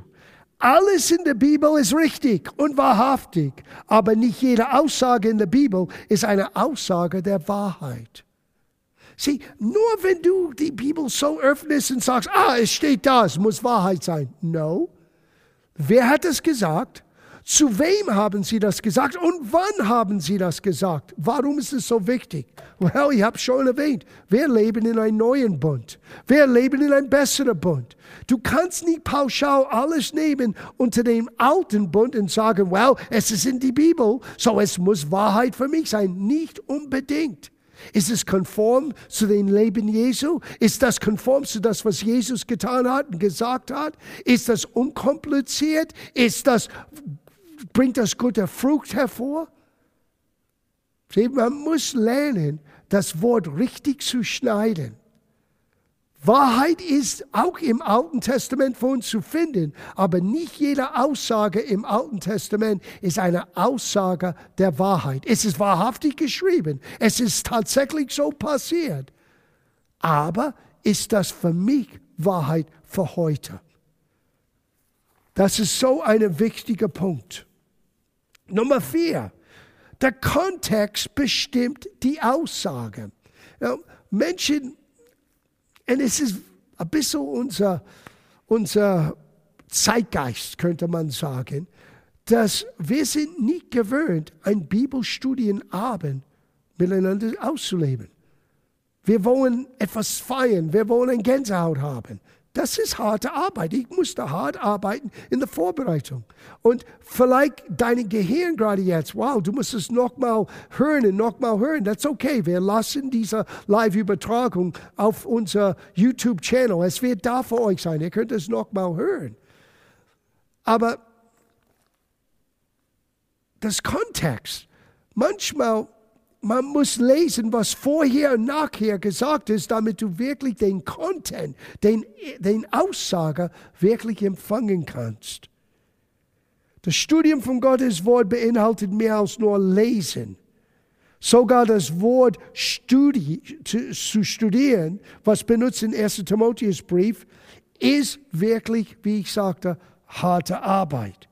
Alles 0.60 1.10
in 1.10 1.24
der 1.24 1.34
Bibel 1.34 1.80
ist 1.80 1.96
richtig 1.96 2.48
und 2.58 2.78
wahrhaftig, 2.78 3.54
aber 3.88 4.16
nicht 4.16 4.40
jede 4.44 4.72
Aussage 4.72 5.30
in 5.30 5.40
der 5.40 5.48
Bibel 5.48 5.88
ist 6.10 6.26
eine 6.26 6.56
Aussage 6.56 7.24
der 7.24 7.48
Wahrheit. 7.48 8.24
Sieh, 9.22 9.42
nur 9.58 9.98
wenn 10.00 10.22
du 10.22 10.54
die 10.54 10.72
Bibel 10.72 11.10
so 11.10 11.42
öffnest 11.42 11.92
und 11.92 12.02
sagst, 12.02 12.30
ah, 12.34 12.56
es 12.58 12.72
steht 12.72 13.06
da, 13.06 13.26
es 13.26 13.38
muss 13.38 13.62
Wahrheit 13.62 14.02
sein. 14.02 14.34
No. 14.40 14.88
Wer 15.76 16.08
hat 16.08 16.24
es 16.24 16.42
gesagt? 16.42 17.04
Zu 17.44 17.78
wem 17.80 18.16
haben 18.16 18.44
sie 18.44 18.60
das 18.60 18.82
gesagt 18.82 19.18
und 19.18 19.52
wann 19.52 19.90
haben 19.90 20.22
sie 20.22 20.38
das 20.38 20.62
gesagt? 20.62 21.14
Warum 21.18 21.60
ist 21.60 21.74
es 21.74 21.90
so 21.90 22.08
wichtig? 22.08 22.46
Well, 22.80 23.12
ich 23.12 23.22
habe 23.22 23.38
schon 23.38 23.68
erwähnt, 23.68 24.06
wir 24.30 24.48
leben 24.48 24.86
in 24.86 24.98
einem 24.98 25.18
neuen 25.18 25.60
Bund. 25.60 26.00
Wir 26.26 26.48
leben 26.48 26.82
in 26.82 26.94
einem 26.94 27.10
besseren 27.10 27.60
Bund. 27.60 27.98
Du 28.26 28.38
kannst 28.38 28.86
nicht 28.86 29.04
pauschal 29.04 29.66
alles 29.66 30.14
nehmen 30.14 30.56
unter 30.78 31.04
dem 31.04 31.30
alten 31.36 31.92
Bund 31.92 32.16
und 32.16 32.32
sagen, 32.32 32.72
well, 32.72 32.96
es 33.10 33.32
ist 33.32 33.46
in 33.46 33.60
die 33.60 33.74
Bibel, 33.74 34.22
so 34.38 34.62
es 34.62 34.78
muss 34.78 35.12
Wahrheit 35.12 35.58
für 35.58 35.68
mich 35.68 35.90
sein. 35.90 36.16
Nicht 36.16 36.62
unbedingt. 36.70 37.52
Ist 37.94 38.10
es 38.10 38.26
konform 38.26 38.94
zu 39.08 39.28
dem 39.28 39.48
Leben 39.48 39.88
Jesu? 39.88 40.40
Ist 40.60 40.82
das 40.82 41.00
konform 41.00 41.46
zu 41.46 41.60
das, 41.60 41.86
was 41.86 42.02
Jesus 42.02 42.46
getan 42.46 42.90
hat 42.90 43.08
und 43.08 43.20
gesagt 43.20 43.72
hat? 43.72 43.94
Ist 44.26 44.50
das 44.50 44.66
unkompliziert? 44.66 45.94
Ist 46.14 46.48
das 46.48 46.70
bringt 47.74 47.98
das 47.98 48.18
gute 48.18 48.48
Frucht 48.48 48.94
hervor? 48.94 49.48
Man 51.32 51.54
muss 51.54 51.94
lernen, 51.94 52.60
das 52.90 53.22
Wort 53.22 53.48
richtig 53.58 54.02
zu 54.02 54.24
schneiden. 54.24 54.99
Wahrheit 56.22 56.82
ist 56.82 57.26
auch 57.32 57.60
im 57.60 57.82
Alten 57.82 58.20
Testament 58.20 58.78
von 58.78 58.92
uns 58.92 59.08
zu 59.08 59.22
finden, 59.22 59.74
aber 59.96 60.20
nicht 60.20 60.60
jede 60.60 60.98
Aussage 60.98 61.62
im 61.62 61.86
Alten 61.86 62.20
Testament 62.20 62.84
ist 63.02 63.20
eine 63.20 63.56
Aussage 63.56 64.36
der 64.58 64.78
Wahrheit. 64.80 65.26
Es 65.26 65.46
ist 65.46 65.60
wahrhaftig 65.60 66.18
geschrieben, 66.18 66.82
es 67.00 67.22
ist 67.22 67.46
tatsächlich 67.46 68.12
so 68.12 68.32
passiert. 68.32 69.14
Aber 70.00 70.56
ist 70.84 71.14
das 71.14 71.32
für 71.32 71.54
mich 71.54 71.88
Wahrheit 72.18 72.68
für 72.84 73.16
heute? 73.16 73.62
Das 75.36 75.58
ist 75.58 75.80
so 75.80 76.02
ein 76.02 76.38
wichtiger 76.38 76.90
Punkt. 76.90 77.46
Nummer 78.48 78.82
vier, 78.82 79.32
der 80.02 80.12
Kontext 80.12 81.16
bestimmt 81.16 81.88
die 82.04 82.22
Aussage. 82.22 83.12
Menschen, 84.10 84.76
und 85.90 86.02
es 86.02 86.20
ist 86.20 86.36
ein 86.78 86.90
bisschen 86.90 87.22
unser, 87.22 87.84
unser 88.46 89.16
Zeitgeist, 89.68 90.58
könnte 90.58 90.88
man 90.88 91.10
sagen, 91.10 91.68
dass 92.26 92.66
wir 92.78 93.06
sind 93.06 93.42
nicht 93.42 93.72
gewöhnt, 93.72 94.34
ein 94.44 94.68
Bibelstudienabend 94.68 96.24
miteinander 96.78 97.34
auszuleben. 97.42 98.08
Wir 99.04 99.24
wollen 99.26 99.68
etwas 99.80 100.18
feiern, 100.18 100.72
wir 100.72 100.88
wollen 100.88 101.24
Gänsehaut 101.24 101.80
haben. 101.80 102.20
Das 102.60 102.78
ist 102.78 102.98
harte 102.98 103.32
Arbeit. 103.32 103.74
Ich 103.74 103.90
musste 103.90 104.30
hart 104.30 104.62
arbeiten 104.62 105.12
in 105.30 105.40
der 105.40 105.48
Vorbereitung. 105.48 106.26
Und 106.62 106.84
vielleicht 107.00 107.64
dein 107.70 108.10
Gehirn 108.10 108.58
gerade 108.58 108.82
jetzt, 108.82 109.16
wow, 109.16 109.42
du 109.42 109.54
musst 109.54 109.74
es 109.74 109.90
nochmal 109.90 110.46
hören 110.72 111.06
und 111.06 111.16
nochmal 111.16 111.58
hören. 111.58 111.86
Das 111.86 112.00
ist 112.00 112.06
okay. 112.06 112.46
Wir 112.46 112.60
lassen 112.60 113.12
diese 113.12 113.46
Live-Übertragung 113.68 114.78
auf 114.98 115.26
unser 115.26 115.78
YouTube-Channel. 115.94 116.84
Es 116.84 117.02
wird 117.02 117.26
da 117.26 117.44
für 117.44 117.62
euch 117.62 117.82
sein. 117.82 118.02
Ihr 118.02 118.10
könnt 118.10 118.34
es 118.34 118.50
nochmal 118.50 118.94
hören. 118.94 119.38
Aber 120.66 120.98
das 123.62 123.82
Kontext, 123.82 124.68
manchmal 125.14 125.88
man 126.42 126.66
muss 126.66 126.98
lesen, 126.98 127.52
was 127.52 127.74
vorher 127.74 128.34
und 128.34 128.46
nachher 128.46 128.98
gesagt 128.98 129.50
ist, 129.50 129.72
damit 129.72 130.02
du 130.02 130.18
wirklich 130.18 130.56
den 130.56 130.86
Content, 130.86 131.56
den, 131.84 132.06
den 132.40 132.66
Aussage 132.72 133.52
wirklich 133.80 134.22
empfangen 134.24 134.86
kannst. 134.86 135.50
Das 136.82 136.96
Studium 136.96 137.42
von 137.42 137.60
Gottes 137.60 138.06
Wort 138.06 138.30
beinhaltet 138.30 138.92
mehr 138.92 139.18
als 139.18 139.38
nur 139.38 139.60
Lesen. 139.60 140.38
Sogar 141.20 141.66
das 141.66 142.00
Wort 142.00 142.38
Studi 142.54 143.42
zu, 143.66 143.92
zu 143.92 144.24
studieren, 144.24 145.02
was 145.26 145.44
benutzt 145.44 145.84
in 145.84 145.94
1. 145.94 146.24
Timotheusbrief, 146.24 147.28
ist 147.80 148.20
wirklich, 148.32 148.98
wie 149.04 149.20
ich 149.20 149.32
sagte, 149.32 149.78
harte 150.08 150.62
Arbeit. 150.62 151.28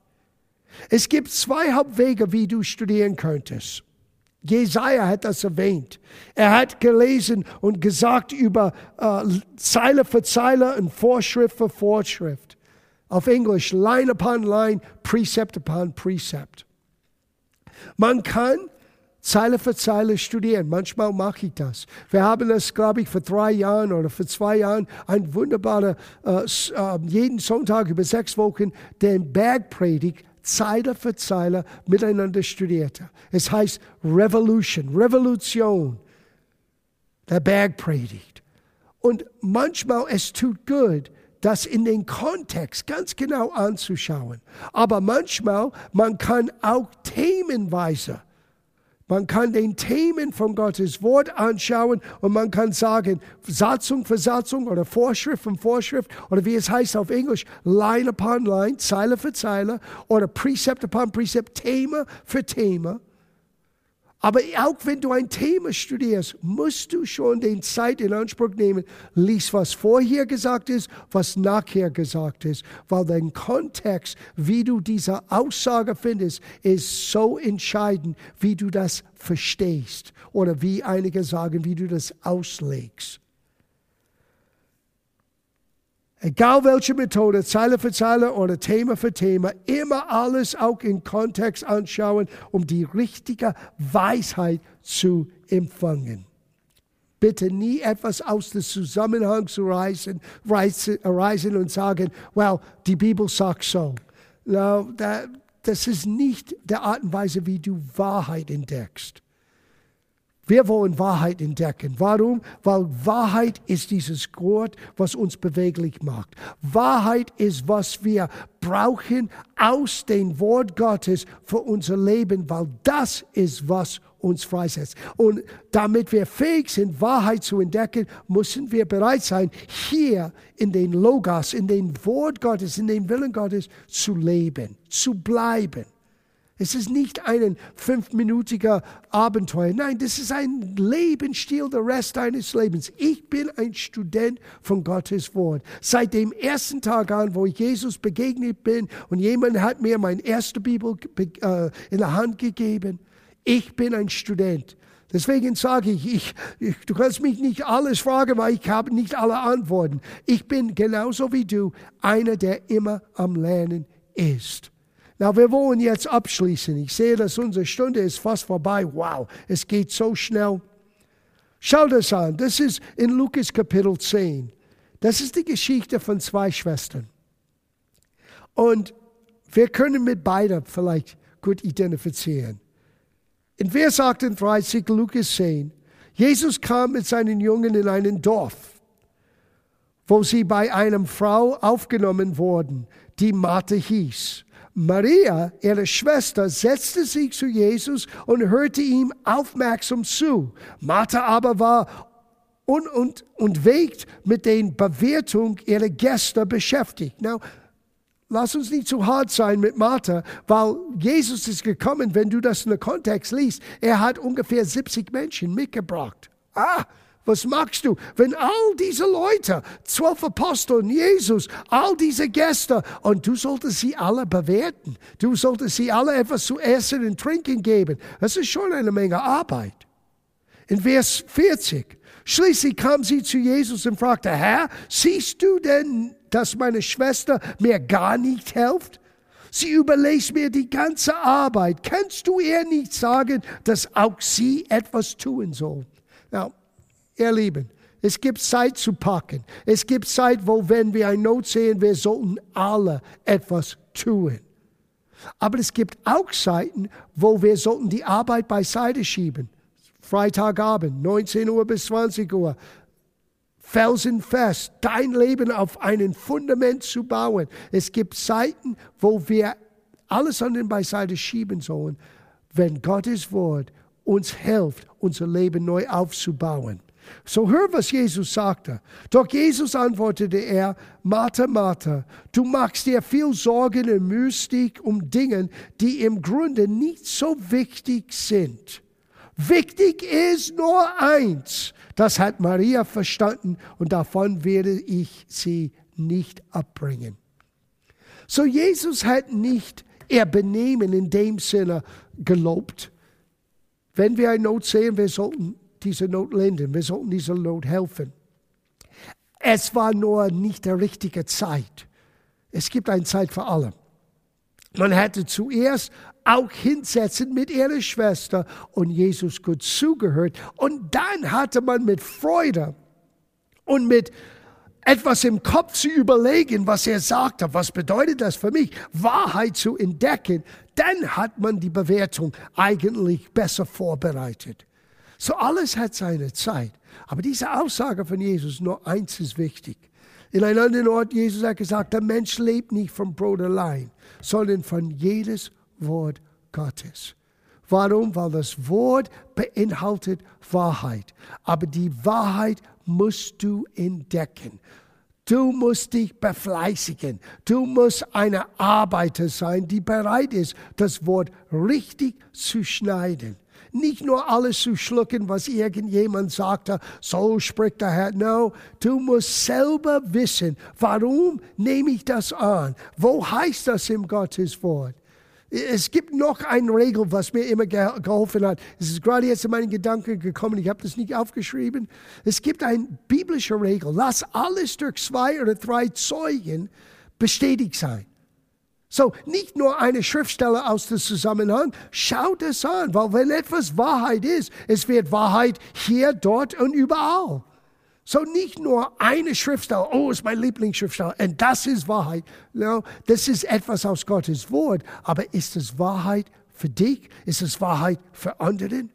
Es 0.89 1.08
gibt 1.08 1.30
zwei 1.30 1.72
Hauptwege, 1.72 2.32
wie 2.34 2.47
du 2.47 2.64
studieren 2.64 3.16
könntest. 3.16 3.86
Jesaja 4.41 5.07
hat 5.07 5.25
das 5.25 5.43
erwähnt. 5.43 5.99
Er 6.35 6.55
hat 6.57 6.79
gelesen 6.79 7.45
und 7.59 7.81
gesagt 7.81 8.31
über 8.31 8.73
äh, 8.97 9.23
Zeile 9.57 10.05
für 10.05 10.21
Zeile 10.21 10.75
und 10.77 10.93
Vorschrift 10.93 11.57
für 11.57 11.69
Vorschrift. 11.69 12.57
Auf 13.09 13.27
Englisch, 13.27 13.71
line 13.71 14.11
upon 14.11 14.43
line, 14.43 14.81
precept 15.03 15.57
upon 15.57 15.93
precept. 15.93 16.65
Man 17.95 18.23
kann 18.23 18.57
Zeile 19.27 19.59
für 19.59 19.75
Zeile 19.75 20.17
studieren. 20.17 20.69
Manchmal 20.69 21.11
mache 21.11 21.47
ich 21.47 21.53
das. 21.53 21.85
Wir 22.09 22.23
haben 22.23 22.47
das, 22.47 22.73
glaube 22.73 23.01
ich, 23.01 23.09
vor 23.09 23.21
drei 23.21 23.51
Jahren 23.51 23.91
oder 23.91 24.09
vor 24.09 24.25
zwei 24.25 24.57
Jahren 24.57 24.88
ein 25.05 25.33
wunderbarer, 25.33 25.95
äh, 26.23 26.43
äh, 26.43 26.99
jeden 27.03 27.39
Sonntag 27.39 27.89
über 27.89 28.03
sechs 28.03 28.38
Wochen, 28.38 28.71
den 29.01 29.33
Bergpredigt 29.33 30.23
Zeile 30.48 30.95
für 30.95 31.16
Zeile 31.16 31.66
miteinander 31.86 32.41
studierte. 32.41 33.10
Es 33.32 33.52
heißt 33.52 33.80
Revolution, 34.04 34.95
Revolution, 34.95 36.00
der 37.30 37.39
Bergpredigt. 37.39 38.41
Und 39.00 39.26
manchmal 39.41 40.06
es 40.10 40.32
tut 40.34 40.66
gut, 40.66 41.12
das 41.41 41.66
in 41.66 41.86
den 41.86 42.06
Kontext 42.06 42.88
ganz 42.88 43.16
genau 43.16 43.52
anzuschauen. 43.52 44.41
Aber 44.74 45.02
manchmal, 45.02 45.72
man 45.91 46.18
kann 46.18 46.52
auch 46.62 46.89
themenweise 47.04 48.22
man 49.08 49.26
kann 49.26 49.53
den 49.53 49.76
Themen 49.76 50.34
von 50.34 50.53
Gottes 50.55 51.01
Wort 51.01 51.38
anschauen 51.38 52.01
und 52.20 52.34
man 52.34 52.51
kann 52.51 52.74
sagen, 52.74 53.22
Satzung 53.47 54.03
für 54.05 54.18
Satzung 54.18 54.68
oder 54.68 54.84
Vorschrift 54.84 55.43
für 55.43 55.55
Vorschrift 55.55 56.12
oder 56.30 56.43
wie 56.43 56.55
es 56.55 56.70
heißt 56.70 56.97
auf 56.97 57.10
Englisch, 57.10 57.45
Line 57.64 58.10
upon 58.10 58.45
Line, 58.45 58.78
Zeile 58.78 59.18
für 59.18 59.32
Zeile 59.32 59.80
oder 60.08 60.28
Precept 60.28 60.84
upon 60.84 61.12
Precept, 61.12 61.55
Thema 61.55 62.05
für 62.26 62.43
Thema. 62.43 62.99
Aber 64.28 64.41
auch 64.57 64.75
wenn 64.84 64.99
du 64.99 65.13
ein 65.13 65.30
Thema 65.30 65.71
studierst, 65.71 66.36
musst 66.41 66.91
du 66.91 67.05
schon 67.05 67.39
den 67.39 67.61
Zeit 67.61 68.01
in 68.01 68.11
Anspruch 68.11 68.55
nehmen. 68.55 68.84
Lies, 69.15 69.53
was 69.53 69.71
vorher 69.71 70.25
gesagt 70.25 70.69
ist, 70.69 70.89
was 71.11 71.38
nachher 71.38 71.89
gesagt 71.89 72.43
ist. 72.43 72.65
Weil 72.89 73.05
dein 73.05 73.32
Kontext, 73.32 74.17
wie 74.36 74.65
du 74.65 74.82
diese 74.82 75.21
Aussage 75.32 75.95
findest, 75.95 76.41
ist 76.61 77.09
so 77.09 77.38
entscheidend, 77.38 78.17
wie 78.38 78.57
du 78.57 78.69
das 78.69 79.05
verstehst. 79.15 80.11
Oder 80.34 80.61
wie 80.61 80.84
einige 80.84 81.23
sagen, 81.23 81.63
wie 81.63 81.75
du 81.75 81.88
das 81.88 82.13
auslegst. 82.21 83.21
Egal 86.20 86.63
welche 86.63 86.95
Methode, 86.95 87.43
Zeile 87.43 87.78
für 87.78 87.91
Zeile 87.91 88.34
oder 88.34 88.59
Thema 88.59 88.97
für 88.97 89.13
Thema, 89.13 89.51
immer 89.65 90.11
alles 90.11 90.55
auch 90.55 90.82
in 90.82 91.03
Kontext 91.03 91.63
anschauen, 91.63 92.28
um 92.51 92.65
die 92.65 92.84
richtige 92.84 93.53
Weisheit 93.78 94.61
zu 94.82 95.28
empfangen. 95.47 96.26
Bitte 97.20 97.51
nie 97.51 97.82
etwas 97.82 98.22
aus 98.22 98.49
dem 98.49 98.61
Zusammenhang 98.61 99.47
zu 99.47 99.68
reißen, 99.68 100.20
reißen 100.45 101.55
und 101.55 101.72
sagen, 101.72 102.11
well, 102.34 102.59
die 102.88 102.95
Bibel 102.95 103.30
sagt 103.30 103.63
so. 103.63 103.93
No, 104.45 104.91
das 105.63 105.88
ist 105.88 106.05
nicht 106.05 106.55
der 106.63 106.82
Art 106.82 107.03
und 107.03 107.13
Weise, 107.13 107.45
wie 107.45 107.59
du 107.59 107.80
Wahrheit 107.95 108.49
entdeckst. 108.49 109.22
Wir 110.48 110.68
wollen 110.70 110.98
Wahrheit 110.98 111.41
entdecken. 111.41 111.95
Warum? 111.98 112.41
Weil 112.64 112.88
Wahrheit 113.04 113.62
ist 113.68 113.91
dieses 113.91 114.30
Wort, 114.38 114.78
was 114.95 115.14
uns 115.14 115.36
beweglich 115.36 116.02
macht. 116.02 116.30
Wahrheit 116.62 117.34
ist, 117.38 117.68
was 117.68 118.04
wir 118.04 118.30
brauchen 118.62 119.30
aus 119.58 120.06
dem 120.06 120.39
Wort 120.39 120.76
Gottes 120.78 121.26
für 121.43 121.60
unser 121.60 121.98
Leben, 121.98 122.50
weil 122.50 122.68
das 122.84 123.26
ist, 123.34 123.68
was 123.68 124.00
uns 124.20 124.43
freisetzt. 124.45 124.95
Und 125.18 125.43
damit 125.72 126.12
wir 126.12 126.26
fähig 126.26 126.70
sind, 126.70 127.00
Wahrheit 127.02 127.43
zu 127.43 127.60
entdecken, 127.60 128.08
müssen 128.28 128.72
wir 128.72 128.86
bereit 128.86 129.24
sein, 129.24 129.52
hier 129.89 130.32
in 130.56 130.72
den 130.72 130.93
Logos, 130.93 131.54
in 131.54 131.68
den 131.68 131.93
Wort 132.06 132.41
Gottes, 132.41 132.78
in 132.78 132.88
den 132.88 133.08
Willen 133.10 133.34
Gottes 133.34 133.68
zu 133.88 134.16
leben, 134.16 134.78
zu 134.89 135.14
bleiben. 135.14 135.86
Es 136.60 136.74
ist 136.74 136.89
nicht 136.89 137.28
ein 137.28 137.55
fünfminütiger 137.76 138.82
Abenteuer. 139.10 139.74
Nein, 139.74 139.99
das 139.99 140.18
ist 140.18 140.32
ein 140.32 140.76
Lebensstil, 140.76 141.70
der 141.70 141.86
Rest 141.86 142.18
deines 142.18 142.53
Lebens. 142.53 142.91
Ich 142.97 143.30
bin 143.30 143.51
ein 143.58 143.74
Student 143.74 144.39
von 144.62 144.84
Gottes 144.84 145.36
Wort. 145.36 145.62
Seit 145.82 146.14
dem 146.14 146.32
ersten 146.32 146.82
Tag 146.82 147.12
an, 147.12 147.36
wo 147.36 147.45
ich 147.45 147.60
Jesus 147.60 147.97
begegnet 147.97 148.64
bin 148.64 148.88
und 149.10 149.20
jemand 149.20 149.62
hat 149.62 149.82
mir 149.82 149.99
meine 149.99 150.26
erste 150.26 150.60
Bibel 150.60 150.95
äh, 151.18 151.70
in 151.91 151.99
der 151.99 152.14
Hand 152.14 152.39
gegeben, 152.39 152.99
ich 153.43 153.76
bin 153.76 153.93
ein 153.93 154.10
Student. 154.10 154.78
Deswegen 155.14 155.55
sage 155.55 155.91
ich, 155.91 156.14
ich, 156.14 156.36
ich, 156.60 156.76
du 156.86 156.93
kannst 156.93 157.22
mich 157.22 157.39
nicht 157.39 157.66
alles 157.66 157.99
fragen, 157.99 158.38
weil 158.38 158.55
ich 158.55 158.70
habe 158.70 158.93
nicht 158.93 159.16
alle 159.16 159.39
Antworten. 159.39 160.01
Ich 160.26 160.47
bin 160.47 160.76
genauso 160.76 161.32
wie 161.32 161.45
du 161.45 161.72
einer, 162.01 162.36
der 162.36 162.70
immer 162.70 163.01
am 163.14 163.36
Lernen 163.36 163.86
ist. 164.16 164.72
Na, 165.20 165.36
wir 165.36 165.51
wollen 165.51 165.80
jetzt 165.80 166.07
abschließen. 166.07 166.78
Ich 166.78 166.93
sehe, 166.93 167.15
dass 167.15 167.38
unsere 167.38 167.65
Stunde 167.65 168.01
ist 168.01 168.20
fast 168.20 168.45
vorbei. 168.45 168.86
Wow, 168.93 169.28
es 169.47 169.65
geht 169.65 169.91
so 169.91 170.13
schnell. 170.13 170.61
Schau 171.59 171.88
das 171.88 172.13
an. 172.13 172.38
Das 172.38 172.59
ist 172.59 172.82
in 172.95 173.11
Lukas 173.11 173.51
Kapitel 173.51 173.97
10. 173.97 174.51
Das 174.99 175.22
ist 175.22 175.36
die 175.36 175.43
Geschichte 175.43 175.99
von 175.99 176.20
zwei 176.20 176.51
Schwestern. 176.51 177.07
Und 178.53 178.93
wir 179.51 179.68
können 179.70 180.03
mit 180.03 180.24
beiden 180.24 180.63
vielleicht 180.65 181.18
gut 181.41 181.63
identifizieren. 181.63 182.59
In 183.57 183.72
Vers 183.72 183.99
38, 183.99 184.88
Lukas 184.89 185.36
10, 185.36 185.72
Jesus 186.13 186.59
kam 186.59 186.91
mit 186.91 187.07
seinen 187.07 187.39
Jungen 187.39 187.74
in 187.74 187.88
ein 187.88 188.22
Dorf, 188.22 188.55
wo 190.07 190.24
sie 190.24 190.43
bei 190.43 190.74
einer 190.74 191.03
Frau 191.05 191.55
aufgenommen 191.55 192.38
wurden, 192.38 192.88
die 193.20 193.34
Martha 193.34 193.76
hieß. 193.76 194.45
Maria, 194.80 195.51
ihre 195.61 195.88
Schwester, 195.88 196.49
setzte 196.49 197.03
sich 197.03 197.34
zu 197.34 197.47
Jesus 197.47 198.05
und 198.28 198.47
hörte 198.47 198.80
ihm 198.80 199.11
aufmerksam 199.23 200.03
zu. 200.03 200.53
Martha 200.80 201.23
aber 201.23 201.57
war 201.57 202.07
und, 202.65 203.25
und, 203.38 203.65
wegt 203.65 204.05
mit 204.23 204.45
den 204.45 204.75
Bewertung 204.75 205.57
ihrer 205.65 205.89
Gäste 205.89 206.45
beschäftigt. 206.45 207.19
Now, 207.23 207.39
lass 208.30 208.53
uns 208.53 208.69
nicht 208.69 208.88
zu 208.88 209.03
hart 209.03 209.32
sein 209.32 209.59
mit 209.59 209.78
Martha, 209.78 210.21
weil 210.45 210.75
Jesus 210.99 211.47
ist 211.47 211.63
gekommen, 211.63 212.13
wenn 212.13 212.30
du 212.30 212.39
das 212.39 212.65
in 212.65 212.69
den 212.69 212.80
Kontext 212.80 213.32
liest, 213.32 213.63
er 213.82 213.99
hat 213.99 214.19
ungefähr 214.19 214.63
70 214.63 215.11
Menschen 215.11 215.55
mitgebracht. 215.55 216.30
Ah, 216.53 216.84
was 217.28 217.45
machst 217.45 217.86
du, 217.86 217.95
wenn 218.15 218.34
all 218.34 218.75
diese 218.80 219.05
Leute, 219.05 219.61
zwölf 219.84 220.23
Aposteln, 220.23 220.89
Jesus, 220.89 221.47
all 221.69 221.95
diese 221.97 222.30
Gäste, 222.30 222.82
und 223.01 223.28
du 223.28 223.36
solltest 223.36 223.82
sie 223.82 223.95
alle 223.95 224.25
bewerten. 224.25 224.97
Du 225.19 225.36
solltest 225.36 225.75
sie 225.75 225.91
alle 225.91 226.15
etwas 226.15 226.45
zu 226.45 226.59
essen 226.59 227.05
und 227.05 227.19
trinken 227.19 227.61
geben. 227.61 227.97
Das 228.19 228.38
ist 228.38 228.47
schon 228.47 228.71
eine 228.71 228.91
Menge 228.91 229.21
Arbeit. 229.21 229.88
In 230.67 230.82
Vers 230.82 231.23
40. 231.28 231.97
Schließlich 232.25 232.75
kam 232.75 233.03
sie 233.03 233.23
zu 233.23 233.38
Jesus 233.38 233.86
und 233.86 233.97
fragte, 233.97 234.30
Herr, 234.30 234.69
siehst 234.89 235.41
du 235.41 235.59
denn, 235.59 236.15
dass 236.30 236.55
meine 236.55 236.82
Schwester 236.82 237.39
mir 237.59 237.80
gar 237.80 238.17
nicht 238.17 238.51
hilft? 238.51 238.99
Sie 239.51 239.71
überlässt 239.71 240.34
mir 240.34 240.49
die 240.49 240.69
ganze 240.69 241.15
Arbeit. 241.15 241.84
Kannst 241.84 242.28
du 242.28 242.39
ihr 242.39 242.65
nicht 242.65 242.93
sagen, 242.93 243.41
dass 243.63 243.93
auch 243.95 244.19
sie 244.19 244.65
etwas 244.69 245.15
tun 245.15 245.53
soll? 245.53 245.86
Now, 246.32 246.53
Ihr 247.18 247.32
Lieben, 247.32 247.70
es 248.01 248.22
gibt 248.22 248.39
Zeit 248.39 248.78
zu 248.78 248.93
packen. 248.93 249.43
Es 249.65 249.86
gibt 249.86 250.07
Zeit, 250.07 250.45
wo, 250.45 250.70
wenn 250.70 250.93
wir 250.93 251.07
eine 251.07 251.22
Not 251.22 251.47
sehen, 251.47 251.82
wir 251.82 251.95
sollten 251.95 252.38
alle 252.53 253.01
etwas 253.26 253.78
tun. 253.93 254.39
Aber 255.39 255.57
es 255.57 255.74
gibt 255.74 255.97
auch 256.05 256.32
Zeiten, 256.32 256.89
wo 257.15 257.41
wir 257.41 257.57
sollten 257.57 257.89
die 257.89 258.03
Arbeit 258.03 258.47
beiseite 258.47 259.03
schieben. 259.03 259.49
Freitagabend, 259.99 261.01
19 261.01 261.49
Uhr 261.49 261.65
bis 261.65 261.86
20 261.86 262.32
Uhr. 262.32 262.55
Felsenfest, 263.59 264.72
dein 264.80 265.11
Leben 265.11 265.51
auf 265.51 265.82
einem 265.82 266.13
Fundament 266.13 266.84
zu 266.84 267.03
bauen. 267.03 267.47
Es 267.72 267.91
gibt 267.91 268.13
Zeiten, 268.13 268.78
wo 268.99 269.28
wir 269.28 269.57
alles 270.07 270.41
an 270.41 270.53
den 270.53 270.70
beiseite 270.70 271.18
schieben 271.18 271.59
sollen, 271.59 271.97
wenn 272.53 272.82
Gottes 272.82 273.32
Wort 273.32 273.74
uns 274.05 274.34
hilft, 274.34 274.88
unser 274.99 275.28
Leben 275.28 275.65
neu 275.65 275.86
aufzubauen. 275.89 276.80
So 277.26 277.49
hör, 277.49 277.72
was 277.72 277.91
Jesus 277.91 278.34
sagte. 278.34 278.82
Doch 279.10 279.28
Jesus 279.32 279.76
antwortete 279.76 280.38
er, 280.38 280.76
Martha, 281.03 281.47
Martha, 281.47 282.05
du 282.32 282.43
machst 282.43 282.86
dir 282.86 283.01
viel 283.01 283.34
Sorgen 283.34 283.89
und 283.89 284.08
Mystik 284.08 284.84
um 284.84 285.10
Dinge, 285.10 285.49
die 285.80 286.01
im 286.01 286.22
Grunde 286.22 286.68
nicht 286.68 287.05
so 287.05 287.36
wichtig 287.49 288.14
sind. 288.14 288.82
Wichtig 289.36 290.03
ist 290.03 290.58
nur 290.58 290.86
eins. 290.99 291.74
Das 291.95 292.20
hat 292.20 292.39
Maria 292.39 292.84
verstanden 292.84 293.58
und 293.78 293.93
davon 293.93 294.43
werde 294.43 294.80
ich 294.80 295.26
sie 295.28 295.72
nicht 295.95 296.41
abbringen. 296.51 297.18
So 298.28 298.45
Jesus 298.45 299.05
hat 299.05 299.32
nicht 299.32 299.86
ihr 300.10 300.26
Benehmen 300.26 300.93
in 300.93 301.10
dem 301.10 301.39
Sinne 301.39 301.84
gelobt. 302.18 302.91
Wenn 303.93 304.18
wir 304.18 304.32
eine 304.32 304.43
Not 304.43 304.66
sehen, 304.66 304.97
wir 304.97 305.10
sollten 305.10 305.55
diese 305.88 306.09
Not 306.09 306.33
lindern, 306.33 306.73
wir 306.73 306.83
sollten 306.83 307.09
dieser 307.09 307.35
Not 307.35 307.65
helfen. 307.65 308.11
Es 309.39 309.73
war 309.73 309.93
nur 309.93 310.29
nicht 310.29 310.65
der 310.65 310.79
richtige 310.79 311.23
Zeit. 311.25 311.88
Es 312.51 312.69
gibt 312.69 312.89
eine 312.89 313.03
Zeit 313.03 313.31
für 313.31 313.45
alle. 313.45 313.71
Man 314.75 314.91
hätte 314.91 315.25
zuerst 315.25 315.91
auch 316.25 316.51
hinsetzen 316.51 317.33
mit 317.33 317.49
ihrer 317.49 317.79
Schwester 317.81 318.45
und 318.71 318.89
Jesus 318.89 319.41
gut 319.41 319.63
zugehört. 319.63 320.38
Und 320.57 320.93
dann 320.93 321.31
hatte 321.31 321.61
man 321.61 321.85
mit 321.85 322.01
Freude 322.01 322.75
und 323.63 323.88
mit 323.88 324.11
etwas 324.81 325.23
im 325.23 325.41
Kopf 325.41 325.73
zu 325.73 325.88
überlegen, 325.88 326.67
was 326.67 326.85
er 326.85 326.99
sagte. 326.99 327.53
Was 327.53 327.71
bedeutet 327.71 328.19
das 328.19 328.35
für 328.35 328.51
mich? 328.51 328.71
Wahrheit 328.91 329.55
zu 329.55 329.77
entdecken. 329.77 330.43
Dann 330.75 331.15
hat 331.15 331.39
man 331.39 331.61
die 331.61 331.69
Bewertung 331.69 332.33
eigentlich 332.55 333.33
besser 333.33 333.65
vorbereitet. 333.65 334.66
So 335.18 335.36
alles 335.36 335.78
hat 335.78 335.95
seine 335.95 336.32
Zeit. 336.34 336.72
Aber 337.07 337.22
diese 337.22 337.59
Aussage 337.59 338.05
von 338.05 338.22
Jesus, 338.22 338.59
nur 338.59 338.86
eins 338.86 339.20
ist 339.20 339.38
wichtig. 339.38 339.78
In 340.32 340.43
einem 340.43 340.63
anderen 340.63 340.88
Ort, 340.88 341.13
Jesus 341.13 341.43
hat 341.43 341.57
gesagt, 341.57 341.93
der 341.93 342.01
Mensch 342.01 342.38
lebt 342.38 342.72
nicht 342.72 342.91
vom 342.91 343.15
Brot 343.15 343.41
allein, 343.41 343.91
sondern 344.22 344.63
von 344.63 344.91
jedes 344.91 345.51
Wort 345.80 346.22
Gottes. 346.51 347.15
Warum? 347.70 348.15
Weil 348.15 348.32
das 348.32 348.68
Wort 348.70 349.09
beinhaltet 349.36 350.22
Wahrheit. 350.51 351.13
Aber 351.43 351.65
die 351.65 351.91
Wahrheit 352.05 352.61
musst 352.86 353.43
du 353.43 353.65
entdecken. 353.76 354.59
Du 355.26 355.51
musst 355.51 355.93
dich 355.93 356.18
befleißigen. 356.18 357.20
Du 357.43 357.65
musst 357.65 358.15
eine 358.15 358.45
Arbeiter 358.57 359.28
sein, 359.28 359.68
die 359.68 359.82
bereit 359.82 360.34
ist, 360.34 360.55
das 360.78 361.05
Wort 361.05 361.32
richtig 361.51 362.15
zu 362.32 362.63
schneiden. 362.63 363.36
Nicht 363.72 364.03
nur 364.03 364.30
alles 364.30 364.59
zu 364.59 364.76
schlucken, 364.76 365.30
was 365.30 365.47
irgendjemand 365.47 366.32
sagte, 366.32 366.80
so 367.01 367.39
spricht 367.39 367.82
der 367.82 367.91
Herr. 367.91 368.11
No, 368.11 368.53
du 368.80 368.99
musst 368.99 369.45
selber 369.45 370.01
wissen, 370.05 370.57
warum 370.80 371.39
nehme 371.57 371.91
ich 371.91 372.05
das 372.05 372.34
an? 372.34 372.76
Wo 372.97 373.26
heißt 373.26 373.68
das 373.68 373.89
im 373.89 374.07
Gottes 374.07 374.61
Wort? 374.63 374.95
Es 375.49 375.89
gibt 375.89 376.13
noch 376.13 376.41
eine 376.43 376.74
Regel, 376.74 377.09
was 377.09 377.32
mir 377.32 377.43
immer 377.43 377.65
geholfen 377.65 378.45
hat. 378.45 378.59
Es 378.80 378.89
ist 378.89 379.01
gerade 379.01 379.28
jetzt 379.28 379.45
in 379.45 379.51
meinen 379.51 379.70
Gedanken 379.70 380.20
gekommen, 380.20 380.57
ich 380.57 380.68
habe 380.68 380.82
das 380.82 380.97
nicht 380.97 381.15
aufgeschrieben. 381.15 381.88
Es 382.26 382.41
gibt 382.41 382.63
eine 382.63 382.86
biblische 383.07 383.59
Regel. 383.59 383.93
Lass 383.93 384.26
alles 384.34 384.76
durch 384.76 384.95
zwei 384.95 385.41
oder 385.41 385.55
drei 385.55 385.88
Zeugen 385.88 386.70
bestätigt 387.18 387.76
sein. 387.76 388.07
So, 388.89 389.11
nicht 389.25 389.57
nur 389.57 389.81
eine 389.81 390.01
Schriftstelle 390.01 390.69
aus 390.69 390.88
dem 390.88 390.97
Zusammenhang, 390.97 391.73
schaut 391.91 392.41
es 392.41 392.63
an, 392.63 392.93
weil 392.93 393.11
wenn 393.11 393.31
etwas 393.31 393.77
Wahrheit 393.77 394.23
ist, 394.23 394.51
es 394.67 394.88
wird 394.88 395.11
Wahrheit 395.11 395.59
hier, 395.73 396.13
dort 396.13 396.53
und 396.59 396.73
überall. 396.73 397.43
So 398.05 398.21
nicht 398.21 398.59
nur 398.59 398.93
eine 399.01 399.35
Schriftstelle, 399.35 399.89
oh, 399.91 400.11
ist 400.11 400.23
mein 400.23 400.39
Lieblingsschriftstelle 400.39 401.13
und 401.19 401.41
das 401.41 401.67
ist 401.67 401.89
Wahrheit. 401.89 402.23
No, 402.53 402.83
das 403.05 403.27
ist 403.27 403.43
etwas 403.43 403.85
aus 403.85 404.05
Gottes 404.05 404.49
Wort, 404.49 404.83
aber 405.03 405.33
ist 405.33 405.57
es 405.57 405.77
Wahrheit 405.77 406.31
für 406.53 406.69
dich? 406.69 407.09
Ist 407.25 407.41
es 407.41 407.59
Wahrheit 407.59 407.99
für 408.13 408.39
anderen? 408.39 408.89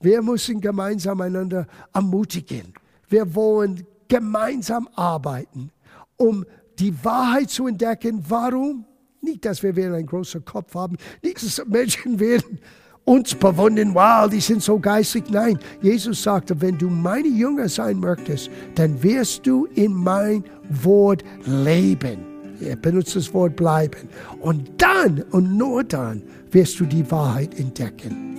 Wir 0.00 0.20
müssen 0.20 0.60
gemeinsam 0.60 1.22
einander 1.22 1.66
ermutigen. 1.94 2.74
Wir 3.08 3.34
wollen 3.34 3.86
gemeinsam 4.08 4.86
arbeiten, 4.94 5.72
um 6.18 6.44
die 6.80 6.92
Wahrheit 7.04 7.50
zu 7.50 7.66
entdecken. 7.66 8.24
Warum? 8.28 8.84
Nicht, 9.20 9.44
dass 9.44 9.62
wir 9.62 9.74
einen 9.76 10.06
großen 10.06 10.44
Kopf 10.44 10.74
haben, 10.74 10.96
nicht, 11.22 11.42
dass 11.42 11.62
Menschen 11.66 12.18
werden 12.18 12.58
uns 13.04 13.34
bewundern, 13.34 13.94
wow, 13.94 14.30
die 14.30 14.40
sind 14.40 14.62
so 14.62 14.78
geistig. 14.78 15.24
Nein, 15.30 15.58
Jesus 15.82 16.22
sagte, 16.22 16.60
wenn 16.60 16.78
du 16.78 16.88
meine 16.88 17.28
Jünger 17.28 17.68
sein 17.68 17.98
möchtest, 17.98 18.50
dann 18.74 19.02
wirst 19.02 19.46
du 19.46 19.66
in 19.74 19.92
mein 19.92 20.44
Wort 20.68 21.22
leben. 21.44 22.18
Er 22.60 22.76
benutzt 22.76 23.16
das 23.16 23.32
Wort 23.32 23.56
bleiben. 23.56 24.08
Und 24.40 24.70
dann 24.78 25.22
und 25.30 25.56
nur 25.56 25.82
dann 25.84 26.22
wirst 26.50 26.78
du 26.80 26.84
die 26.84 27.10
Wahrheit 27.10 27.58
entdecken. 27.58 28.38